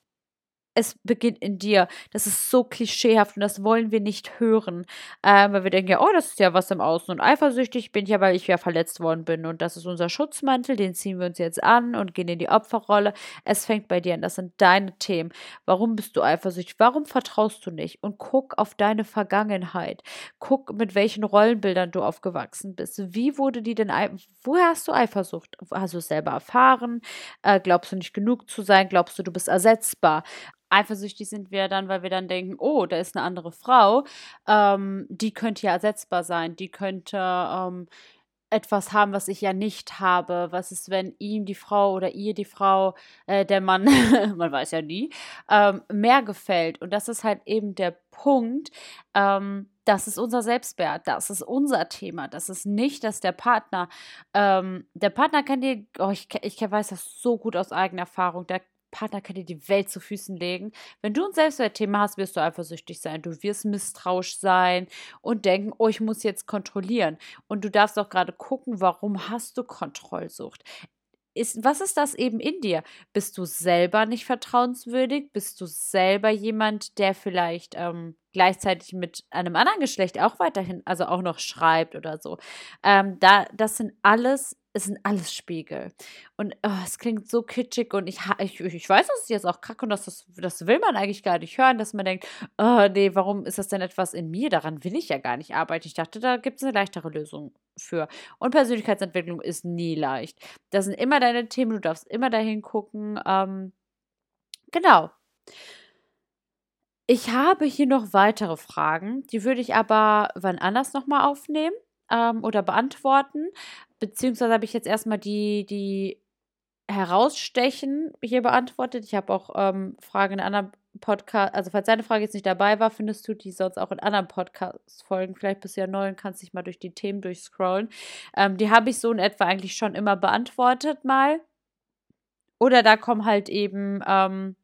es 0.78 0.98
beginnt 1.02 1.38
in 1.38 1.58
dir. 1.58 1.88
Das 2.12 2.26
ist 2.26 2.50
so 2.50 2.64
klischeehaft 2.64 3.36
und 3.36 3.40
das 3.40 3.62
wollen 3.64 3.90
wir 3.90 4.00
nicht 4.00 4.38
hören. 4.40 4.86
Ähm, 5.22 5.52
weil 5.52 5.64
wir 5.64 5.70
denken 5.70 5.90
ja, 5.90 6.00
oh, 6.00 6.08
das 6.14 6.28
ist 6.28 6.38
ja 6.40 6.54
was 6.54 6.70
im 6.70 6.80
Außen 6.80 7.12
und 7.12 7.20
eifersüchtig 7.20 7.92
bin 7.92 8.04
ich 8.04 8.10
ja, 8.10 8.20
weil 8.20 8.36
ich 8.36 8.46
ja 8.46 8.56
verletzt 8.58 9.00
worden 9.00 9.24
bin. 9.24 9.46
Und 9.46 9.60
das 9.62 9.76
ist 9.76 9.86
unser 9.86 10.08
Schutzmantel, 10.08 10.76
den 10.76 10.94
ziehen 10.94 11.18
wir 11.18 11.26
uns 11.26 11.38
jetzt 11.38 11.62
an 11.62 11.94
und 11.94 12.14
gehen 12.14 12.28
in 12.28 12.38
die 12.38 12.48
Opferrolle. 12.48 13.12
Es 13.44 13.66
fängt 13.66 13.88
bei 13.88 14.00
dir 14.00 14.14
an. 14.14 14.22
Das 14.22 14.36
sind 14.36 14.52
deine 14.58 14.96
Themen. 14.98 15.32
Warum 15.66 15.96
bist 15.96 16.16
du 16.16 16.22
eifersüchtig? 16.22 16.76
Warum 16.78 17.06
vertraust 17.06 17.64
du 17.66 17.70
nicht? 17.70 18.02
Und 18.02 18.18
guck 18.18 18.56
auf 18.58 18.74
deine 18.74 19.04
Vergangenheit. 19.04 20.02
Guck, 20.38 20.72
mit 20.74 20.94
welchen 20.94 21.24
Rollenbildern 21.24 21.90
du 21.90 22.02
aufgewachsen 22.02 22.74
bist. 22.76 23.00
Wie 23.14 23.36
wurde 23.38 23.62
die 23.62 23.74
denn, 23.74 23.90
woher 24.42 24.68
hast 24.68 24.86
du 24.88 24.92
Eifersucht? 24.92 25.56
Hast 25.72 25.94
du 25.94 25.98
es 25.98 26.08
selber 26.08 26.32
erfahren? 26.32 27.00
Äh, 27.42 27.60
glaubst 27.60 27.92
du 27.92 27.96
nicht 27.96 28.14
genug 28.14 28.48
zu 28.48 28.62
sein? 28.62 28.88
Glaubst 28.88 29.18
du, 29.18 29.22
du 29.22 29.32
bist 29.32 29.48
ersetzbar? 29.48 30.22
Eifersüchtig 30.70 31.28
sind 31.28 31.50
wir 31.50 31.68
dann, 31.68 31.88
weil 31.88 32.02
wir 32.02 32.10
dann 32.10 32.28
denken, 32.28 32.56
oh, 32.58 32.86
da 32.86 32.96
ist 32.96 33.16
eine 33.16 33.24
andere 33.24 33.52
Frau, 33.52 34.04
ähm, 34.46 35.06
die 35.08 35.32
könnte 35.32 35.66
ja 35.66 35.72
ersetzbar 35.72 36.24
sein, 36.24 36.56
die 36.56 36.70
könnte 36.70 37.16
ähm, 37.18 37.86
etwas 38.50 38.92
haben, 38.92 39.12
was 39.12 39.28
ich 39.28 39.40
ja 39.40 39.52
nicht 39.52 40.00
habe. 40.00 40.48
Was 40.50 40.72
ist, 40.72 40.90
wenn 40.90 41.14
ihm 41.18 41.44
die 41.44 41.54
Frau 41.54 41.92
oder 41.92 42.14
ihr 42.14 42.34
die 42.34 42.44
Frau, 42.44 42.94
äh, 43.26 43.44
der 43.44 43.60
Mann, 43.60 43.84
man 44.36 44.52
weiß 44.52 44.70
ja 44.72 44.82
nie, 44.82 45.10
ähm, 45.50 45.82
mehr 45.92 46.22
gefällt? 46.22 46.80
Und 46.80 46.90
das 46.92 47.08
ist 47.08 47.24
halt 47.24 47.40
eben 47.44 47.74
der 47.74 47.98
Punkt. 48.10 48.70
Ähm, 49.14 49.68
das 49.84 50.06
ist 50.06 50.18
unser 50.18 50.42
Selbstwert, 50.42 51.06
das 51.06 51.30
ist 51.30 51.42
unser 51.42 51.88
Thema. 51.88 52.28
Das 52.28 52.48
ist 52.50 52.66
nicht, 52.66 53.04
dass 53.04 53.20
der 53.20 53.32
Partner, 53.32 53.88
ähm, 54.34 54.86
der 54.94 55.10
Partner 55.10 55.42
kann 55.42 55.60
dir, 55.62 55.84
oh, 55.98 56.10
ich, 56.10 56.28
ich 56.42 56.60
weiß 56.60 56.88
das 56.88 57.20
so 57.22 57.38
gut 57.38 57.56
aus 57.56 57.72
eigener 57.72 58.02
Erfahrung, 58.02 58.46
der 58.46 58.60
Partner 58.90 59.20
kann 59.20 59.36
dir 59.36 59.44
die 59.44 59.68
Welt 59.68 59.90
zu 59.90 60.00
Füßen 60.00 60.36
legen. 60.36 60.72
Wenn 61.02 61.14
du 61.14 61.24
ein 61.24 61.32
Selbstwertthema 61.32 62.00
hast, 62.00 62.18
wirst 62.18 62.36
du 62.36 62.40
eifersüchtig 62.40 63.00
sein. 63.00 63.22
Du 63.22 63.42
wirst 63.42 63.64
misstrauisch 63.64 64.38
sein 64.38 64.86
und 65.20 65.44
denken, 65.44 65.72
oh, 65.78 65.88
ich 65.88 66.00
muss 66.00 66.22
jetzt 66.22 66.46
kontrollieren. 66.46 67.18
Und 67.46 67.64
du 67.64 67.70
darfst 67.70 67.98
auch 67.98 68.08
gerade 68.08 68.32
gucken, 68.32 68.80
warum 68.80 69.28
hast 69.28 69.58
du 69.58 69.64
Kontrollsucht? 69.64 70.62
Ist, 71.34 71.62
was 71.62 71.80
ist 71.80 71.96
das 71.96 72.14
eben 72.14 72.40
in 72.40 72.60
dir? 72.60 72.82
Bist 73.12 73.38
du 73.38 73.44
selber 73.44 74.06
nicht 74.06 74.24
vertrauenswürdig? 74.24 75.32
Bist 75.32 75.60
du 75.60 75.66
selber 75.66 76.30
jemand, 76.30 76.98
der 76.98 77.14
vielleicht 77.14 77.74
ähm, 77.76 78.16
gleichzeitig 78.32 78.92
mit 78.92 79.24
einem 79.30 79.54
anderen 79.54 79.78
Geschlecht 79.78 80.18
auch 80.18 80.40
weiterhin, 80.40 80.82
also 80.84 81.04
auch 81.04 81.22
noch 81.22 81.38
schreibt 81.38 81.94
oder 81.94 82.18
so? 82.18 82.38
Ähm, 82.82 83.20
da, 83.20 83.44
das 83.54 83.76
sind 83.76 83.92
alles 84.02 84.56
es 84.78 84.84
sind 84.84 84.98
alles 85.02 85.34
Spiegel. 85.34 85.92
Und 86.36 86.54
oh, 86.64 86.70
es 86.84 86.98
klingt 86.98 87.28
so 87.28 87.42
kitschig 87.42 87.92
und 87.94 88.06
ich, 88.06 88.20
ich, 88.38 88.60
ich 88.60 88.88
weiß, 88.88 89.06
dass 89.06 89.22
es 89.22 89.28
jetzt 89.28 89.44
auch 89.44 89.60
kacke 89.60 89.84
und 89.84 89.90
dass 89.90 90.04
das, 90.04 90.24
das 90.36 90.66
will 90.66 90.78
man 90.78 90.96
eigentlich 90.96 91.22
gar 91.22 91.38
nicht 91.38 91.58
hören, 91.58 91.78
dass 91.78 91.94
man 91.94 92.04
denkt, 92.04 92.26
oh 92.58 92.86
nee, 92.88 93.14
warum 93.14 93.44
ist 93.44 93.58
das 93.58 93.68
denn 93.68 93.80
etwas 93.80 94.14
in 94.14 94.30
mir? 94.30 94.48
Daran 94.50 94.84
will 94.84 94.96
ich 94.96 95.08
ja 95.08 95.18
gar 95.18 95.36
nicht 95.36 95.54
arbeiten. 95.54 95.86
Ich 95.86 95.94
dachte, 95.94 96.20
da 96.20 96.36
gibt 96.36 96.58
es 96.58 96.62
eine 96.62 96.72
leichtere 96.72 97.10
Lösung 97.10 97.54
für. 97.76 98.08
Und 98.38 98.52
Persönlichkeitsentwicklung 98.52 99.40
ist 99.40 99.64
nie 99.64 99.96
leicht. 99.96 100.38
Das 100.70 100.84
sind 100.84 100.94
immer 100.94 101.20
deine 101.20 101.48
Themen, 101.48 101.72
du 101.72 101.80
darfst 101.80 102.06
immer 102.08 102.30
dahin 102.30 102.62
gucken. 102.62 103.20
Ähm, 103.26 103.72
genau. 104.70 105.10
Ich 107.06 107.30
habe 107.30 107.64
hier 107.64 107.86
noch 107.86 108.12
weitere 108.12 108.56
Fragen, 108.56 109.26
die 109.28 109.42
würde 109.42 109.60
ich 109.60 109.74
aber 109.74 110.28
wann 110.34 110.58
anders 110.58 110.92
nochmal 110.92 111.26
aufnehmen 111.26 111.74
ähm, 112.10 112.44
oder 112.44 112.62
beantworten. 112.62 113.48
Beziehungsweise 114.00 114.52
habe 114.52 114.64
ich 114.64 114.72
jetzt 114.72 114.86
erstmal 114.86 115.18
die, 115.18 115.66
die 115.66 116.20
herausstechen 116.90 118.12
hier 118.22 118.42
beantwortet. 118.42 119.04
Ich 119.04 119.14
habe 119.14 119.32
auch 119.32 119.50
ähm, 119.54 119.96
Fragen 120.00 120.34
in 120.34 120.40
anderen 120.40 120.72
Podcast, 121.00 121.54
also 121.54 121.70
falls 121.70 121.86
deine 121.86 122.02
Frage 122.02 122.24
jetzt 122.24 122.34
nicht 122.34 122.46
dabei 122.46 122.80
war, 122.80 122.90
findest 122.90 123.26
du 123.28 123.34
die 123.34 123.52
sonst 123.52 123.78
auch 123.78 123.92
in 123.92 124.00
anderen 124.00 124.26
Podcast-Folgen. 124.28 125.36
Vielleicht 125.36 125.60
bist 125.60 125.76
du 125.76 125.82
ja 125.82 125.86
neu 125.86 126.08
und 126.08 126.16
kannst 126.16 126.42
dich 126.42 126.52
mal 126.54 126.62
durch 126.62 126.78
die 126.78 126.94
Themen 126.94 127.20
durchscrollen. 127.20 127.88
Ähm, 128.36 128.56
die 128.56 128.70
habe 128.70 128.90
ich 128.90 128.98
so 128.98 129.12
in 129.12 129.18
etwa 129.18 129.44
eigentlich 129.44 129.76
schon 129.76 129.94
immer 129.94 130.16
beantwortet 130.16 131.04
mal. 131.04 131.40
Oder 132.58 132.82
da 132.82 132.96
kommen 132.96 133.24
halt 133.24 133.48
eben, 133.48 134.02
ähm, 134.06 134.56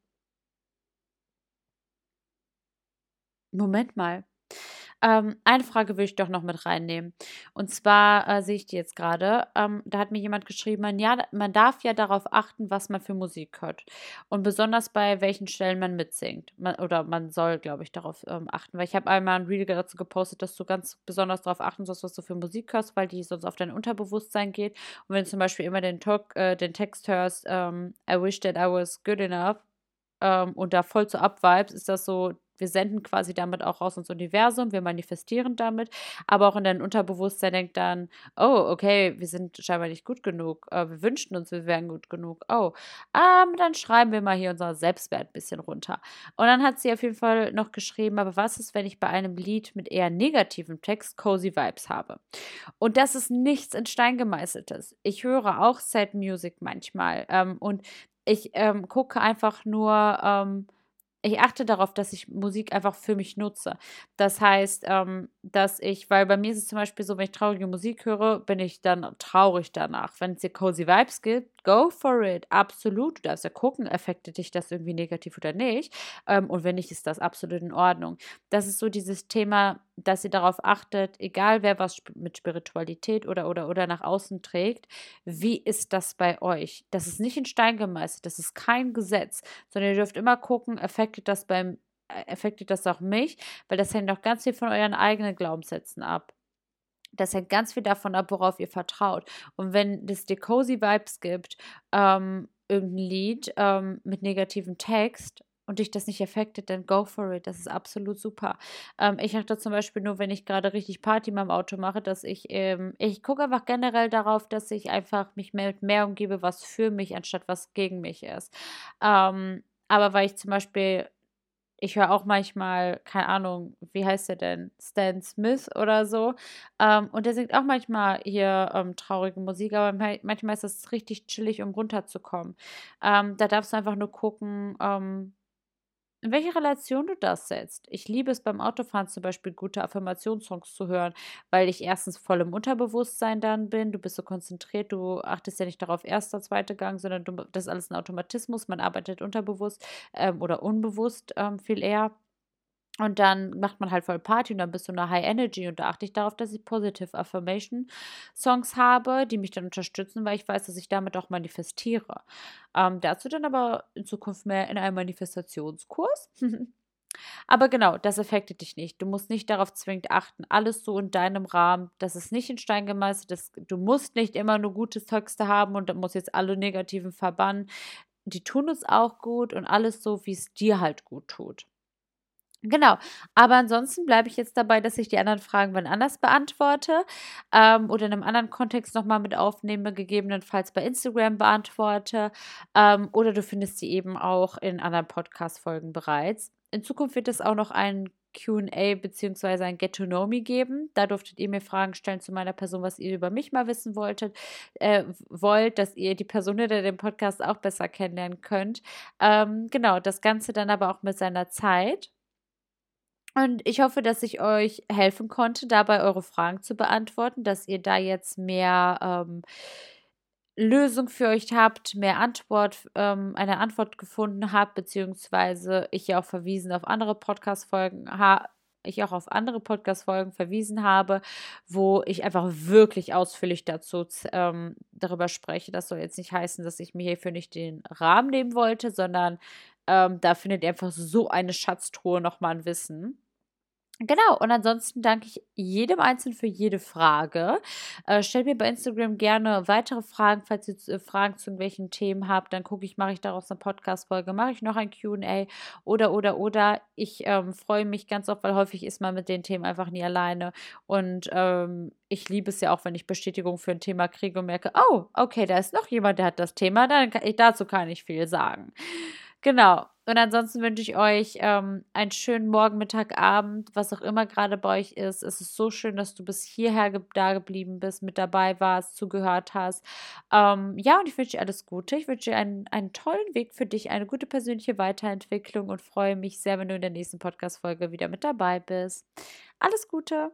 Moment 3.51 3.95
mal. 3.95 4.25
Ähm, 5.01 5.35
eine 5.43 5.63
Frage 5.63 5.97
will 5.97 6.05
ich 6.05 6.15
doch 6.15 6.29
noch 6.29 6.41
mit 6.41 6.65
reinnehmen. 6.65 7.13
Und 7.53 7.69
zwar 7.69 8.27
äh, 8.27 8.41
sehe 8.41 8.55
ich 8.55 8.65
die 8.65 8.75
jetzt 8.75 8.95
gerade. 8.95 9.47
Ähm, 9.55 9.81
da 9.85 9.99
hat 9.99 10.11
mir 10.11 10.19
jemand 10.19 10.45
geschrieben, 10.45 10.81
man, 10.81 10.99
ja, 10.99 11.17
man 11.31 11.53
darf 11.53 11.83
ja 11.83 11.93
darauf 11.93 12.31
achten, 12.31 12.69
was 12.69 12.89
man 12.89 13.01
für 13.01 13.13
Musik 13.13 13.61
hört. 13.61 13.85
Und 14.29 14.43
besonders 14.43 14.89
bei 14.89 15.21
welchen 15.21 15.47
Stellen 15.47 15.79
man 15.79 15.95
mitsingt. 15.95 16.53
Man, 16.57 16.75
oder 16.75 17.03
man 17.03 17.31
soll, 17.31 17.59
glaube 17.59 17.83
ich, 17.83 17.91
darauf 17.91 18.23
ähm, 18.27 18.47
achten. 18.51 18.77
Weil 18.77 18.85
ich 18.85 18.95
habe 18.95 19.09
einmal 19.09 19.39
ein 19.39 19.47
Reel 19.47 19.65
dazu 19.65 19.97
gepostet, 19.97 20.41
dass 20.41 20.55
du 20.55 20.65
ganz 20.65 20.97
besonders 21.05 21.41
darauf 21.43 21.61
achten 21.61 21.85
sollst, 21.85 22.03
was 22.03 22.13
du 22.13 22.21
für 22.21 22.35
Musik 22.35 22.73
hörst, 22.73 22.95
weil 22.95 23.07
die 23.07 23.23
sonst 23.23 23.45
auf 23.45 23.55
dein 23.55 23.71
Unterbewusstsein 23.71 24.51
geht. 24.51 24.73
Und 25.07 25.15
wenn 25.15 25.23
du 25.23 25.29
zum 25.29 25.39
Beispiel 25.39 25.65
immer 25.65 25.81
den, 25.81 25.99
Talk, 25.99 26.35
äh, 26.35 26.55
den 26.55 26.73
Text 26.73 27.07
hörst, 27.07 27.45
ähm, 27.47 27.93
I 28.09 28.21
wish 28.21 28.39
that 28.41 28.55
I 28.57 28.71
was 28.71 29.03
good 29.03 29.19
enough, 29.19 29.57
ähm, 30.21 30.53
und 30.53 30.73
da 30.73 30.83
voll 30.83 31.07
zu 31.07 31.19
abvibes, 31.21 31.73
ist 31.73 31.89
das 31.89 32.05
so 32.05 32.33
wir 32.57 32.67
senden 32.67 33.03
quasi 33.03 33.33
damit 33.33 33.63
auch 33.63 33.81
raus 33.81 33.97
ins 33.97 34.09
Universum, 34.09 34.71
wir 34.71 34.81
manifestieren 34.81 35.55
damit, 35.55 35.89
aber 36.27 36.47
auch 36.47 36.55
in 36.55 36.63
deinem 36.63 36.81
Unterbewusstsein 36.81 37.53
denkt 37.53 37.77
dann, 37.77 38.09
oh, 38.35 38.65
okay, 38.69 39.15
wir 39.17 39.27
sind 39.27 39.57
scheinbar 39.57 39.89
nicht 39.89 40.05
gut 40.05 40.23
genug, 40.23 40.67
äh, 40.71 40.89
wir 40.89 41.01
wünschten 41.01 41.37
uns, 41.37 41.51
wir 41.51 41.65
wären 41.65 41.87
gut 41.87 42.09
genug, 42.09 42.45
oh, 42.49 42.73
ähm, 43.13 43.55
dann 43.57 43.73
schreiben 43.73 44.11
wir 44.11 44.21
mal 44.21 44.37
hier 44.37 44.51
unser 44.51 44.75
Selbstwert 44.75 45.29
ein 45.29 45.33
bisschen 45.33 45.59
runter. 45.59 46.01
Und 46.35 46.45
dann 46.47 46.63
hat 46.63 46.79
sie 46.79 46.91
auf 46.91 47.01
jeden 47.03 47.15
Fall 47.15 47.51
noch 47.51 47.71
geschrieben, 47.71 48.19
aber 48.19 48.35
was 48.35 48.57
ist, 48.57 48.73
wenn 48.73 48.85
ich 48.85 48.99
bei 48.99 49.07
einem 49.07 49.35
Lied 49.35 49.75
mit 49.75 49.91
eher 49.91 50.09
negativem 50.09 50.81
Text 50.81 51.17
cozy 51.17 51.55
Vibes 51.55 51.89
habe? 51.89 52.19
Und 52.79 52.97
das 52.97 53.15
ist 53.15 53.31
nichts 53.31 53.73
in 53.73 53.85
Stein 53.85 54.17
gemeißeltes. 54.17 54.95
Ich 55.03 55.23
höre 55.23 55.61
auch 55.61 55.79
Sad 55.79 56.13
Music 56.13 56.55
manchmal 56.59 57.25
ähm, 57.29 57.57
und 57.59 57.81
ich 58.25 58.51
ähm, 58.53 58.87
gucke 58.89 59.21
einfach 59.21 59.65
nur, 59.65 60.19
ähm, 60.21 60.67
ich 61.25 61.39
achte 61.39 61.65
darauf, 61.65 61.93
dass 61.93 62.13
ich 62.13 62.27
Musik 62.27 62.71
einfach 62.73 62.93
für 62.95 63.15
mich 63.15 63.35
nutze. 63.35 63.77
Das 64.15 64.41
heißt, 64.41 64.83
ähm, 64.87 65.29
dass 65.41 65.79
ich, 65.79 66.09
weil 66.09 66.25
bei 66.25 66.37
mir 66.37 66.51
ist 66.51 66.57
es 66.59 66.67
zum 66.67 66.77
Beispiel 66.77 67.03
so, 67.05 67.17
wenn 67.17 67.25
ich 67.25 67.31
traurige 67.31 67.65
Musik 67.67 68.05
höre, 68.05 68.39
bin 68.39 68.59
ich 68.59 68.81
dann 68.81 69.15
traurig 69.17 69.71
danach. 69.71 70.13
Wenn 70.19 70.33
es 70.33 70.41
dir 70.41 70.51
cozy 70.51 70.85
Vibes 70.87 71.21
gibt, 71.21 71.63
go 71.63 71.89
for 71.89 72.21
it. 72.21 72.45
Absolut. 72.51 73.17
Du 73.17 73.21
darfst 73.23 73.43
ja 73.43 73.49
gucken, 73.49 73.87
affektet 73.87 74.37
dich 74.37 74.51
das 74.51 74.71
irgendwie 74.71 74.93
negativ 74.93 75.37
oder 75.37 75.53
nicht. 75.53 75.93
Ähm, 76.27 76.49
und 76.49 76.63
wenn 76.63 76.75
nicht, 76.75 76.91
ist 76.91 77.07
das 77.07 77.17
absolut 77.19 77.61
in 77.61 77.73
Ordnung. 77.73 78.17
Das 78.49 78.67
ist 78.67 78.77
so 78.79 78.89
dieses 78.89 79.27
Thema, 79.27 79.79
dass 79.97 80.23
ihr 80.23 80.29
darauf 80.29 80.63
achtet, 80.63 81.19
egal 81.19 81.63
wer 81.63 81.79
was 81.79 82.01
mit 82.15 82.37
Spiritualität 82.37 83.27
oder 83.27 83.49
oder 83.49 83.69
oder 83.69 83.87
nach 83.87 84.01
außen 84.01 84.41
trägt, 84.41 84.87
wie 85.23 85.57
ist 85.57 85.93
das 85.93 86.13
bei 86.15 86.41
euch? 86.41 86.85
Das 86.91 87.07
ist 87.07 87.19
nicht 87.19 87.37
in 87.37 87.45
Stein 87.45 87.77
gemeißelt, 87.77 88.25
das 88.25 88.39
ist 88.39 88.55
kein 88.55 88.93
Gesetz, 88.93 89.41
sondern 89.69 89.91
ihr 89.91 89.97
dürft 89.97 90.17
immer 90.17 90.37
gucken, 90.37 90.79
affektet 90.79 91.27
das 91.27 91.45
beim 91.45 91.77
affektet 92.07 92.69
das 92.69 92.85
auch 92.85 92.99
mich, 92.99 93.37
weil 93.67 93.77
das 93.77 93.93
hängt 93.93 94.11
auch 94.11 94.21
ganz 94.21 94.43
viel 94.43 94.53
von 94.53 94.69
euren 94.69 94.93
eigenen 94.93 95.35
Glaubenssätzen 95.35 96.03
ab. 96.03 96.33
Das 97.13 97.33
hängt 97.33 97.49
ganz 97.49 97.73
viel 97.73 97.83
davon 97.83 98.13
ab, 98.13 98.29
worauf 98.29 98.59
ihr 98.59 98.67
vertraut. 98.67 99.29
Und 99.55 99.73
wenn 99.73 100.07
es 100.07 100.25
dir 100.25 100.37
cozy 100.37 100.81
Vibes 100.81 101.19
gibt, 101.19 101.57
ähm, 101.91 102.49
irgendein 102.67 102.97
Lied 102.97 103.53
ähm, 103.57 104.01
mit 104.03 104.21
negativem 104.21 104.77
Text 104.77 105.43
und 105.67 105.79
dich 105.79 105.91
das 105.91 106.07
nicht 106.07 106.21
affectet, 106.21 106.69
dann 106.69 106.85
go 106.85 107.05
for 107.05 107.31
it. 107.33 107.47
Das 107.47 107.57
ist 107.59 107.69
absolut 107.69 108.19
super. 108.19 108.57
Ähm, 108.99 109.17
ich 109.19 109.35
achte 109.37 109.57
zum 109.57 109.71
Beispiel 109.71 110.01
nur, 110.01 110.19
wenn 110.19 110.31
ich 110.31 110.45
gerade 110.45 110.73
richtig 110.73 111.01
Party 111.01 111.29
in 111.31 111.35
meinem 111.35 111.51
Auto 111.51 111.77
mache, 111.77 112.01
dass 112.01 112.23
ich, 112.23 112.45
ähm, 112.49 112.93
ich 112.97 113.23
gucke 113.23 113.43
einfach 113.43 113.65
generell 113.65 114.09
darauf, 114.09 114.47
dass 114.47 114.69
ich 114.71 114.89
einfach 114.89 115.35
mich 115.35 115.53
mehr 115.53 115.73
mehr 115.81 116.05
umgebe, 116.07 116.41
was 116.41 116.63
für 116.63 116.91
mich, 116.91 117.15
anstatt 117.15 117.43
was 117.47 117.73
gegen 117.73 118.01
mich 118.01 118.23
ist. 118.23 118.53
Ähm, 119.01 119.63
aber 119.87 120.13
weil 120.13 120.25
ich 120.27 120.35
zum 120.37 120.49
Beispiel 120.51 121.07
ich 121.79 121.95
höre 121.97 122.11
auch 122.11 122.25
manchmal, 122.25 123.01
keine 123.05 123.27
Ahnung, 123.27 123.75
wie 123.93 124.05
heißt 124.05 124.29
der 124.29 124.35
denn? 124.37 124.71
Stan 124.81 125.21
Smith 125.21 125.69
oder 125.75 126.05
so. 126.05 126.33
Ähm, 126.79 127.09
und 127.11 127.25
der 127.25 127.33
singt 127.33 127.53
auch 127.53 127.63
manchmal 127.63 128.21
hier 128.23 128.71
ähm, 128.73 128.95
traurige 128.95 129.39
Musik, 129.39 129.73
aber 129.73 130.17
manchmal 130.23 130.53
ist 130.53 130.63
das 130.63 130.91
richtig 130.91 131.27
chillig, 131.27 131.61
um 131.61 131.71
runterzukommen. 131.71 132.55
Ähm, 133.03 133.35
da 133.37 133.47
darfst 133.47 133.73
du 133.73 133.77
einfach 133.77 133.95
nur 133.95 134.11
gucken, 134.11 134.77
ähm, 134.81 135.33
in 136.21 136.31
welche 136.31 136.55
Relation 136.55 137.05
du 137.07 137.15
das 137.15 137.47
setzt. 137.47 137.87
Ich 137.89 138.07
liebe 138.07 138.31
es 138.31 138.41
beim 138.41 138.59
Autofahren 138.61 139.07
zum 139.07 139.21
Beispiel, 139.21 139.53
gute 139.53 139.83
Affirmationssongs 139.83 140.73
zu 140.73 140.87
hören, 140.87 141.13
weil 141.51 141.69
ich 141.69 141.83
erstens 141.83 142.17
voll 142.17 142.41
im 142.41 142.53
Unterbewusstsein 142.53 143.41
dann 143.41 143.69
bin. 143.69 143.91
Du 143.91 143.99
bist 143.99 144.15
so 144.15 144.23
konzentriert, 144.23 144.91
du 144.91 145.21
achtest 145.21 145.59
ja 145.59 145.65
nicht 145.65 145.81
darauf, 145.81 146.03
erster, 146.03 146.41
zweiter 146.41 146.73
Gang, 146.75 146.99
sondern 146.99 147.23
du, 147.23 147.31
das 147.51 147.65
ist 147.65 147.69
alles 147.69 147.91
ein 147.91 147.95
Automatismus. 147.95 148.67
Man 148.67 148.79
arbeitet 148.79 149.21
unterbewusst 149.21 149.85
ähm, 150.13 150.41
oder 150.41 150.63
unbewusst 150.63 151.33
ähm, 151.37 151.59
viel 151.59 151.83
eher. 151.83 152.11
Und 152.97 153.19
dann 153.19 153.59
macht 153.59 153.81
man 153.81 153.91
halt 153.91 154.05
voll 154.05 154.19
Party 154.19 154.53
und 154.53 154.59
dann 154.59 154.71
bist 154.71 154.87
du 154.87 154.93
in 154.93 154.99
einer 154.99 155.09
High 155.09 155.25
Energy 155.25 155.67
und 155.67 155.79
da 155.79 155.89
achte 155.89 156.05
ich 156.05 156.13
darauf, 156.13 156.35
dass 156.35 156.53
ich 156.53 156.63
Positive 156.63 157.13
Affirmation 157.13 157.87
Songs 158.33 158.77
habe, 158.77 159.27
die 159.27 159.37
mich 159.37 159.51
dann 159.51 159.65
unterstützen, 159.65 160.23
weil 160.23 160.35
ich 160.37 160.47
weiß, 160.47 160.67
dass 160.67 160.77
ich 160.77 160.87
damit 160.87 161.17
auch 161.17 161.29
manifestiere. 161.29 162.21
Ähm, 162.73 163.01
dazu 163.01 163.27
dann 163.27 163.43
aber 163.43 163.85
in 163.95 164.05
Zukunft 164.05 164.45
mehr 164.45 164.69
in 164.69 164.77
einem 164.77 164.95
Manifestationskurs. 164.95 166.29
aber 167.47 167.67
genau, 167.67 167.97
das 167.97 168.17
affektet 168.17 168.61
dich 168.61 168.77
nicht. 168.77 169.01
Du 169.01 169.05
musst 169.05 169.29
nicht 169.29 169.49
darauf 169.49 169.73
zwingend 169.73 170.09
achten. 170.11 170.45
Alles 170.47 170.85
so 170.85 170.97
in 170.97 171.11
deinem 171.11 171.45
Rahmen. 171.45 171.91
Das 171.97 172.15
ist 172.15 172.31
nicht 172.31 172.49
in 172.49 172.57
Stein 172.57 172.85
gemeißelt. 172.85 173.29
Das, 173.29 173.51
du 173.67 173.77
musst 173.77 174.15
nicht 174.15 174.35
immer 174.37 174.57
nur 174.57 174.73
gute 174.73 175.03
Texte 175.03 175.49
haben 175.49 175.75
und 175.75 175.93
musst 175.95 176.15
jetzt 176.15 176.33
alle 176.33 176.55
negativen 176.55 177.11
verbannen. 177.11 177.69
Die 178.25 178.43
tun 178.43 178.69
es 178.69 178.85
auch 178.87 179.19
gut 179.19 179.53
und 179.53 179.65
alles 179.65 180.01
so, 180.01 180.25
wie 180.25 180.31
es 180.33 180.53
dir 180.53 180.79
halt 180.79 181.03
gut 181.05 181.27
tut. 181.27 181.67
Genau, 182.67 182.97
aber 183.35 183.55
ansonsten 183.55 184.05
bleibe 184.05 184.27
ich 184.27 184.37
jetzt 184.37 184.57
dabei, 184.57 184.81
dass 184.81 184.97
ich 184.97 185.07
die 185.07 185.19
anderen 185.19 185.39
Fragen 185.39 185.73
wann 185.75 185.85
anders 185.85 186.17
beantworte 186.17 187.05
ähm, 187.51 187.91
oder 187.91 188.07
in 188.07 188.13
einem 188.13 188.23
anderen 188.23 188.49
Kontext 188.49 188.95
nochmal 188.95 189.19
mit 189.19 189.35
aufnehme, 189.35 189.93
gegebenenfalls 189.93 190.71
bei 190.71 190.83
Instagram 190.83 191.37
beantworte 191.37 192.31
ähm, 192.73 193.09
oder 193.11 193.33
du 193.33 193.43
findest 193.43 193.77
sie 193.77 193.91
eben 193.91 194.17
auch 194.17 194.57
in 194.57 194.79
anderen 194.79 195.07
Podcast-Folgen 195.07 195.93
bereits. 195.93 196.51
In 196.71 196.83
Zukunft 196.83 197.15
wird 197.15 197.27
es 197.27 197.39
auch 197.39 197.55
noch 197.55 197.71
ein 197.71 198.09
QA 198.35 198.95
bzw. 198.95 199.63
ein 199.63 199.77
Get 199.77 199.95
to 199.95 200.05
Know 200.05 200.27
Me 200.27 200.41
geben. 200.41 200.89
Da 200.93 201.07
durftet 201.07 201.39
ihr 201.39 201.49
mir 201.49 201.61
Fragen 201.61 201.93
stellen 201.93 202.19
zu 202.19 202.31
meiner 202.31 202.53
Person, 202.53 202.81
was 202.81 202.99
ihr 202.99 203.15
über 203.15 203.29
mich 203.29 203.51
mal 203.51 203.67
wissen 203.67 203.95
wolltet, 203.95 204.35
äh, 204.75 205.05
wollt, 205.29 205.79
dass 205.79 205.95
ihr 205.95 206.15
die 206.15 206.23
Person 206.25 206.59
hinter 206.59 206.81
dem 206.81 206.97
Podcast 206.97 207.43
auch 207.43 207.57
besser 207.57 207.87
kennenlernen 207.87 208.41
könnt. 208.41 208.81
Ähm, 209.19 209.69
genau, 209.71 209.99
das 209.99 210.21
Ganze 210.21 210.53
dann 210.53 210.69
aber 210.69 210.91
auch 210.91 211.01
mit 211.03 211.17
seiner 211.17 211.49
Zeit. 211.49 212.11
Und 213.35 213.61
ich 213.65 213.81
hoffe, 213.81 214.01
dass 214.01 214.23
ich 214.23 214.39
euch 214.41 214.83
helfen 214.89 215.27
konnte, 215.27 215.67
dabei 215.67 216.01
eure 216.01 216.21
Fragen 216.23 216.61
zu 216.61 216.75
beantworten, 216.75 217.43
dass 217.43 217.67
ihr 217.67 217.81
da 217.81 217.97
jetzt 217.97 218.37
mehr, 218.37 218.97
ähm, 219.01 219.41
Lösung 220.57 221.09
für 221.09 221.27
euch 221.27 221.51
habt, 221.51 221.95
mehr 221.95 222.19
Antwort, 222.19 222.89
ähm, 222.95 223.33
eine 223.35 223.57
Antwort 223.57 223.97
gefunden 223.97 224.53
habt, 224.53 224.75
beziehungsweise 224.75 225.87
ich 225.91 226.07
ja 226.07 226.19
auch 226.19 226.25
verwiesen 226.25 226.71
auf 226.71 226.87
andere 226.87 227.15
Podcast-Folgen 227.15 228.09
ich 228.87 229.03
auch 229.03 229.11
auf 229.11 229.31
andere 229.31 229.59
Podcast-Folgen 229.59 230.31
verwiesen 230.31 230.83
habe, 230.83 231.21
wo 231.67 232.03
ich 232.05 232.23
einfach 232.23 232.45
wirklich 232.51 233.13
ausführlich 233.15 233.65
dazu 233.65 234.05
ähm, 234.31 234.75
darüber 234.91 235.27
spreche. 235.27 235.71
Das 235.71 235.87
soll 235.87 235.99
jetzt 235.99 236.17
nicht 236.19 236.31
heißen, 236.31 236.63
dass 236.63 236.79
ich 236.79 236.93
mir 236.93 237.03
hierfür 237.03 237.31
nicht 237.31 237.55
den 237.55 237.81
Rahmen 237.89 238.29
nehmen 238.29 238.53
wollte, 238.53 238.91
sondern 238.91 239.39
ähm, 239.87 240.21
da 240.21 240.35
findet 240.35 240.63
ihr 240.63 240.69
einfach 240.69 240.91
so 240.91 241.29
eine 241.29 241.53
Schatztruhe 241.53 242.21
nochmal 242.21 242.57
an 242.57 242.65
Wissen. 242.65 243.24
Genau, 243.99 244.37
und 244.39 244.51
ansonsten 244.51 245.01
danke 245.01 245.27
ich 245.27 245.41
jedem 245.53 246.01
Einzelnen 246.01 246.35
für 246.35 246.47
jede 246.47 246.79
Frage. 246.79 247.61
Äh, 248.05 248.23
stellt 248.23 248.45
mir 248.45 248.57
bei 248.57 248.67
Instagram 248.67 249.17
gerne 249.17 249.69
weitere 249.69 250.01
Fragen, 250.01 250.41
falls 250.45 250.67
ihr 250.67 250.75
äh, 250.93 250.99
Fragen 250.99 251.37
zu 251.37 251.49
irgendwelchen 251.49 251.91
Themen 251.91 252.27
habt, 252.27 252.51
dann 252.51 252.65
gucke 252.65 252.83
ich, 252.83 252.97
mache 252.97 253.13
ich 253.13 253.21
daraus 253.21 253.49
eine 253.49 253.57
Podcast-Folge, 253.57 254.33
mache 254.33 254.51
ich 254.51 254.61
noch 254.61 254.75
ein 254.75 254.89
QA 254.89 255.45
oder, 255.85 256.11
oder, 256.11 256.37
oder. 256.37 256.81
Ich 256.95 257.23
ähm, 257.25 257.53
freue 257.53 257.85
mich 257.85 258.07
ganz 258.07 258.27
oft, 258.27 258.43
weil 258.43 258.53
häufig 258.53 258.85
ist 258.85 258.99
man 258.99 259.15
mit 259.15 259.29
den 259.29 259.43
Themen 259.43 259.63
einfach 259.63 259.89
nie 259.89 260.03
alleine. 260.03 260.51
Und 260.87 261.29
ähm, 261.31 261.93
ich 262.09 262.27
liebe 262.27 262.49
es 262.49 262.59
ja 262.59 262.73
auch, 262.73 262.83
wenn 262.83 262.95
ich 262.95 263.07
Bestätigung 263.07 263.57
für 263.57 263.71
ein 263.71 263.79
Thema 263.79 264.09
kriege 264.09 264.39
und 264.39 264.45
merke, 264.47 264.71
oh, 264.91 265.05
okay, 265.13 265.45
da 265.45 265.57
ist 265.57 265.73
noch 265.73 265.87
jemand, 265.87 266.19
der 266.19 266.25
hat 266.25 266.39
das 266.39 266.53
Thema, 266.53 266.89
dann 266.89 267.11
kann 267.11 267.23
ich, 267.23 267.37
dazu 267.37 267.63
kann 267.63 267.89
ich 267.89 268.03
viel 268.03 268.27
sagen. 268.27 268.73
Genau. 269.45 269.85
Und 270.07 270.17
ansonsten 270.17 270.59
wünsche 270.63 270.81
ich 270.81 270.97
euch 270.97 271.37
ähm, 271.39 271.85
einen 271.93 272.09
schönen 272.09 272.47
Morgen, 272.47 272.79
Mittag, 272.79 273.15
Abend, 273.19 273.69
was 273.75 273.93
auch 273.93 274.01
immer 274.01 274.25
gerade 274.25 274.57
bei 274.57 274.79
euch 274.79 274.93
ist. 274.93 275.21
Es 275.21 275.39
ist 275.39 275.55
so 275.55 275.69
schön, 275.69 275.95
dass 275.97 276.15
du 276.15 276.25
bis 276.25 276.43
hierher 276.43 276.89
ge 276.89 277.01
da 277.13 277.33
geblieben 277.33 277.79
bist, 277.79 278.01
mit 278.01 278.17
dabei 278.17 278.59
warst, 278.59 278.95
zugehört 278.97 279.53
hast. 279.53 279.85
Ähm, 280.31 280.75
ja, 280.79 280.99
und 280.99 281.07
ich 281.07 281.15
wünsche 281.15 281.33
dir 281.33 281.41
alles 281.41 281.67
Gute. 281.67 281.95
Ich 281.95 282.07
wünsche 282.07 282.31
dir 282.31 282.37
einen, 282.37 282.65
einen 282.71 282.91
tollen 282.91 283.35
Weg 283.35 283.53
für 283.53 283.67
dich, 283.67 283.91
eine 283.91 284.07
gute 284.07 284.25
persönliche 284.25 284.79
Weiterentwicklung 284.79 285.69
und 285.69 285.79
freue 285.79 286.15
mich 286.15 286.39
sehr, 286.39 286.57
wenn 286.57 286.69
du 286.69 286.75
in 286.75 286.81
der 286.81 286.89
nächsten 286.89 287.19
Podcast-Folge 287.19 287.91
wieder 287.91 288.07
mit 288.07 288.23
dabei 288.23 288.59
bist. 288.59 289.05
Alles 289.59 289.87
Gute! 289.87 290.31